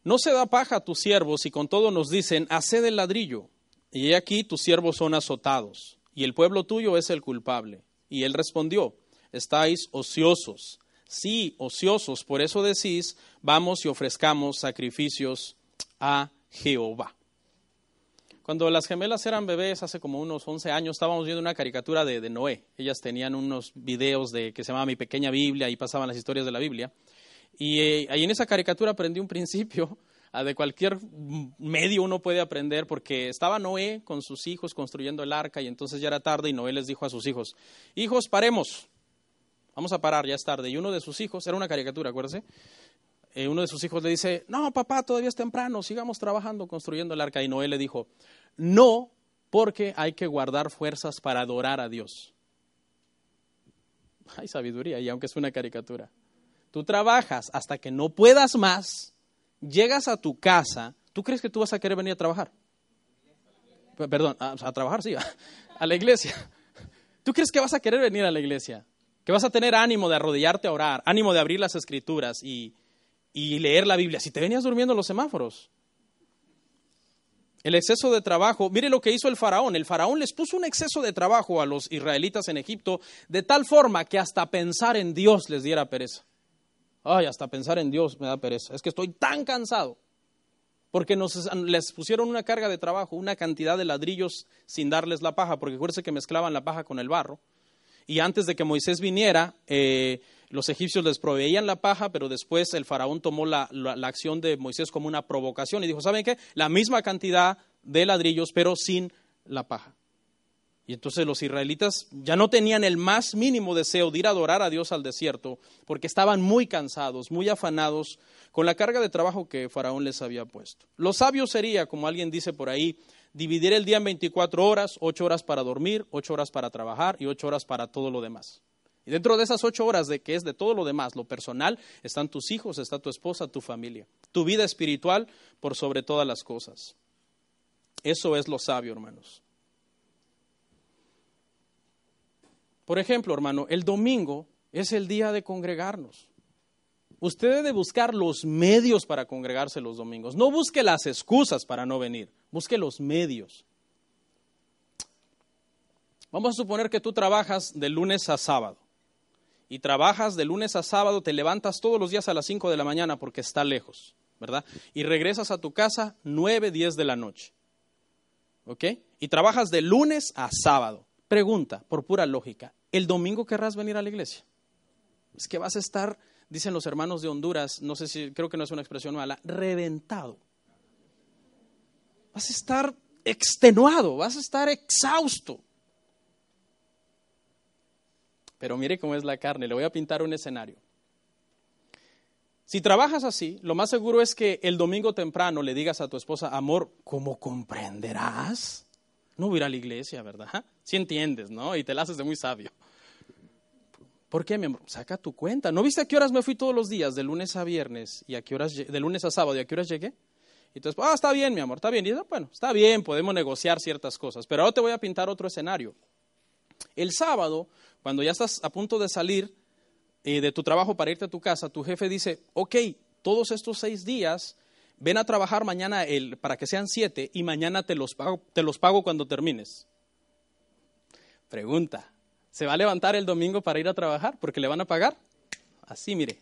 No 0.05 0.17
se 0.17 0.31
da 0.31 0.45
paja 0.45 0.77
a 0.77 0.85
tus 0.85 0.99
siervos 0.99 1.45
y 1.45 1.51
con 1.51 1.67
todo 1.67 1.91
nos 1.91 2.07
dicen, 2.09 2.47
haced 2.49 2.85
el 2.85 2.95
ladrillo. 2.95 3.49
Y 3.91 4.13
aquí 4.13 4.45
tus 4.45 4.61
siervos 4.61 4.95
son 4.95 5.13
azotados, 5.13 5.97
y 6.15 6.23
el 6.23 6.33
pueblo 6.33 6.63
tuyo 6.63 6.95
es 6.95 7.09
el 7.09 7.19
culpable. 7.19 7.83
Y 8.13 8.25
él 8.25 8.35
respondió, 8.35 8.93
estáis 9.31 9.89
ociosos. 9.91 10.79
Sí, 11.07 11.55
ociosos, 11.57 12.23
por 12.23 12.43
eso 12.43 12.61
decís, 12.61 13.17
vamos 13.41 13.83
y 13.85 13.87
ofrezcamos 13.87 14.59
sacrificios 14.59 15.55
a 15.99 16.29
Jehová. 16.51 17.15
Cuando 18.43 18.69
las 18.69 18.85
gemelas 18.85 19.25
eran 19.25 19.47
bebés, 19.47 19.81
hace 19.81 19.99
como 19.99 20.21
unos 20.21 20.47
11 20.47 20.69
años, 20.69 20.97
estábamos 20.97 21.25
viendo 21.25 21.41
una 21.41 21.55
caricatura 21.55 22.05
de, 22.05 22.29
Noé. 22.29 22.65
Ellas 22.77 22.99
tenían 23.01 23.33
unos 23.33 23.71
videos 23.73 24.31
de, 24.31 24.53
que 24.53 24.63
se 24.63 24.67
llamaba 24.67 24.85
Mi 24.85 24.95
Pequeña 24.95 25.31
Biblia 25.31 25.67
y 25.69 25.75
pasaban 25.75 26.07
las 26.07 26.15
historias 26.15 26.45
de 26.45 26.51
la 26.51 26.59
Biblia. 26.59 26.93
Y 27.57 27.79
eh, 27.79 28.07
ahí 28.11 28.25
en 28.25 28.29
esa 28.29 28.45
caricatura 28.45 28.91
aprendí 28.91 29.19
un 29.19 29.27
principio 29.27 29.97
de 30.41 30.55
cualquier 30.55 30.97
medio 31.59 32.01
uno 32.01 32.19
puede 32.19 32.41
aprender, 32.41 32.87
porque 32.87 33.29
estaba 33.29 33.59
Noé 33.59 34.01
con 34.03 34.23
sus 34.23 34.47
hijos 34.47 34.73
construyendo 34.73 35.21
el 35.21 35.31
arca 35.31 35.61
y 35.61 35.67
entonces 35.67 36.01
ya 36.01 36.07
era 36.07 36.21
tarde 36.21 36.49
y 36.49 36.53
Noé 36.53 36.73
les 36.73 36.87
dijo 36.87 37.05
a 37.05 37.09
sus 37.09 37.27
hijos, 37.27 37.55
hijos, 37.93 38.27
paremos, 38.27 38.89
vamos 39.75 39.93
a 39.93 39.99
parar, 39.99 40.25
ya 40.25 40.33
es 40.33 40.43
tarde. 40.43 40.71
Y 40.71 40.77
uno 40.77 40.91
de 40.91 41.01
sus 41.01 41.21
hijos, 41.21 41.45
era 41.45 41.55
una 41.55 41.67
caricatura, 41.67 42.09
acuérdense, 42.09 42.43
eh, 43.35 43.47
uno 43.47 43.61
de 43.61 43.67
sus 43.67 43.83
hijos 43.83 44.01
le 44.01 44.09
dice, 44.09 44.43
no, 44.47 44.71
papá, 44.71 45.03
todavía 45.03 45.29
es 45.29 45.35
temprano, 45.35 45.83
sigamos 45.83 46.17
trabajando, 46.17 46.67
construyendo 46.67 47.13
el 47.13 47.21
arca. 47.21 47.43
Y 47.43 47.47
Noé 47.47 47.67
le 47.67 47.77
dijo, 47.77 48.07
no, 48.57 49.11
porque 49.51 49.93
hay 49.95 50.13
que 50.13 50.25
guardar 50.25 50.71
fuerzas 50.71 51.21
para 51.21 51.41
adorar 51.41 51.79
a 51.79 51.89
Dios. 51.89 52.33
Hay 54.37 54.47
sabiduría, 54.47 54.99
y 54.99 55.09
aunque 55.09 55.27
es 55.27 55.35
una 55.35 55.51
caricatura. 55.51 56.09
Tú 56.71 56.83
trabajas 56.83 57.51
hasta 57.53 57.77
que 57.77 57.91
no 57.91 58.09
puedas 58.09 58.55
más, 58.55 59.12
llegas 59.67 60.07
a 60.07 60.17
tu 60.17 60.39
casa, 60.39 60.95
¿tú 61.13 61.23
crees 61.23 61.41
que 61.41 61.49
tú 61.49 61.59
vas 61.59 61.73
a 61.73 61.79
querer 61.79 61.97
venir 61.97 62.13
a 62.13 62.17
trabajar? 62.17 62.51
Perdón, 63.95 64.35
a, 64.39 64.71
trabajar, 64.71 65.03
sí, 65.03 65.15
a, 65.79 65.87
la 65.87 65.95
iglesia. 65.95 66.33
¿Tú 67.23 67.33
crees 67.33 67.51
que 67.51 67.59
vas 67.59 67.73
a 67.73 67.79
querer 67.79 68.01
venir 68.01 68.23
a 68.25 68.31
la 68.31 68.39
iglesia? 68.39 68.85
Que 69.23 69.31
vas 69.31 69.43
a 69.43 69.49
tener 69.49 69.75
ánimo 69.75 70.09
de 70.09 70.15
arrodillarte 70.15 70.67
a 70.67 70.71
orar, 70.71 71.03
ánimo 71.05 71.33
de 71.33 71.39
abrir 71.39 71.59
las 71.59 71.75
escrituras 71.75 72.43
y, 72.43 72.73
y 73.31 73.59
leer 73.59 73.87
la 73.87 73.95
Biblia. 73.95 74.19
Si 74.19 74.31
te 74.31 74.41
venías 74.41 74.63
durmiendo 74.63 74.93
en 74.93 74.97
los 74.97 75.07
semáforos. 75.07 75.69
El 77.63 77.75
exceso 77.75 78.11
de 78.11 78.21
trabajo, 78.21 78.69
mire 78.69 78.89
lo 78.89 78.99
que 78.99 79.11
hizo 79.11 79.29
el 79.29 79.37
faraón. 79.37 79.77
El 79.77 79.85
faraón 79.85 80.19
les 80.19 80.33
puso 80.33 80.57
un 80.57 80.65
exceso 80.65 81.01
de 81.01 81.13
trabajo 81.13 81.61
a 81.61 81.65
los 81.65 81.89
israelitas 81.89 82.49
en 82.49 82.57
Egipto 82.57 82.99
de 83.29 83.41
tal 83.41 83.65
forma 83.65 84.03
que 84.03 84.19
hasta 84.19 84.49
pensar 84.49 84.97
en 84.97 85.13
Dios 85.13 85.49
les 85.49 85.63
diera 85.63 85.89
pereza. 85.89 86.25
Ay, 87.03 87.25
hasta 87.25 87.47
pensar 87.47 87.79
en 87.79 87.91
Dios 87.91 88.19
me 88.19 88.27
da 88.27 88.37
pereza. 88.37 88.73
Es 88.73 88.81
que 88.81 88.89
estoy 88.89 89.09
tan 89.09 89.43
cansado. 89.43 89.97
Porque 90.91 91.15
nos, 91.15 91.51
les 91.55 91.91
pusieron 91.91 92.29
una 92.29 92.43
carga 92.43 92.69
de 92.69 92.77
trabajo, 92.77 93.15
una 93.15 93.35
cantidad 93.35 93.77
de 93.77 93.85
ladrillos 93.85 94.45
sin 94.67 94.89
darles 94.89 95.21
la 95.21 95.33
paja, 95.33 95.57
porque 95.57 95.75
acuérdense 95.75 96.03
que 96.03 96.11
mezclaban 96.11 96.53
la 96.53 96.63
paja 96.63 96.83
con 96.83 96.99
el 96.99 97.09
barro. 97.09 97.39
Y 98.05 98.19
antes 98.19 98.45
de 98.45 98.55
que 98.55 98.63
Moisés 98.63 98.99
viniera, 98.99 99.55
eh, 99.65 100.21
los 100.49 100.69
egipcios 100.69 101.03
les 101.03 101.17
proveían 101.17 101.65
la 101.65 101.77
paja, 101.77 102.11
pero 102.11 102.29
después 102.29 102.73
el 102.75 102.85
faraón 102.85 103.21
tomó 103.21 103.45
la, 103.45 103.67
la, 103.71 104.07
acción 104.07 104.39
de 104.39 104.55
Moisés 104.57 104.91
como 104.91 105.07
una 105.07 105.23
provocación 105.23 105.83
y 105.83 105.87
dijo, 105.87 106.01
¿saben 106.01 106.23
qué? 106.23 106.37
La 106.53 106.69
misma 106.69 107.01
cantidad 107.01 107.57
de 107.81 108.05
ladrillos, 108.05 108.51
pero 108.53 108.75
sin 108.75 109.11
la 109.45 109.67
paja. 109.67 109.95
Y 110.85 110.93
entonces 110.93 111.25
los 111.25 111.41
israelitas 111.41 112.07
ya 112.11 112.35
no 112.35 112.49
tenían 112.49 112.83
el 112.83 112.97
más 112.97 113.35
mínimo 113.35 113.73
deseo 113.73 114.11
de 114.11 114.19
ir 114.19 114.27
a 114.27 114.31
adorar 114.31 114.61
a 114.61 114.69
Dios 114.69 114.91
al 114.91 115.01
desierto, 115.01 115.59
porque 115.85 116.07
estaban 116.07 116.41
muy 116.41 116.67
cansados, 116.67 117.31
muy 117.31 117.47
afanados 117.47 118.19
con 118.51 118.65
la 118.65 118.75
carga 118.75 118.99
de 118.99 119.09
trabajo 119.09 119.47
que 119.47 119.69
Faraón 119.69 120.03
les 120.03 120.21
había 120.21 120.45
puesto. 120.45 120.85
Lo 120.97 121.13
sabio 121.13 121.47
sería, 121.47 121.85
como 121.85 122.07
alguien 122.07 122.31
dice 122.31 122.51
por 122.51 122.69
ahí, 122.69 122.97
dividir 123.31 123.71
el 123.71 123.85
día 123.85 123.97
en 123.97 124.03
24 124.03 124.65
horas, 124.67 124.97
8 124.99 125.25
horas 125.25 125.43
para 125.43 125.63
dormir, 125.63 126.05
8 126.11 126.33
horas 126.33 126.51
para 126.51 126.69
trabajar 126.69 127.15
y 127.19 127.27
8 127.27 127.47
horas 127.47 127.65
para 127.65 127.87
todo 127.87 128.11
lo 128.11 128.21
demás. 128.21 128.61
Y 129.05 129.11
dentro 129.11 129.37
de 129.37 129.43
esas 129.43 129.63
8 129.63 129.85
horas 129.85 130.07
de 130.07 130.21
que 130.21 130.35
es 130.35 130.43
de 130.43 130.53
todo 130.53 130.73
lo 130.73 130.85
demás, 130.85 131.15
lo 131.15 131.25
personal, 131.25 131.79
están 132.03 132.29
tus 132.29 132.51
hijos, 132.51 132.77
está 132.77 132.99
tu 132.99 133.09
esposa, 133.09 133.47
tu 133.47 133.61
familia, 133.61 134.07
tu 134.31 134.43
vida 134.43 134.63
espiritual 134.63 135.27
por 135.59 135.75
sobre 135.75 136.03
todas 136.03 136.27
las 136.27 136.43
cosas. 136.43 136.95
Eso 138.03 138.35
es 138.35 138.47
lo 138.47 138.59
sabio, 138.59 138.91
hermanos. 138.93 139.41
Por 142.85 142.99
ejemplo, 142.99 143.33
hermano, 143.33 143.65
el 143.69 143.83
domingo 143.83 144.47
es 144.71 144.91
el 144.91 145.07
día 145.07 145.31
de 145.31 145.43
congregarnos. 145.43 146.27
Usted 147.19 147.51
debe 147.51 147.71
buscar 147.71 148.13
los 148.13 148.43
medios 148.43 149.05
para 149.05 149.25
congregarse 149.25 149.79
los 149.79 149.95
domingos. 149.95 150.35
No 150.35 150.51
busque 150.51 150.83
las 150.83 151.05
excusas 151.05 151.65
para 151.65 151.85
no 151.85 151.97
venir, 151.97 152.29
busque 152.51 152.77
los 152.77 152.99
medios. 152.99 153.65
Vamos 156.31 156.49
a 156.49 156.61
suponer 156.61 156.89
que 156.89 156.99
tú 156.99 157.13
trabajas 157.13 157.71
de 157.75 157.89
lunes 157.89 158.27
a 158.27 158.37
sábado. 158.37 158.77
Y 159.69 159.79
trabajas 159.79 160.35
de 160.35 160.45
lunes 160.45 160.75
a 160.75 160.83
sábado, 160.83 161.21
te 161.21 161.31
levantas 161.31 161.79
todos 161.79 161.99
los 161.99 162.11
días 162.11 162.27
a 162.27 162.33
las 162.33 162.45
5 162.47 162.69
de 162.69 162.77
la 162.77 162.83
mañana 162.83 163.17
porque 163.17 163.41
está 163.41 163.63
lejos, 163.63 164.15
¿verdad? 164.39 164.65
Y 164.93 165.03
regresas 165.03 165.49
a 165.49 165.59
tu 165.59 165.71
casa 165.71 166.15
9, 166.23 166.71
10 166.71 166.95
de 166.95 167.05
la 167.05 167.15
noche. 167.15 167.53
¿Ok? 168.65 168.83
Y 169.19 169.29
trabajas 169.29 169.69
de 169.69 169.81
lunes 169.81 170.33
a 170.35 170.49
sábado. 170.51 171.05
Pregunta, 171.33 171.83
por 171.89 172.05
pura 172.05 172.27
lógica, 172.27 172.75
¿el 172.91 173.07
domingo 173.07 173.43
querrás 173.43 173.75
venir 173.75 173.97
a 173.97 174.03
la 174.03 174.09
iglesia? 174.09 174.45
Es 175.35 175.47
que 175.47 175.57
vas 175.57 175.75
a 175.75 175.79
estar, 175.79 176.19
dicen 176.47 176.75
los 176.75 176.85
hermanos 176.85 177.23
de 177.23 177.27
Honduras, 177.27 177.81
no 177.81 177.95
sé 177.95 178.07
si, 178.07 178.31
creo 178.33 178.49
que 178.49 178.55
no 178.55 178.65
es 178.65 178.69
una 178.69 178.83
expresión 178.83 179.15
mala, 179.15 179.39
reventado. 179.43 180.37
Vas 182.35 182.51
a 182.51 182.53
estar 182.53 182.93
extenuado, 183.25 184.15
vas 184.15 184.37
a 184.37 184.41
estar 184.41 184.69
exhausto. 184.69 185.59
Pero 188.59 188.77
mire 188.77 188.99
cómo 188.99 189.15
es 189.15 189.23
la 189.23 189.37
carne, 189.37 189.67
le 189.67 189.73
voy 189.73 189.85
a 189.85 189.91
pintar 189.91 190.21
un 190.21 190.33
escenario. 190.33 190.77
Si 192.63 192.79
trabajas 192.79 193.23
así, 193.23 193.57
lo 193.63 193.73
más 193.73 193.89
seguro 193.89 194.21
es 194.21 194.35
que 194.35 194.59
el 194.61 194.77
domingo 194.77 195.15
temprano 195.15 195.63
le 195.63 195.73
digas 195.73 195.99
a 195.99 196.07
tu 196.07 196.15
esposa, 196.15 196.55
amor, 196.55 196.91
¿cómo 197.03 197.39
comprenderás? 197.39 198.82
No 199.37 199.47
voy 199.47 199.55
a 199.55 199.57
ir 199.57 199.63
a 199.63 199.69
la 199.69 199.75
iglesia, 199.75 200.21
¿verdad? 200.21 200.47
Si 200.83 200.97
entiendes, 200.97 201.49
¿no? 201.49 201.77
Y 201.77 201.83
te 201.85 201.93
la 201.93 202.01
haces 202.01 202.17
de 202.17 202.25
muy 202.25 202.35
sabio. 202.35 202.69
¿Por 204.27 204.43
qué, 204.43 204.57
mi 204.57 204.65
amor? 204.65 204.81
Saca 204.85 205.15
tu 205.15 205.33
cuenta. 205.33 205.71
¿No 205.71 205.81
viste 205.81 206.01
a 206.01 206.05
qué 206.05 206.17
horas 206.17 206.31
me 206.31 206.41
fui 206.41 206.55
todos 206.55 206.75
los 206.75 206.89
días, 206.89 207.15
de 207.15 207.23
lunes 207.23 207.55
a 207.55 207.63
viernes, 207.63 208.25
y 208.27 208.35
a 208.35 208.41
qué 208.41 208.55
horas, 208.55 208.73
de 208.73 208.99
lunes 208.99 209.23
a 209.23 209.31
sábado, 209.31 209.55
y 209.55 209.59
a 209.59 209.65
qué 209.65 209.75
horas 209.75 209.87
llegué? 209.87 210.13
Y 210.73 210.79
entonces, 210.79 211.01
ah, 211.01 211.13
está 211.13 211.31
bien, 211.31 211.53
mi 211.53 211.61
amor, 211.61 211.77
está 211.77 211.89
bien. 211.89 212.05
Y 212.05 212.11
bueno, 212.27 212.49
está 212.51 212.73
bien, 212.73 213.03
podemos 213.03 213.33
negociar 213.33 213.79
ciertas 213.79 214.17
cosas. 214.17 214.47
Pero 214.47 214.63
ahora 214.63 214.73
te 214.73 214.81
voy 214.81 214.91
a 214.91 214.97
pintar 214.97 215.29
otro 215.29 215.47
escenario. 215.47 215.93
El 216.95 217.11
sábado, 217.11 217.67
cuando 218.01 218.23
ya 218.23 218.31
estás 218.31 218.59
a 218.63 218.69
punto 218.69 218.97
de 218.97 219.07
salir 219.07 219.53
eh, 220.23 220.41
de 220.41 220.51
tu 220.51 220.63
trabajo 220.63 220.97
para 220.97 221.11
irte 221.11 221.25
a 221.25 221.29
tu 221.29 221.39
casa, 221.39 221.69
tu 221.69 221.83
jefe 221.83 222.09
dice, 222.09 222.39
ok, 222.53 222.75
todos 223.21 223.51
estos 223.51 223.77
seis 223.77 224.03
días 224.03 224.57
ven 225.03 225.17
a 225.17 225.25
trabajar 225.25 225.65
mañana 225.65 226.05
el, 226.05 226.37
para 226.37 226.55
que 226.55 226.65
sean 226.65 226.87
siete 226.87 227.29
y 227.33 227.43
mañana 227.43 227.83
te 227.83 227.93
los, 227.93 228.15
pago, 228.15 228.41
te 228.53 228.63
los 228.63 228.79
pago 228.79 229.03
cuando 229.03 229.27
termines. 229.27 229.85
Pregunta, 231.49 232.11
¿se 232.51 232.65
va 232.65 232.73
a 232.73 232.77
levantar 232.77 233.15
el 233.15 233.25
domingo 233.25 233.61
para 233.61 233.79
ir 233.79 233.87
a 233.89 233.93
trabajar 233.93 234.39
porque 234.39 234.61
le 234.61 234.67
van 234.67 234.79
a 234.79 234.85
pagar? 234.85 235.17
Así, 235.81 236.15
mire, 236.15 236.39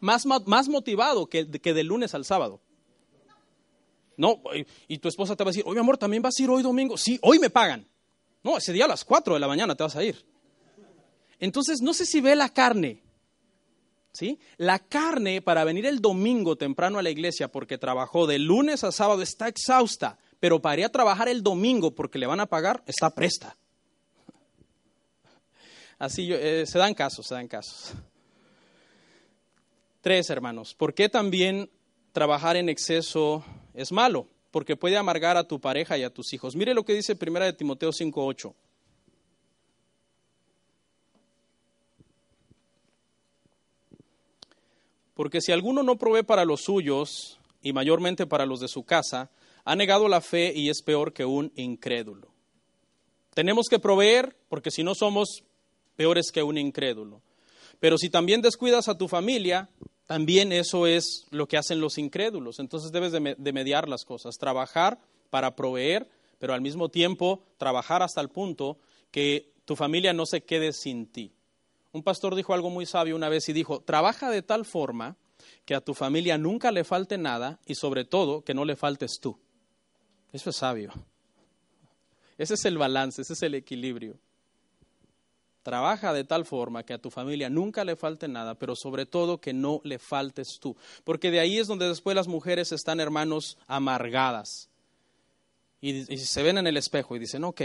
más, 0.00 0.26
más 0.26 0.68
motivado 0.68 1.26
que, 1.26 1.50
que 1.50 1.72
del 1.72 1.86
lunes 1.86 2.14
al 2.14 2.26
sábado. 2.26 2.60
No, 4.18 4.42
y 4.86 4.98
tu 4.98 5.08
esposa 5.08 5.34
te 5.34 5.42
va 5.42 5.48
a 5.48 5.52
decir, 5.52 5.64
oye 5.66 5.80
amor, 5.80 5.96
¿también 5.96 6.22
vas 6.22 6.38
a 6.38 6.42
ir 6.42 6.50
hoy 6.50 6.62
domingo? 6.62 6.98
Sí, 6.98 7.18
hoy 7.22 7.38
me 7.38 7.48
pagan. 7.48 7.86
No, 8.42 8.58
ese 8.58 8.74
día 8.74 8.84
a 8.84 8.88
las 8.88 9.04
cuatro 9.04 9.32
de 9.34 9.40
la 9.40 9.48
mañana 9.48 9.74
te 9.74 9.82
vas 9.82 9.96
a 9.96 10.04
ir. 10.04 10.22
Entonces, 11.40 11.80
no 11.80 11.94
sé 11.94 12.04
si 12.04 12.20
ve 12.20 12.36
la 12.36 12.50
carne 12.50 13.01
¿sí? 14.12 14.38
La 14.56 14.78
carne 14.78 15.42
para 15.42 15.64
venir 15.64 15.86
el 15.86 16.00
domingo 16.00 16.56
temprano 16.56 16.98
a 16.98 17.02
la 17.02 17.10
iglesia 17.10 17.48
porque 17.48 17.78
trabajó 17.78 18.26
de 18.26 18.38
lunes 18.38 18.84
a 18.84 18.92
sábado 18.92 19.22
está 19.22 19.48
exhausta, 19.48 20.18
pero 20.38 20.60
para 20.60 20.80
ir 20.80 20.84
a 20.86 20.90
trabajar 20.90 21.28
el 21.28 21.42
domingo 21.42 21.94
porque 21.94 22.18
le 22.18 22.26
van 22.26 22.40
a 22.40 22.46
pagar 22.46 22.82
está 22.86 23.10
presta. 23.10 23.56
Así 25.98 26.32
eh, 26.32 26.64
se 26.66 26.78
dan 26.78 26.94
casos, 26.94 27.26
se 27.26 27.34
dan 27.34 27.48
casos. 27.48 27.92
Tres, 30.00 30.30
hermanos, 30.30 30.74
¿por 30.74 30.94
qué 30.94 31.08
también 31.08 31.70
trabajar 32.10 32.56
en 32.56 32.68
exceso 32.68 33.44
es 33.72 33.92
malo? 33.92 34.26
Porque 34.50 34.76
puede 34.76 34.96
amargar 34.96 35.36
a 35.36 35.46
tu 35.46 35.60
pareja 35.60 35.96
y 35.96 36.02
a 36.02 36.10
tus 36.10 36.32
hijos. 36.32 36.56
Mire 36.56 36.74
lo 36.74 36.84
que 36.84 36.92
dice 36.92 37.16
1 37.16 37.44
de 37.44 37.52
Timoteo 37.52 37.92
5:8. 37.92 38.52
Porque 45.14 45.40
si 45.40 45.52
alguno 45.52 45.82
no 45.82 45.96
provee 45.96 46.22
para 46.22 46.44
los 46.44 46.62
suyos, 46.62 47.38
y 47.62 47.72
mayormente 47.72 48.26
para 48.26 48.44
los 48.44 48.60
de 48.60 48.68
su 48.68 48.84
casa, 48.84 49.30
ha 49.64 49.76
negado 49.76 50.08
la 50.08 50.20
fe 50.20 50.52
y 50.54 50.68
es 50.68 50.82
peor 50.82 51.12
que 51.12 51.24
un 51.24 51.52
incrédulo. 51.54 52.28
Tenemos 53.34 53.68
que 53.70 53.78
proveer 53.78 54.36
porque 54.48 54.70
si 54.70 54.82
no 54.82 54.94
somos 54.94 55.44
peores 55.96 56.32
que 56.32 56.42
un 56.42 56.58
incrédulo. 56.58 57.22
Pero 57.78 57.96
si 57.96 58.10
también 58.10 58.42
descuidas 58.42 58.88
a 58.88 58.98
tu 58.98 59.08
familia, 59.08 59.70
también 60.06 60.52
eso 60.52 60.86
es 60.86 61.26
lo 61.30 61.46
que 61.46 61.56
hacen 61.56 61.80
los 61.80 61.98
incrédulos. 61.98 62.58
Entonces 62.58 62.92
debes 62.92 63.12
de, 63.12 63.52
mediar 63.52 63.88
las 63.88 64.04
cosas, 64.04 64.36
trabajar 64.36 64.98
para 65.30 65.54
proveer, 65.54 66.08
pero 66.38 66.52
al 66.52 66.60
mismo 66.60 66.88
tiempo 66.88 67.42
trabajar 67.56 68.02
hasta 68.02 68.20
el 68.20 68.28
punto 68.28 68.78
que 69.10 69.52
tu 69.64 69.76
familia 69.76 70.12
no 70.12 70.26
se 70.26 70.42
quede 70.42 70.72
sin 70.72 71.06
ti. 71.06 71.32
Un 71.92 72.02
pastor 72.02 72.34
dijo 72.34 72.54
algo 72.54 72.70
muy 72.70 72.86
sabio 72.86 73.16
una 73.16 73.28
vez 73.28 73.48
y 73.48 73.52
dijo, 73.52 73.80
trabaja 73.80 74.30
de 74.30 74.42
tal 74.42 74.64
forma 74.64 75.16
que 75.64 75.74
a 75.74 75.80
tu 75.80 75.94
familia 75.94 76.38
nunca 76.38 76.72
le 76.72 76.84
falte 76.84 77.18
nada 77.18 77.60
y 77.66 77.74
sobre 77.74 78.04
todo 78.04 78.42
que 78.42 78.54
no 78.54 78.64
le 78.64 78.76
faltes 78.76 79.18
tú. 79.20 79.38
Eso 80.32 80.50
es 80.50 80.56
sabio. 80.56 80.92
Ese 82.38 82.54
es 82.54 82.64
el 82.64 82.78
balance, 82.78 83.22
ese 83.22 83.34
es 83.34 83.42
el 83.42 83.54
equilibrio. 83.54 84.18
Trabaja 85.62 86.12
de 86.12 86.24
tal 86.24 86.44
forma 86.44 86.82
que 86.82 86.94
a 86.94 86.98
tu 86.98 87.10
familia 87.10 87.48
nunca 87.48 87.84
le 87.84 87.94
falte 87.94 88.26
nada, 88.26 88.56
pero 88.56 88.74
sobre 88.74 89.06
todo 89.06 89.40
que 89.40 89.52
no 89.52 89.80
le 89.84 89.98
faltes 89.98 90.58
tú. 90.60 90.76
Porque 91.04 91.30
de 91.30 91.38
ahí 91.38 91.58
es 91.58 91.68
donde 91.68 91.86
después 91.86 92.16
las 92.16 92.26
mujeres 92.26 92.72
están, 92.72 92.98
hermanos, 92.98 93.58
amargadas. 93.68 94.70
Y, 95.80 96.04
se 96.16 96.42
ven 96.42 96.58
en 96.58 96.66
el 96.66 96.76
espejo 96.76 97.14
y 97.14 97.20
dicen, 97.20 97.44
ok, 97.44 97.60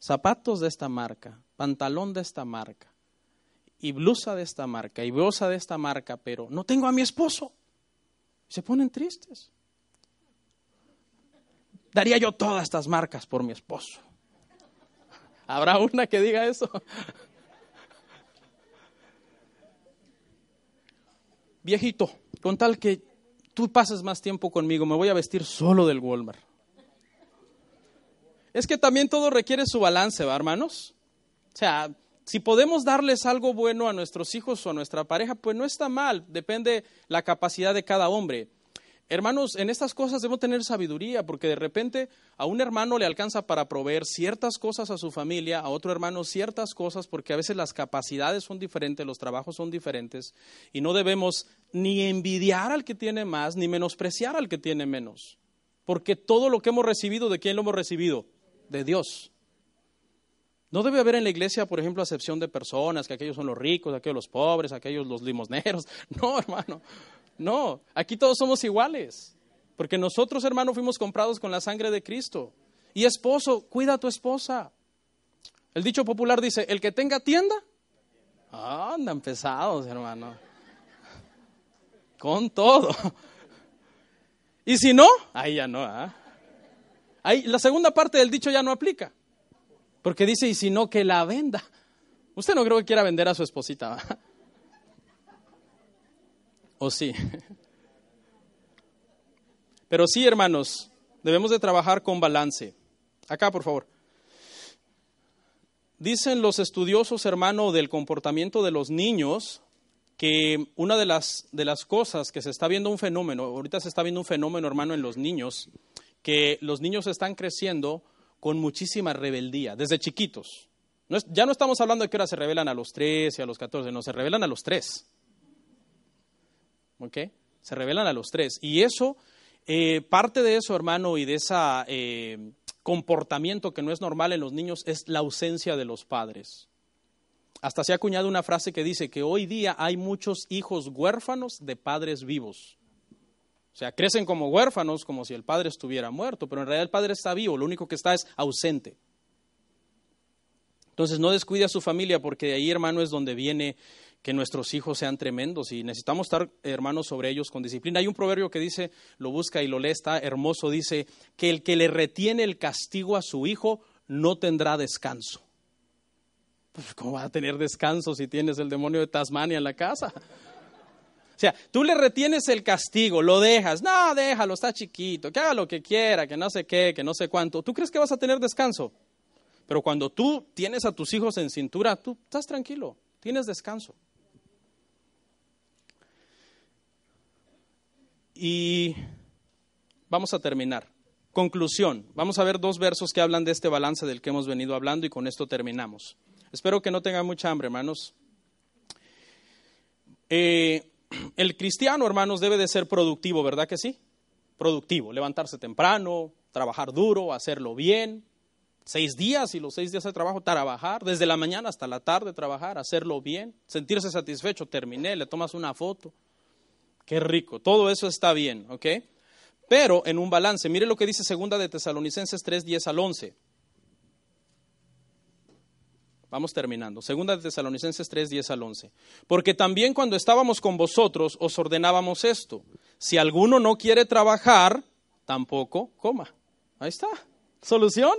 zapatos 0.00 0.60
de 0.60 0.68
esta 0.68 0.88
marca, 0.88 1.40
pantalón 1.56 2.12
de 2.12 2.22
esta 2.22 2.44
marca, 2.44 2.92
y 3.80 3.92
blusa 3.92 4.34
de 4.34 4.42
esta 4.42 4.66
marca 4.66 5.04
y 5.04 5.10
blusa 5.10 5.48
de 5.48 5.56
esta 5.56 5.78
marca, 5.78 6.16
pero 6.16 6.48
no 6.50 6.64
tengo 6.64 6.86
a 6.86 6.92
mi 6.92 7.02
esposo. 7.02 7.52
Se 8.48 8.62
ponen 8.62 8.90
tristes. 8.90 9.50
Daría 11.92 12.18
yo 12.18 12.32
todas 12.32 12.62
estas 12.62 12.88
marcas 12.88 13.26
por 13.26 13.42
mi 13.42 13.52
esposo. 13.52 14.00
¿Habrá 15.46 15.78
una 15.78 16.06
que 16.06 16.20
diga 16.20 16.46
eso? 16.46 16.70
Viejito, 21.62 22.10
con 22.40 22.56
tal 22.56 22.78
que 22.78 23.02
tú 23.54 23.70
pases 23.70 24.02
más 24.02 24.20
tiempo 24.20 24.50
conmigo, 24.50 24.86
me 24.86 24.94
voy 24.94 25.08
a 25.08 25.14
vestir 25.14 25.44
solo 25.44 25.86
del 25.86 25.98
Walmart. 25.98 26.40
Es 28.52 28.66
que 28.66 28.78
también 28.78 29.08
todo 29.08 29.30
requiere 29.30 29.64
su 29.66 29.80
balance, 29.80 30.24
¿va, 30.24 30.34
hermanos? 30.34 30.94
O 31.54 31.56
sea, 31.56 31.90
si 32.28 32.40
podemos 32.40 32.84
darles 32.84 33.24
algo 33.24 33.54
bueno 33.54 33.88
a 33.88 33.94
nuestros 33.94 34.34
hijos 34.34 34.66
o 34.66 34.70
a 34.70 34.74
nuestra 34.74 35.04
pareja, 35.04 35.34
pues 35.34 35.56
no 35.56 35.64
está 35.64 35.88
mal, 35.88 36.26
depende 36.28 36.84
la 37.08 37.22
capacidad 37.22 37.72
de 37.72 37.84
cada 37.84 38.10
hombre. 38.10 38.48
Hermanos, 39.08 39.56
en 39.56 39.70
estas 39.70 39.94
cosas 39.94 40.20
debemos 40.20 40.38
tener 40.38 40.62
sabiduría, 40.62 41.24
porque 41.24 41.46
de 41.46 41.54
repente 41.54 42.10
a 42.36 42.44
un 42.44 42.60
hermano 42.60 42.98
le 42.98 43.06
alcanza 43.06 43.46
para 43.46 43.66
proveer 43.66 44.04
ciertas 44.04 44.58
cosas 44.58 44.90
a 44.90 44.98
su 44.98 45.10
familia, 45.10 45.60
a 45.60 45.70
otro 45.70 45.90
hermano 45.90 46.22
ciertas 46.22 46.74
cosas, 46.74 47.06
porque 47.06 47.32
a 47.32 47.36
veces 47.36 47.56
las 47.56 47.72
capacidades 47.72 48.44
son 48.44 48.58
diferentes, 48.58 49.06
los 49.06 49.16
trabajos 49.16 49.56
son 49.56 49.70
diferentes, 49.70 50.34
y 50.70 50.82
no 50.82 50.92
debemos 50.92 51.46
ni 51.72 52.02
envidiar 52.02 52.72
al 52.72 52.84
que 52.84 52.94
tiene 52.94 53.24
más, 53.24 53.56
ni 53.56 53.68
menospreciar 53.68 54.36
al 54.36 54.50
que 54.50 54.58
tiene 54.58 54.84
menos, 54.84 55.38
porque 55.86 56.14
todo 56.14 56.50
lo 56.50 56.60
que 56.60 56.68
hemos 56.68 56.84
recibido, 56.84 57.30
¿de 57.30 57.38
quién 57.38 57.56
lo 57.56 57.62
hemos 57.62 57.74
recibido? 57.74 58.26
De 58.68 58.84
Dios. 58.84 59.32
No 60.70 60.82
debe 60.82 61.00
haber 61.00 61.14
en 61.14 61.24
la 61.24 61.30
iglesia, 61.30 61.66
por 61.66 61.80
ejemplo, 61.80 62.02
acepción 62.02 62.38
de 62.38 62.48
personas, 62.48 63.08
que 63.08 63.14
aquellos 63.14 63.36
son 63.36 63.46
los 63.46 63.56
ricos, 63.56 63.94
aquellos 63.94 64.14
los 64.14 64.28
pobres, 64.28 64.72
aquellos 64.72 65.06
los 65.06 65.22
limosneros. 65.22 65.86
No, 66.20 66.38
hermano, 66.38 66.82
no, 67.38 67.80
aquí 67.94 68.16
todos 68.16 68.36
somos 68.36 68.62
iguales, 68.64 69.36
porque 69.76 69.96
nosotros, 69.96 70.44
hermano, 70.44 70.74
fuimos 70.74 70.98
comprados 70.98 71.40
con 71.40 71.50
la 71.50 71.60
sangre 71.60 71.90
de 71.90 72.02
Cristo. 72.02 72.52
Y 72.92 73.04
esposo, 73.04 73.66
cuida 73.68 73.94
a 73.94 73.98
tu 73.98 74.08
esposa. 74.08 74.72
El 75.72 75.84
dicho 75.84 76.04
popular 76.04 76.40
dice, 76.40 76.66
el 76.68 76.80
que 76.80 76.92
tenga 76.92 77.20
tienda, 77.20 77.54
andan 78.50 79.20
pesados, 79.20 79.86
hermano. 79.86 80.34
Con 82.18 82.50
todo. 82.50 82.90
Y 84.64 84.76
si 84.76 84.92
no, 84.92 85.06
ahí 85.32 85.54
ya 85.54 85.66
no. 85.66 85.82
¿ah? 85.82 86.14
Ahí, 87.22 87.44
la 87.44 87.58
segunda 87.58 87.92
parte 87.92 88.18
del 88.18 88.30
dicho 88.30 88.50
ya 88.50 88.62
no 88.62 88.70
aplica. 88.70 89.12
Porque 90.02 90.26
dice, 90.26 90.48
y 90.48 90.54
si 90.54 90.70
no, 90.70 90.88
que 90.88 91.04
la 91.04 91.24
venda. 91.24 91.62
Usted 92.34 92.54
no 92.54 92.64
creo 92.64 92.78
que 92.78 92.84
quiera 92.84 93.02
vender 93.02 93.28
a 93.28 93.34
su 93.34 93.42
esposita. 93.42 93.98
¿O 96.78 96.90
sí? 96.90 97.12
Pero 99.88 100.06
sí, 100.06 100.26
hermanos, 100.26 100.90
debemos 101.22 101.50
de 101.50 101.58
trabajar 101.58 102.02
con 102.02 102.20
balance. 102.20 102.74
Acá, 103.28 103.50
por 103.50 103.62
favor. 103.62 103.86
Dicen 105.98 106.42
los 106.42 106.60
estudiosos, 106.60 107.26
hermano, 107.26 107.72
del 107.72 107.88
comportamiento 107.88 108.62
de 108.62 108.70
los 108.70 108.90
niños, 108.90 109.62
que 110.16 110.68
una 110.76 110.96
de 110.96 111.06
las, 111.06 111.48
de 111.50 111.64
las 111.64 111.84
cosas 111.84 112.30
que 112.30 112.42
se 112.42 112.50
está 112.50 112.68
viendo 112.68 112.90
un 112.90 112.98
fenómeno, 112.98 113.44
ahorita 113.44 113.80
se 113.80 113.88
está 113.88 114.02
viendo 114.02 114.20
un 114.20 114.26
fenómeno, 114.26 114.68
hermano, 114.68 114.94
en 114.94 115.02
los 115.02 115.16
niños, 115.16 115.70
que 116.22 116.58
los 116.60 116.80
niños 116.80 117.06
están 117.06 117.34
creciendo 117.34 118.04
con 118.40 118.58
muchísima 118.58 119.12
rebeldía, 119.12 119.76
desde 119.76 119.98
chiquitos. 119.98 120.68
ya 121.28 121.46
no 121.46 121.52
estamos 121.52 121.80
hablando 121.80 122.04
de 122.04 122.10
que 122.10 122.16
ahora 122.16 122.26
se 122.26 122.36
rebelan 122.36 122.68
a 122.68 122.74
los 122.74 122.92
13 122.92 123.40
y 123.40 123.42
a 123.42 123.46
los 123.46 123.58
14, 123.58 123.90
no, 123.90 124.02
se 124.02 124.12
rebelan 124.12 124.42
a 124.42 124.46
los 124.46 124.62
3. 124.62 125.06
¿Ok? 127.00 127.18
Se 127.60 127.74
rebelan 127.74 128.06
a 128.06 128.12
los 128.12 128.28
3. 128.30 128.58
Y 128.62 128.82
eso, 128.82 129.16
eh, 129.66 130.00
parte 130.02 130.42
de 130.42 130.56
eso, 130.56 130.74
hermano, 130.74 131.18
y 131.18 131.24
de 131.24 131.34
ese 131.34 131.54
eh, 131.86 132.52
comportamiento 132.82 133.74
que 133.74 133.82
no 133.82 133.92
es 133.92 134.00
normal 134.00 134.32
en 134.32 134.40
los 134.40 134.52
niños 134.52 134.82
es 134.86 135.04
la 135.08 135.18
ausencia 135.18 135.76
de 135.76 135.84
los 135.84 136.04
padres. 136.04 136.68
Hasta 137.60 137.82
se 137.82 137.92
ha 137.92 137.96
acuñado 137.96 138.28
una 138.28 138.42
frase 138.42 138.72
que 138.72 138.84
dice 138.84 139.10
que 139.10 139.22
hoy 139.22 139.46
día 139.46 139.74
hay 139.78 139.96
muchos 139.96 140.46
hijos 140.48 140.88
huérfanos 140.94 141.58
de 141.60 141.74
padres 141.76 142.24
vivos. 142.24 142.77
Sea, 143.78 143.92
crecen 143.92 144.24
como 144.24 144.48
huérfanos, 144.48 145.04
como 145.04 145.24
si 145.24 145.34
el 145.34 145.44
padre 145.44 145.68
estuviera 145.68 146.10
muerto, 146.10 146.48
pero 146.48 146.62
en 146.62 146.66
realidad 146.66 146.82
el 146.82 146.90
padre 146.90 147.12
está 147.12 147.32
vivo, 147.32 147.56
lo 147.56 147.64
único 147.64 147.86
que 147.86 147.94
está 147.94 148.12
es 148.12 148.26
ausente. 148.34 148.96
Entonces 150.90 151.20
no 151.20 151.30
descuide 151.30 151.62
a 151.62 151.68
su 151.68 151.80
familia 151.80 152.18
porque 152.18 152.46
de 152.46 152.54
ahí, 152.54 152.72
hermano, 152.72 153.02
es 153.02 153.10
donde 153.10 153.36
viene 153.36 153.76
que 154.20 154.32
nuestros 154.32 154.74
hijos 154.74 154.98
sean 154.98 155.16
tremendos 155.16 155.70
y 155.70 155.84
necesitamos 155.84 156.26
estar, 156.26 156.50
hermanos, 156.64 157.06
sobre 157.06 157.30
ellos 157.30 157.50
con 157.50 157.62
disciplina. 157.62 158.00
Hay 158.00 158.08
un 158.08 158.14
proverbio 158.14 158.50
que 158.50 158.58
dice, 158.58 158.90
lo 159.18 159.30
busca 159.30 159.62
y 159.62 159.68
lo 159.68 159.78
lee, 159.78 159.90
está 159.90 160.18
hermoso, 160.18 160.70
dice, 160.70 161.06
que 161.36 161.48
el 161.48 161.62
que 161.62 161.76
le 161.76 161.86
retiene 161.86 162.42
el 162.42 162.58
castigo 162.58 163.14
a 163.14 163.22
su 163.22 163.46
hijo 163.46 163.82
no 164.08 164.38
tendrá 164.38 164.76
descanso. 164.76 165.40
Pues, 166.72 166.96
¿cómo 166.96 167.12
va 167.12 167.22
a 167.22 167.30
tener 167.30 167.58
descanso 167.58 168.16
si 168.16 168.26
tienes 168.26 168.58
el 168.58 168.70
demonio 168.70 168.98
de 168.98 169.06
Tasmania 169.06 169.56
en 169.56 169.62
la 169.62 169.74
casa? 169.74 170.12
Sea, 171.38 171.54
tú 171.70 171.84
le 171.84 171.94
retienes 171.94 172.48
el 172.48 172.64
castigo, 172.64 173.22
lo 173.22 173.38
dejas, 173.38 173.80
no, 173.80 174.12
déjalo, 174.12 174.54
está 174.54 174.72
chiquito, 174.72 175.30
que 175.30 175.38
haga 175.38 175.54
lo 175.54 175.68
que 175.68 175.80
quiera, 175.80 176.26
que 176.26 176.36
no 176.36 176.50
sé 176.50 176.66
qué, 176.66 176.92
que 176.92 177.04
no 177.04 177.14
sé 177.14 177.28
cuánto. 177.28 177.62
¿Tú 177.62 177.72
crees 177.72 177.92
que 177.92 177.98
vas 178.00 178.10
a 178.10 178.16
tener 178.16 178.40
descanso? 178.40 178.90
Pero 179.68 179.80
cuando 179.80 180.10
tú 180.10 180.48
tienes 180.52 180.84
a 180.84 180.90
tus 180.90 181.14
hijos 181.14 181.36
en 181.36 181.48
cintura, 181.48 181.94
tú 181.94 182.18
estás 182.24 182.44
tranquilo, 182.44 182.96
tienes 183.20 183.46
descanso. 183.46 183.94
Y 188.34 188.96
vamos 190.08 190.34
a 190.34 190.40
terminar. 190.40 190.88
Conclusión. 191.32 192.04
Vamos 192.16 192.40
a 192.40 192.44
ver 192.44 192.58
dos 192.58 192.78
versos 192.78 193.12
que 193.12 193.20
hablan 193.20 193.44
de 193.44 193.52
este 193.52 193.68
balance 193.68 194.06
del 194.06 194.20
que 194.20 194.30
hemos 194.30 194.48
venido 194.48 194.74
hablando 194.74 195.06
y 195.06 195.10
con 195.10 195.28
esto 195.28 195.46
terminamos. 195.46 196.16
Espero 196.50 196.82
que 196.82 196.90
no 196.90 197.00
tengan 197.00 197.26
mucha 197.26 197.48
hambre, 197.48 197.66
hermanos. 197.66 198.12
Eh, 200.28 200.82
el 201.36 201.56
cristiano, 201.56 202.06
hermanos, 202.06 202.40
debe 202.40 202.56
de 202.56 202.68
ser 202.68 202.86
productivo, 202.86 203.42
¿verdad 203.42 203.68
que 203.68 203.78
sí? 203.78 203.98
Productivo, 204.56 205.12
levantarse 205.12 205.58
temprano, 205.58 206.32
trabajar 206.52 206.92
duro, 206.92 207.32
hacerlo 207.32 207.74
bien. 207.74 208.24
Seis 208.84 209.16
días 209.16 209.54
y 209.54 209.60
los 209.60 209.74
seis 209.74 209.92
días 209.92 210.04
de 210.04 210.12
trabajo, 210.12 210.40
trabajar, 210.40 211.04
desde 211.04 211.26
la 211.26 211.36
mañana 211.36 211.68
hasta 211.68 211.86
la 211.86 212.00
tarde 212.00 212.32
trabajar, 212.32 212.78
hacerlo 212.78 213.20
bien, 213.20 213.54
sentirse 213.66 214.10
satisfecho, 214.10 214.64
terminé, 214.64 215.14
le 215.14 215.26
tomas 215.26 215.52
una 215.52 215.74
foto. 215.74 216.12
Qué 217.04 217.20
rico, 217.20 217.60
todo 217.60 217.90
eso 217.90 218.06
está 218.06 218.32
bien, 218.32 218.66
¿ok? 218.70 218.86
Pero 219.68 220.02
en 220.06 220.18
un 220.18 220.30
balance, 220.30 220.70
mire 220.70 220.86
lo 220.86 220.96
que 220.96 221.06
dice 221.06 221.22
segunda 221.22 221.58
de 221.58 221.68
Tesalonicenses 221.68 222.42
3, 222.42 222.64
10 222.64 222.86
al 222.86 222.98
11. 222.98 223.34
Vamos 226.30 226.52
terminando. 226.52 227.00
Segunda 227.00 227.36
de 227.36 227.42
Tesalonicenses 227.42 228.08
3, 228.08 228.28
10 228.28 228.50
al 228.50 228.62
11. 228.62 228.90
Porque 229.26 229.54
también 229.54 229.94
cuando 229.94 230.16
estábamos 230.16 230.60
con 230.60 230.76
vosotros 230.76 231.36
os 231.40 231.58
ordenábamos 231.58 232.24
esto. 232.24 232.62
Si 232.98 233.16
alguno 233.16 233.58
no 233.60 233.76
quiere 233.76 234.04
trabajar, 234.04 234.82
tampoco 235.24 235.90
coma. 235.96 236.32
Ahí 236.78 236.90
está. 236.90 237.08
Solución. 237.62 238.14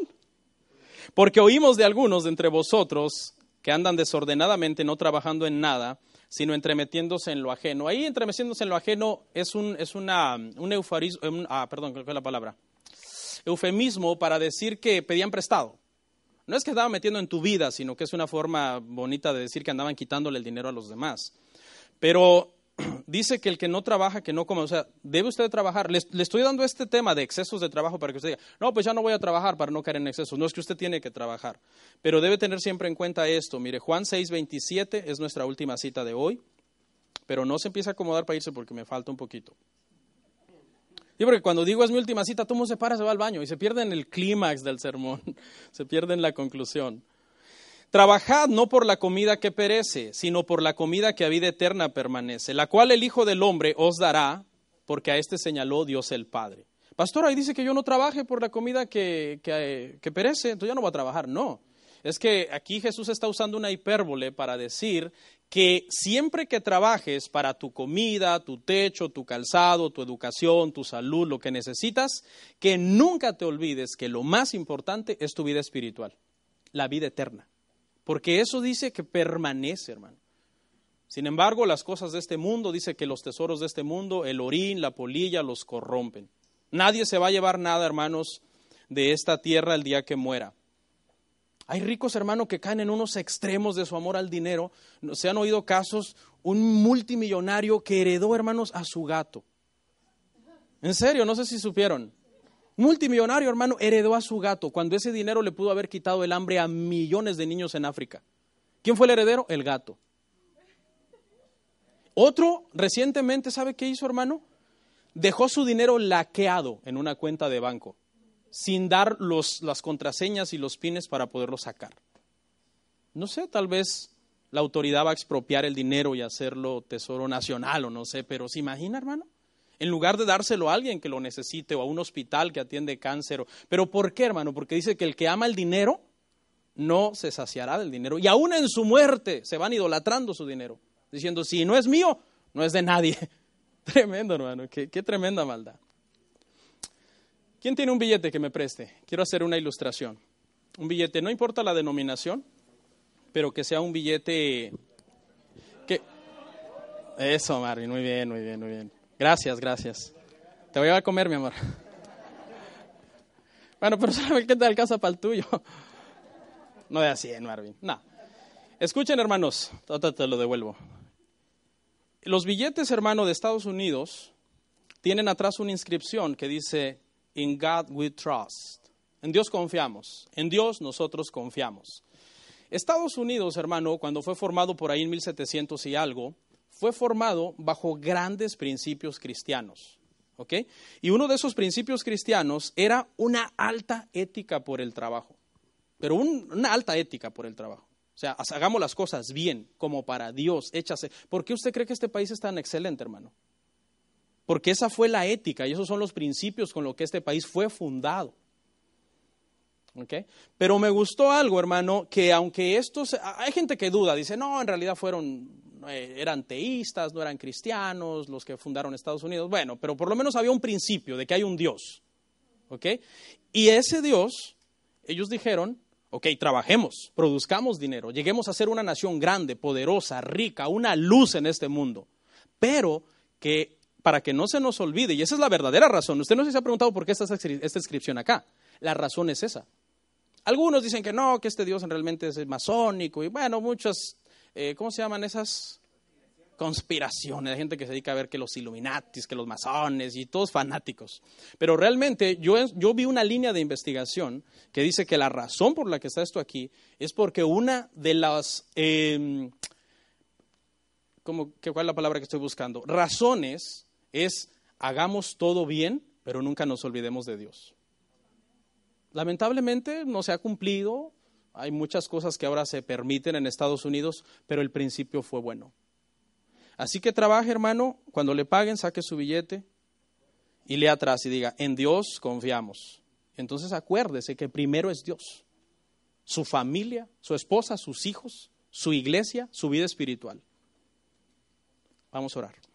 Porque 1.13 1.39
oímos 1.39 1.77
de 1.77 1.85
algunos 1.85 2.23
de 2.23 2.29
entre 2.29 2.49
vosotros 2.49 3.35
que 3.61 3.71
andan 3.71 3.95
desordenadamente, 3.95 4.83
no 4.83 4.95
trabajando 4.95 5.45
en 5.45 5.59
nada, 5.59 5.99
sino 6.29 6.53
entremetiéndose 6.53 7.31
en 7.31 7.41
lo 7.41 7.51
ajeno. 7.51 7.87
Ahí 7.87 8.05
entremetiéndose 8.05 8.63
en 8.63 8.69
lo 8.69 8.75
ajeno 8.75 9.23
es 9.33 9.55
un, 9.55 9.75
es 9.79 9.95
una, 9.95 10.35
un 10.35 11.47
ah, 11.49 11.67
perdón, 11.69 11.93
¿qué 11.93 11.99
es 11.99 12.07
la 12.07 12.21
palabra? 12.21 12.55
Eufemismo 13.45 14.17
para 14.17 14.39
decir 14.39 14.79
que 14.79 15.01
pedían 15.01 15.31
prestado. 15.31 15.78
No 16.49 16.57
es 16.57 16.63
que 16.63 16.71
estaban 16.71 16.91
metiendo 16.91 17.19
en 17.19 17.27
tu 17.27 17.41
vida, 17.41 17.69
sino 17.69 17.95
que 17.95 18.05
es 18.05 18.13
una 18.13 18.25
forma 18.25 18.79
bonita 18.79 19.31
de 19.33 19.41
decir 19.41 19.63
que 19.63 19.69
andaban 19.69 19.93
quitándole 19.93 20.39
el 20.39 20.43
dinero 20.43 20.67
a 20.67 20.71
los 20.71 20.89
demás. 20.89 21.31
Pero 21.99 22.55
dice 23.05 23.39
que 23.39 23.49
el 23.49 23.59
que 23.59 23.67
no 23.67 23.83
trabaja, 23.83 24.21
que 24.21 24.33
no 24.33 24.45
come. 24.45 24.61
O 24.61 24.67
sea, 24.67 24.87
debe 25.03 25.29
usted 25.29 25.47
trabajar. 25.51 25.91
Le, 25.91 25.99
estoy 25.99 26.41
dando 26.41 26.63
este 26.63 26.87
tema 26.87 27.13
de 27.13 27.21
excesos 27.21 27.61
de 27.61 27.69
trabajo 27.69 27.99
para 27.99 28.13
que 28.13 28.17
usted 28.17 28.29
diga, 28.29 28.41
no, 28.59 28.73
pues 28.73 28.83
ya 28.83 28.95
no 28.95 29.03
voy 29.03 29.13
a 29.13 29.19
trabajar 29.19 29.57
para 29.57 29.71
no 29.71 29.83
caer 29.83 29.97
en 29.97 30.07
excesos. 30.07 30.39
No 30.39 30.47
es 30.47 30.51
que 30.51 30.61
usted 30.61 30.75
tiene 30.75 30.99
que 30.99 31.11
trabajar. 31.11 31.59
Pero 32.01 32.19
debe 32.19 32.39
tener 32.39 32.59
siempre 32.61 32.87
en 32.87 32.95
cuenta 32.95 33.27
esto. 33.27 33.59
Mire, 33.59 33.77
Juan 33.77 34.03
6, 34.03 34.31
27 34.31 35.11
es 35.11 35.19
nuestra 35.19 35.45
última 35.45 35.77
cita 35.77 36.03
de 36.03 36.15
hoy. 36.15 36.41
Pero 37.27 37.45
no 37.45 37.59
se 37.59 37.67
empieza 37.67 37.91
a 37.91 37.93
acomodar 37.93 38.25
para 38.25 38.37
irse 38.37 38.51
porque 38.51 38.73
me 38.73 38.85
falta 38.85 39.11
un 39.11 39.17
poquito. 39.17 39.55
Y 41.19 41.25
porque 41.25 41.41
cuando 41.41 41.65
digo 41.65 41.83
es 41.83 41.91
mi 41.91 41.97
última 41.97 42.23
cita, 42.23 42.45
todo 42.45 42.53
el 42.53 42.59
mundo 42.59 42.73
se 42.73 42.77
para, 42.77 42.95
se 42.95 43.03
va 43.03 43.11
al 43.11 43.17
baño 43.17 43.41
y 43.41 43.47
se 43.47 43.57
pierde 43.57 43.81
en 43.81 43.91
el 43.91 44.07
clímax 44.07 44.63
del 44.63 44.79
sermón, 44.79 45.21
se 45.71 45.85
pierde 45.85 46.13
en 46.13 46.21
la 46.21 46.31
conclusión. 46.31 47.03
Trabajad 47.89 48.47
no 48.47 48.69
por 48.69 48.85
la 48.85 48.97
comida 48.97 49.37
que 49.37 49.51
perece, 49.51 50.11
sino 50.13 50.45
por 50.45 50.61
la 50.61 50.75
comida 50.75 51.13
que 51.13 51.25
a 51.25 51.29
vida 51.29 51.47
eterna 51.47 51.89
permanece, 51.89 52.53
la 52.53 52.67
cual 52.67 52.91
el 52.91 53.03
Hijo 53.03 53.25
del 53.25 53.43
Hombre 53.43 53.73
os 53.77 53.97
dará, 53.97 54.45
porque 54.85 55.11
a 55.11 55.17
este 55.17 55.37
señaló 55.37 55.83
Dios 55.83 56.13
el 56.13 56.25
Padre. 56.25 56.65
Pastor, 56.95 57.25
ahí 57.25 57.35
dice 57.35 57.53
que 57.53 57.65
yo 57.65 57.73
no 57.73 57.83
trabaje 57.83 58.23
por 58.23 58.41
la 58.41 58.49
comida 58.49 58.85
que, 58.85 59.41
que, 59.43 59.99
que 60.01 60.11
perece, 60.11 60.51
entonces 60.51 60.69
ya 60.69 60.75
no 60.75 60.81
voy 60.81 60.89
a 60.89 60.93
trabajar. 60.93 61.27
No, 61.27 61.59
es 62.03 62.19
que 62.19 62.49
aquí 62.51 62.79
Jesús 62.79 63.09
está 63.09 63.27
usando 63.27 63.57
una 63.57 63.71
hipérbole 63.71 64.31
para 64.31 64.57
decir 64.57 65.11
que 65.49 65.87
siempre 65.89 66.47
que 66.47 66.61
trabajes 66.61 67.27
para 67.27 67.55
tu 67.55 67.71
comida, 67.71 68.39
tu 68.39 68.59
techo, 68.59 69.09
tu 69.09 69.25
calzado, 69.25 69.89
tu 69.89 70.01
educación, 70.03 70.71
tu 70.71 70.83
salud, 70.83 71.27
lo 71.27 71.39
que 71.39 71.51
necesitas, 71.51 72.23
que 72.59 72.77
nunca 72.77 73.35
te 73.35 73.45
olvides 73.45 73.95
que 73.97 74.09
lo 74.09 74.23
más 74.23 74.53
importante 74.53 75.17
es 75.19 75.33
tu 75.33 75.43
vida 75.43 75.59
espiritual, 75.59 76.15
la 76.71 76.87
vida 76.87 77.07
eterna. 77.07 77.47
Porque 78.03 78.41
eso 78.41 78.61
dice 78.61 78.91
que 78.91 79.03
permanece, 79.03 79.91
hermano. 79.91 80.17
Sin 81.07 81.25
embargo, 81.25 81.65
las 81.65 81.83
cosas 81.83 82.11
de 82.11 82.19
este 82.19 82.37
mundo, 82.37 82.71
dice 82.71 82.95
que 82.95 83.07
los 83.07 83.23
tesoros 83.23 83.59
de 83.59 83.65
este 83.65 83.81
mundo, 83.81 84.25
el 84.25 84.39
orín, 84.39 84.79
la 84.79 84.91
polilla, 84.91 85.41
los 85.41 85.65
corrompen. 85.65 86.29
Nadie 86.69 87.07
se 87.07 87.17
va 87.17 87.27
a 87.27 87.31
llevar 87.31 87.57
nada, 87.57 87.83
hermanos, 87.83 88.43
de 88.89 89.11
esta 89.11 89.41
tierra 89.41 89.73
el 89.73 89.81
día 89.81 90.03
que 90.03 90.15
muera. 90.15 90.53
Hay 91.71 91.81
ricos, 91.81 92.15
hermanos, 92.15 92.47
que 92.47 92.59
caen 92.59 92.79
en 92.79 92.89
unos 92.89 93.15
extremos 93.15 93.75
de 93.75 93.85
su 93.85 93.95
amor 93.95 94.17
al 94.17 94.27
dinero. 94.27 94.71
Se 95.13 95.29
han 95.29 95.37
oído 95.37 95.67
casos, 95.67 96.15
un 96.41 96.59
multimillonario 96.81 97.81
que 97.81 98.01
heredó, 98.01 98.33
hermanos, 98.33 98.71
a 98.73 98.83
su 98.83 99.03
gato. 99.03 99.43
En 100.81 100.95
serio, 100.95 101.25
no 101.25 101.35
sé 101.35 101.45
si 101.45 101.59
supieron. 101.59 102.11
Multimillonario, 102.75 103.47
hermano, 103.47 103.75
heredó 103.79 104.15
a 104.15 104.21
su 104.21 104.39
gato, 104.39 104.71
cuando 104.71 104.95
ese 104.95 105.11
dinero 105.11 105.43
le 105.43 105.51
pudo 105.51 105.69
haber 105.69 105.89
quitado 105.89 106.23
el 106.23 106.31
hambre 106.31 106.57
a 106.57 106.67
millones 106.67 107.37
de 107.37 107.45
niños 107.45 107.75
en 107.75 107.85
África. 107.85 108.23
¿Quién 108.81 108.97
fue 108.97 109.05
el 109.05 109.11
heredero? 109.11 109.45
El 109.47 109.63
gato. 109.63 109.99
Otro, 112.15 112.67
recientemente, 112.73 113.51
¿sabe 113.51 113.75
qué 113.75 113.87
hizo, 113.87 114.07
hermano? 114.07 114.41
Dejó 115.13 115.47
su 115.47 115.65
dinero 115.65 115.99
laqueado 115.99 116.79
en 116.83 116.97
una 116.97 117.13
cuenta 117.13 117.47
de 117.47 117.59
banco 117.59 117.95
sin 118.51 118.89
dar 118.89 119.17
los, 119.19 119.61
las 119.61 119.81
contraseñas 119.81 120.53
y 120.53 120.57
los 120.57 120.77
pines 120.77 121.07
para 121.07 121.27
poderlo 121.27 121.57
sacar. 121.57 121.95
No 123.13 123.27
sé, 123.27 123.47
tal 123.47 123.67
vez 123.67 124.15
la 124.51 124.61
autoridad 124.61 125.05
va 125.05 125.11
a 125.11 125.13
expropiar 125.13 125.65
el 125.65 125.75
dinero 125.75 126.15
y 126.15 126.21
hacerlo 126.21 126.81
tesoro 126.81 127.27
nacional 127.27 127.85
o 127.85 127.89
no 127.89 128.05
sé, 128.05 128.23
pero 128.23 128.47
¿se 128.47 128.59
imagina, 128.59 128.97
hermano? 128.97 129.27
En 129.77 129.89
lugar 129.89 130.17
de 130.17 130.25
dárselo 130.25 130.69
a 130.69 130.73
alguien 130.73 130.99
que 130.99 131.09
lo 131.09 131.19
necesite 131.19 131.75
o 131.75 131.81
a 131.81 131.85
un 131.85 131.99
hospital 131.99 132.51
que 132.51 132.59
atiende 132.59 132.99
cáncer. 132.99 133.45
¿Pero 133.69 133.89
por 133.89 134.13
qué, 134.13 134.25
hermano? 134.25 134.53
Porque 134.53 134.75
dice 134.75 134.97
que 134.97 135.05
el 135.05 135.15
que 135.15 135.27
ama 135.29 135.45
el 135.45 135.55
dinero 135.55 136.01
no 136.75 137.11
se 137.13 137.31
saciará 137.31 137.79
del 137.79 137.89
dinero. 137.89 138.19
Y 138.19 138.27
aún 138.27 138.53
en 138.53 138.67
su 138.67 138.83
muerte 138.83 139.41
se 139.45 139.57
van 139.57 139.71
idolatrando 139.71 140.33
su 140.33 140.45
dinero, 140.45 140.79
diciendo, 141.11 141.45
si 141.45 141.63
no 141.63 141.77
es 141.77 141.87
mío, 141.87 142.19
no 142.53 142.63
es 142.63 142.73
de 142.73 142.81
nadie. 142.81 143.17
Tremendo, 143.85 144.35
hermano, 144.35 144.67
qué 144.69 145.03
tremenda 145.03 145.45
maldad. 145.45 145.75
¿Quién 147.61 147.75
tiene 147.75 147.91
un 147.91 147.99
billete 147.99 148.31
que 148.31 148.39
me 148.39 148.49
preste? 148.49 148.95
Quiero 149.05 149.23
hacer 149.23 149.43
una 149.43 149.57
ilustración. 149.57 150.17
Un 150.77 150.87
billete, 150.87 151.21
no 151.21 151.29
importa 151.29 151.61
la 151.61 151.73
denominación, 151.73 152.43
pero 153.33 153.51
que 153.51 153.63
sea 153.63 153.81
un 153.81 153.91
billete 153.91 154.71
que... 155.85 156.01
Eso, 157.17 157.59
Marvin, 157.59 157.89
muy 157.89 158.01
bien, 158.01 158.29
muy 158.29 158.41
bien, 158.41 158.59
muy 158.59 158.69
bien. 158.69 158.91
Gracias, 159.17 159.59
gracias. 159.59 160.13
Te 160.71 160.79
voy 160.79 160.89
a 160.89 161.01
comer, 161.01 161.27
mi 161.27 161.35
amor. 161.35 161.51
Bueno, 163.79 163.97
pero 163.99 164.11
solamente 164.13 164.55
te 164.55 164.65
alcanza 164.65 164.97
para 164.97 165.11
el 165.11 165.19
tuyo. 165.19 165.45
No 166.89 167.01
de 167.01 167.09
así, 167.09 167.29
Marvin. 167.41 167.75
No. 167.81 168.01
Escuchen, 168.79 169.19
hermanos, 169.19 169.71
te 170.15 170.27
lo 170.27 170.37
devuelvo. 170.37 170.77
Los 172.21 172.45
billetes, 172.45 172.91
hermano, 172.91 173.25
de 173.25 173.31
Estados 173.31 173.65
Unidos 173.65 174.33
tienen 175.01 175.27
atrás 175.27 175.59
una 175.59 175.71
inscripción 175.71 176.35
que 176.35 176.47
dice, 176.47 176.99
In 177.35 177.57
God 177.57 177.89
we 177.89 178.09
trust. 178.09 178.87
En 179.21 179.31
Dios 179.31 179.49
confiamos. 179.49 180.27
En 180.35 180.49
Dios 180.49 180.81
nosotros 180.81 181.31
confiamos. 181.31 182.03
Estados 182.69 183.17
Unidos, 183.17 183.57
hermano, 183.57 183.97
cuando 183.97 184.21
fue 184.21 184.35
formado 184.35 184.75
por 184.75 184.91
ahí 184.91 185.01
en 185.01 185.09
1700 185.09 185.85
y 185.87 185.95
algo, 185.95 186.35
fue 186.69 186.93
formado 186.93 187.55
bajo 187.57 187.95
grandes 187.95 188.55
principios 188.55 189.19
cristianos. 189.19 189.99
¿ok? 190.39 190.53
Y 191.01 191.09
uno 191.09 191.27
de 191.27 191.35
esos 191.35 191.53
principios 191.53 192.03
cristianos 192.03 192.71
era 192.75 193.09
una 193.17 193.51
alta 193.57 194.07
ética 194.13 194.63
por 194.63 194.79
el 194.79 194.93
trabajo, 194.93 195.35
pero 195.97 196.15
una 196.15 196.73
alta 196.73 196.95
ética 196.97 197.29
por 197.29 197.45
el 197.45 197.55
trabajo. 197.55 197.87
O 198.15 198.19
sea, 198.19 198.35
hagamos 198.51 198.79
las 198.79 198.95
cosas 198.95 199.33
bien, 199.33 199.69
como 199.77 200.03
para 200.03 200.31
Dios, 200.31 200.69
échase. 200.73 201.11
¿Por 201.29 201.43
qué 201.43 201.53
usted 201.53 201.71
cree 201.71 201.85
que 201.85 201.93
este 201.93 202.09
país 202.09 202.31
es 202.31 202.39
tan 202.39 202.57
excelente, 202.57 203.03
hermano? 203.03 203.31
Porque 204.49 204.71
esa 204.71 204.89
fue 204.89 205.09
la 205.09 205.27
ética 205.27 205.67
y 205.67 205.73
esos 205.73 205.87
son 205.87 205.99
los 205.99 206.11
principios 206.11 206.73
con 206.73 206.83
los 206.83 206.95
que 206.95 207.03
este 207.03 207.21
país 207.21 207.45
fue 207.45 207.69
fundado. 207.69 208.33
Pero 210.57 210.79
me 210.79 210.89
gustó 210.89 211.31
algo, 211.31 211.59
hermano, 211.59 212.07
que 212.09 212.33
aunque 212.33 212.75
estos, 212.77 213.15
hay 213.21 213.51
gente 213.51 213.77
que 213.77 213.91
duda, 213.91 214.15
dice, 214.15 214.35
no, 214.35 214.59
en 214.59 214.65
realidad 214.65 214.95
fueron 214.95 215.47
eh, 215.87 216.15
eran 216.17 216.45
teístas, 216.45 217.13
no 217.13 217.21
eran 217.21 217.37
cristianos, 217.37 218.27
los 218.27 218.43
que 218.43 218.57
fundaron 218.57 218.95
Estados 218.95 219.21
Unidos. 219.21 219.51
Bueno, 219.51 219.75
pero 219.75 219.95
por 219.95 220.09
lo 220.09 220.15
menos 220.15 220.35
había 220.35 220.49
un 220.49 220.59
principio 220.59 221.15
de 221.15 221.27
que 221.27 221.35
hay 221.35 221.43
un 221.43 221.55
Dios. 221.55 222.01
Y 223.53 223.67
ese 223.67 224.01
Dios, 224.01 224.55
ellos 225.03 225.29
dijeron, 225.29 225.79
ok, 226.09 226.25
trabajemos, 226.39 227.11
produzcamos 227.13 227.77
dinero, 227.77 228.09
lleguemos 228.09 228.47
a 228.47 228.53
ser 228.53 228.67
una 228.69 228.81
nación 228.81 229.19
grande, 229.19 229.55
poderosa, 229.55 230.21
rica, 230.21 230.69
una 230.69 230.95
luz 230.95 231.35
en 231.35 231.45
este 231.45 231.67
mundo. 231.67 232.07
Pero 232.57 233.03
que 233.39 233.78
para 234.01 234.21
que 234.21 234.33
no 234.33 234.47
se 234.47 234.59
nos 234.59 234.79
olvide, 234.79 235.13
y 235.13 235.21
esa 235.21 235.35
es 235.35 235.41
la 235.41 235.49
verdadera 235.49 235.87
razón, 235.87 236.21
usted 236.21 236.35
no 236.35 236.49
se 236.49 236.57
ha 236.57 236.61
preguntado 236.61 236.91
por 236.91 237.05
qué 237.05 237.11
está 237.11 237.25
esta 237.25 237.79
inscripción 237.79 238.17
acá. 238.17 238.45
La 238.79 238.93
razón 238.93 239.29
es 239.29 239.43
esa. 239.43 239.65
Algunos 240.45 240.81
dicen 240.81 241.03
que 241.03 241.11
no, 241.11 241.39
que 241.39 241.49
este 241.49 241.65
Dios 241.65 241.83
realmente 241.83 242.27
es 242.27 242.47
masónico, 242.47 243.23
y 243.23 243.27
bueno, 243.27 243.59
muchas 243.59 244.15
eh, 244.55 244.75
¿cómo 244.75 244.91
se 244.91 245.01
llaman 245.01 245.23
esas? 245.23 245.79
Conspiraciones, 246.57 247.53
hay 247.53 247.57
gente 247.57 247.77
que 247.77 247.85
se 247.85 247.91
dedica 247.91 248.11
a 248.11 248.15
ver 248.15 248.27
que 248.27 248.37
los 248.37 248.57
Illuminatis, 248.57 249.25
que 249.25 249.35
los 249.35 249.47
masones 249.47 250.17
y 250.17 250.25
todos 250.25 250.51
fanáticos. 250.51 251.23
Pero 251.57 251.77
realmente 251.77 252.35
yo, 252.35 252.57
yo 252.75 252.93
vi 252.93 253.05
una 253.05 253.23
línea 253.23 253.53
de 253.53 253.61
investigación 253.61 254.43
que 254.73 254.81
dice 254.81 255.05
que 255.05 255.17
la 255.17 255.29
razón 255.29 255.73
por 255.73 255.89
la 255.89 255.99
que 255.99 256.07
está 256.07 256.21
esto 256.21 256.37
aquí 256.41 256.69
es 256.97 257.13
porque 257.13 257.45
una 257.45 257.89
de 257.93 258.13
las, 258.13 258.65
eh, 258.75 259.49
¿cómo, 261.23 261.53
¿cuál 261.71 261.85
es 261.85 261.87
la 261.87 261.95
palabra 261.95 262.19
que 262.19 262.25
estoy 262.25 262.41
buscando? 262.41 262.83
Razones 262.85 263.87
es 264.11 264.51
hagamos 264.77 265.37
todo 265.37 265.65
bien, 265.65 266.03
pero 266.23 266.41
nunca 266.41 266.65
nos 266.65 266.83
olvidemos 266.85 267.25
de 267.25 267.37
Dios. 267.37 267.75
Lamentablemente 269.11 270.05
no 270.05 270.23
se 270.23 270.31
ha 270.31 270.37
cumplido, 270.37 271.11
hay 271.53 271.71
muchas 271.71 272.07
cosas 272.07 272.37
que 272.37 272.45
ahora 272.45 272.65
se 272.65 272.81
permiten 272.81 273.35
en 273.35 273.47
Estados 273.47 273.85
Unidos, 273.85 274.23
pero 274.47 274.61
el 274.61 274.71
principio 274.71 275.23
fue 275.23 275.41
bueno. 275.41 275.73
Así 276.77 276.99
que 276.99 277.11
trabaje, 277.11 277.51
hermano, 277.51 277.99
cuando 278.11 278.33
le 278.33 278.45
paguen, 278.45 278.77
saque 278.77 279.01
su 279.01 279.17
billete 279.17 279.63
y 280.65 280.77
lea 280.77 280.93
atrás 280.93 281.25
y 281.25 281.29
diga, 281.29 281.55
en 281.57 281.75
Dios 281.75 282.19
confiamos. 282.21 283.01
Entonces 283.35 283.73
acuérdese 283.73 284.35
que 284.35 284.47
primero 284.47 284.91
es 284.91 285.03
Dios, 285.03 285.43
su 286.23 286.45
familia, 286.45 287.09
su 287.21 287.35
esposa, 287.35 287.75
sus 287.75 288.05
hijos, 288.05 288.51
su 288.69 288.93
iglesia, 288.93 289.49
su 289.51 289.69
vida 289.69 289.85
espiritual. 289.85 290.41
Vamos 292.11 292.35
a 292.35 292.39
orar. 292.39 292.68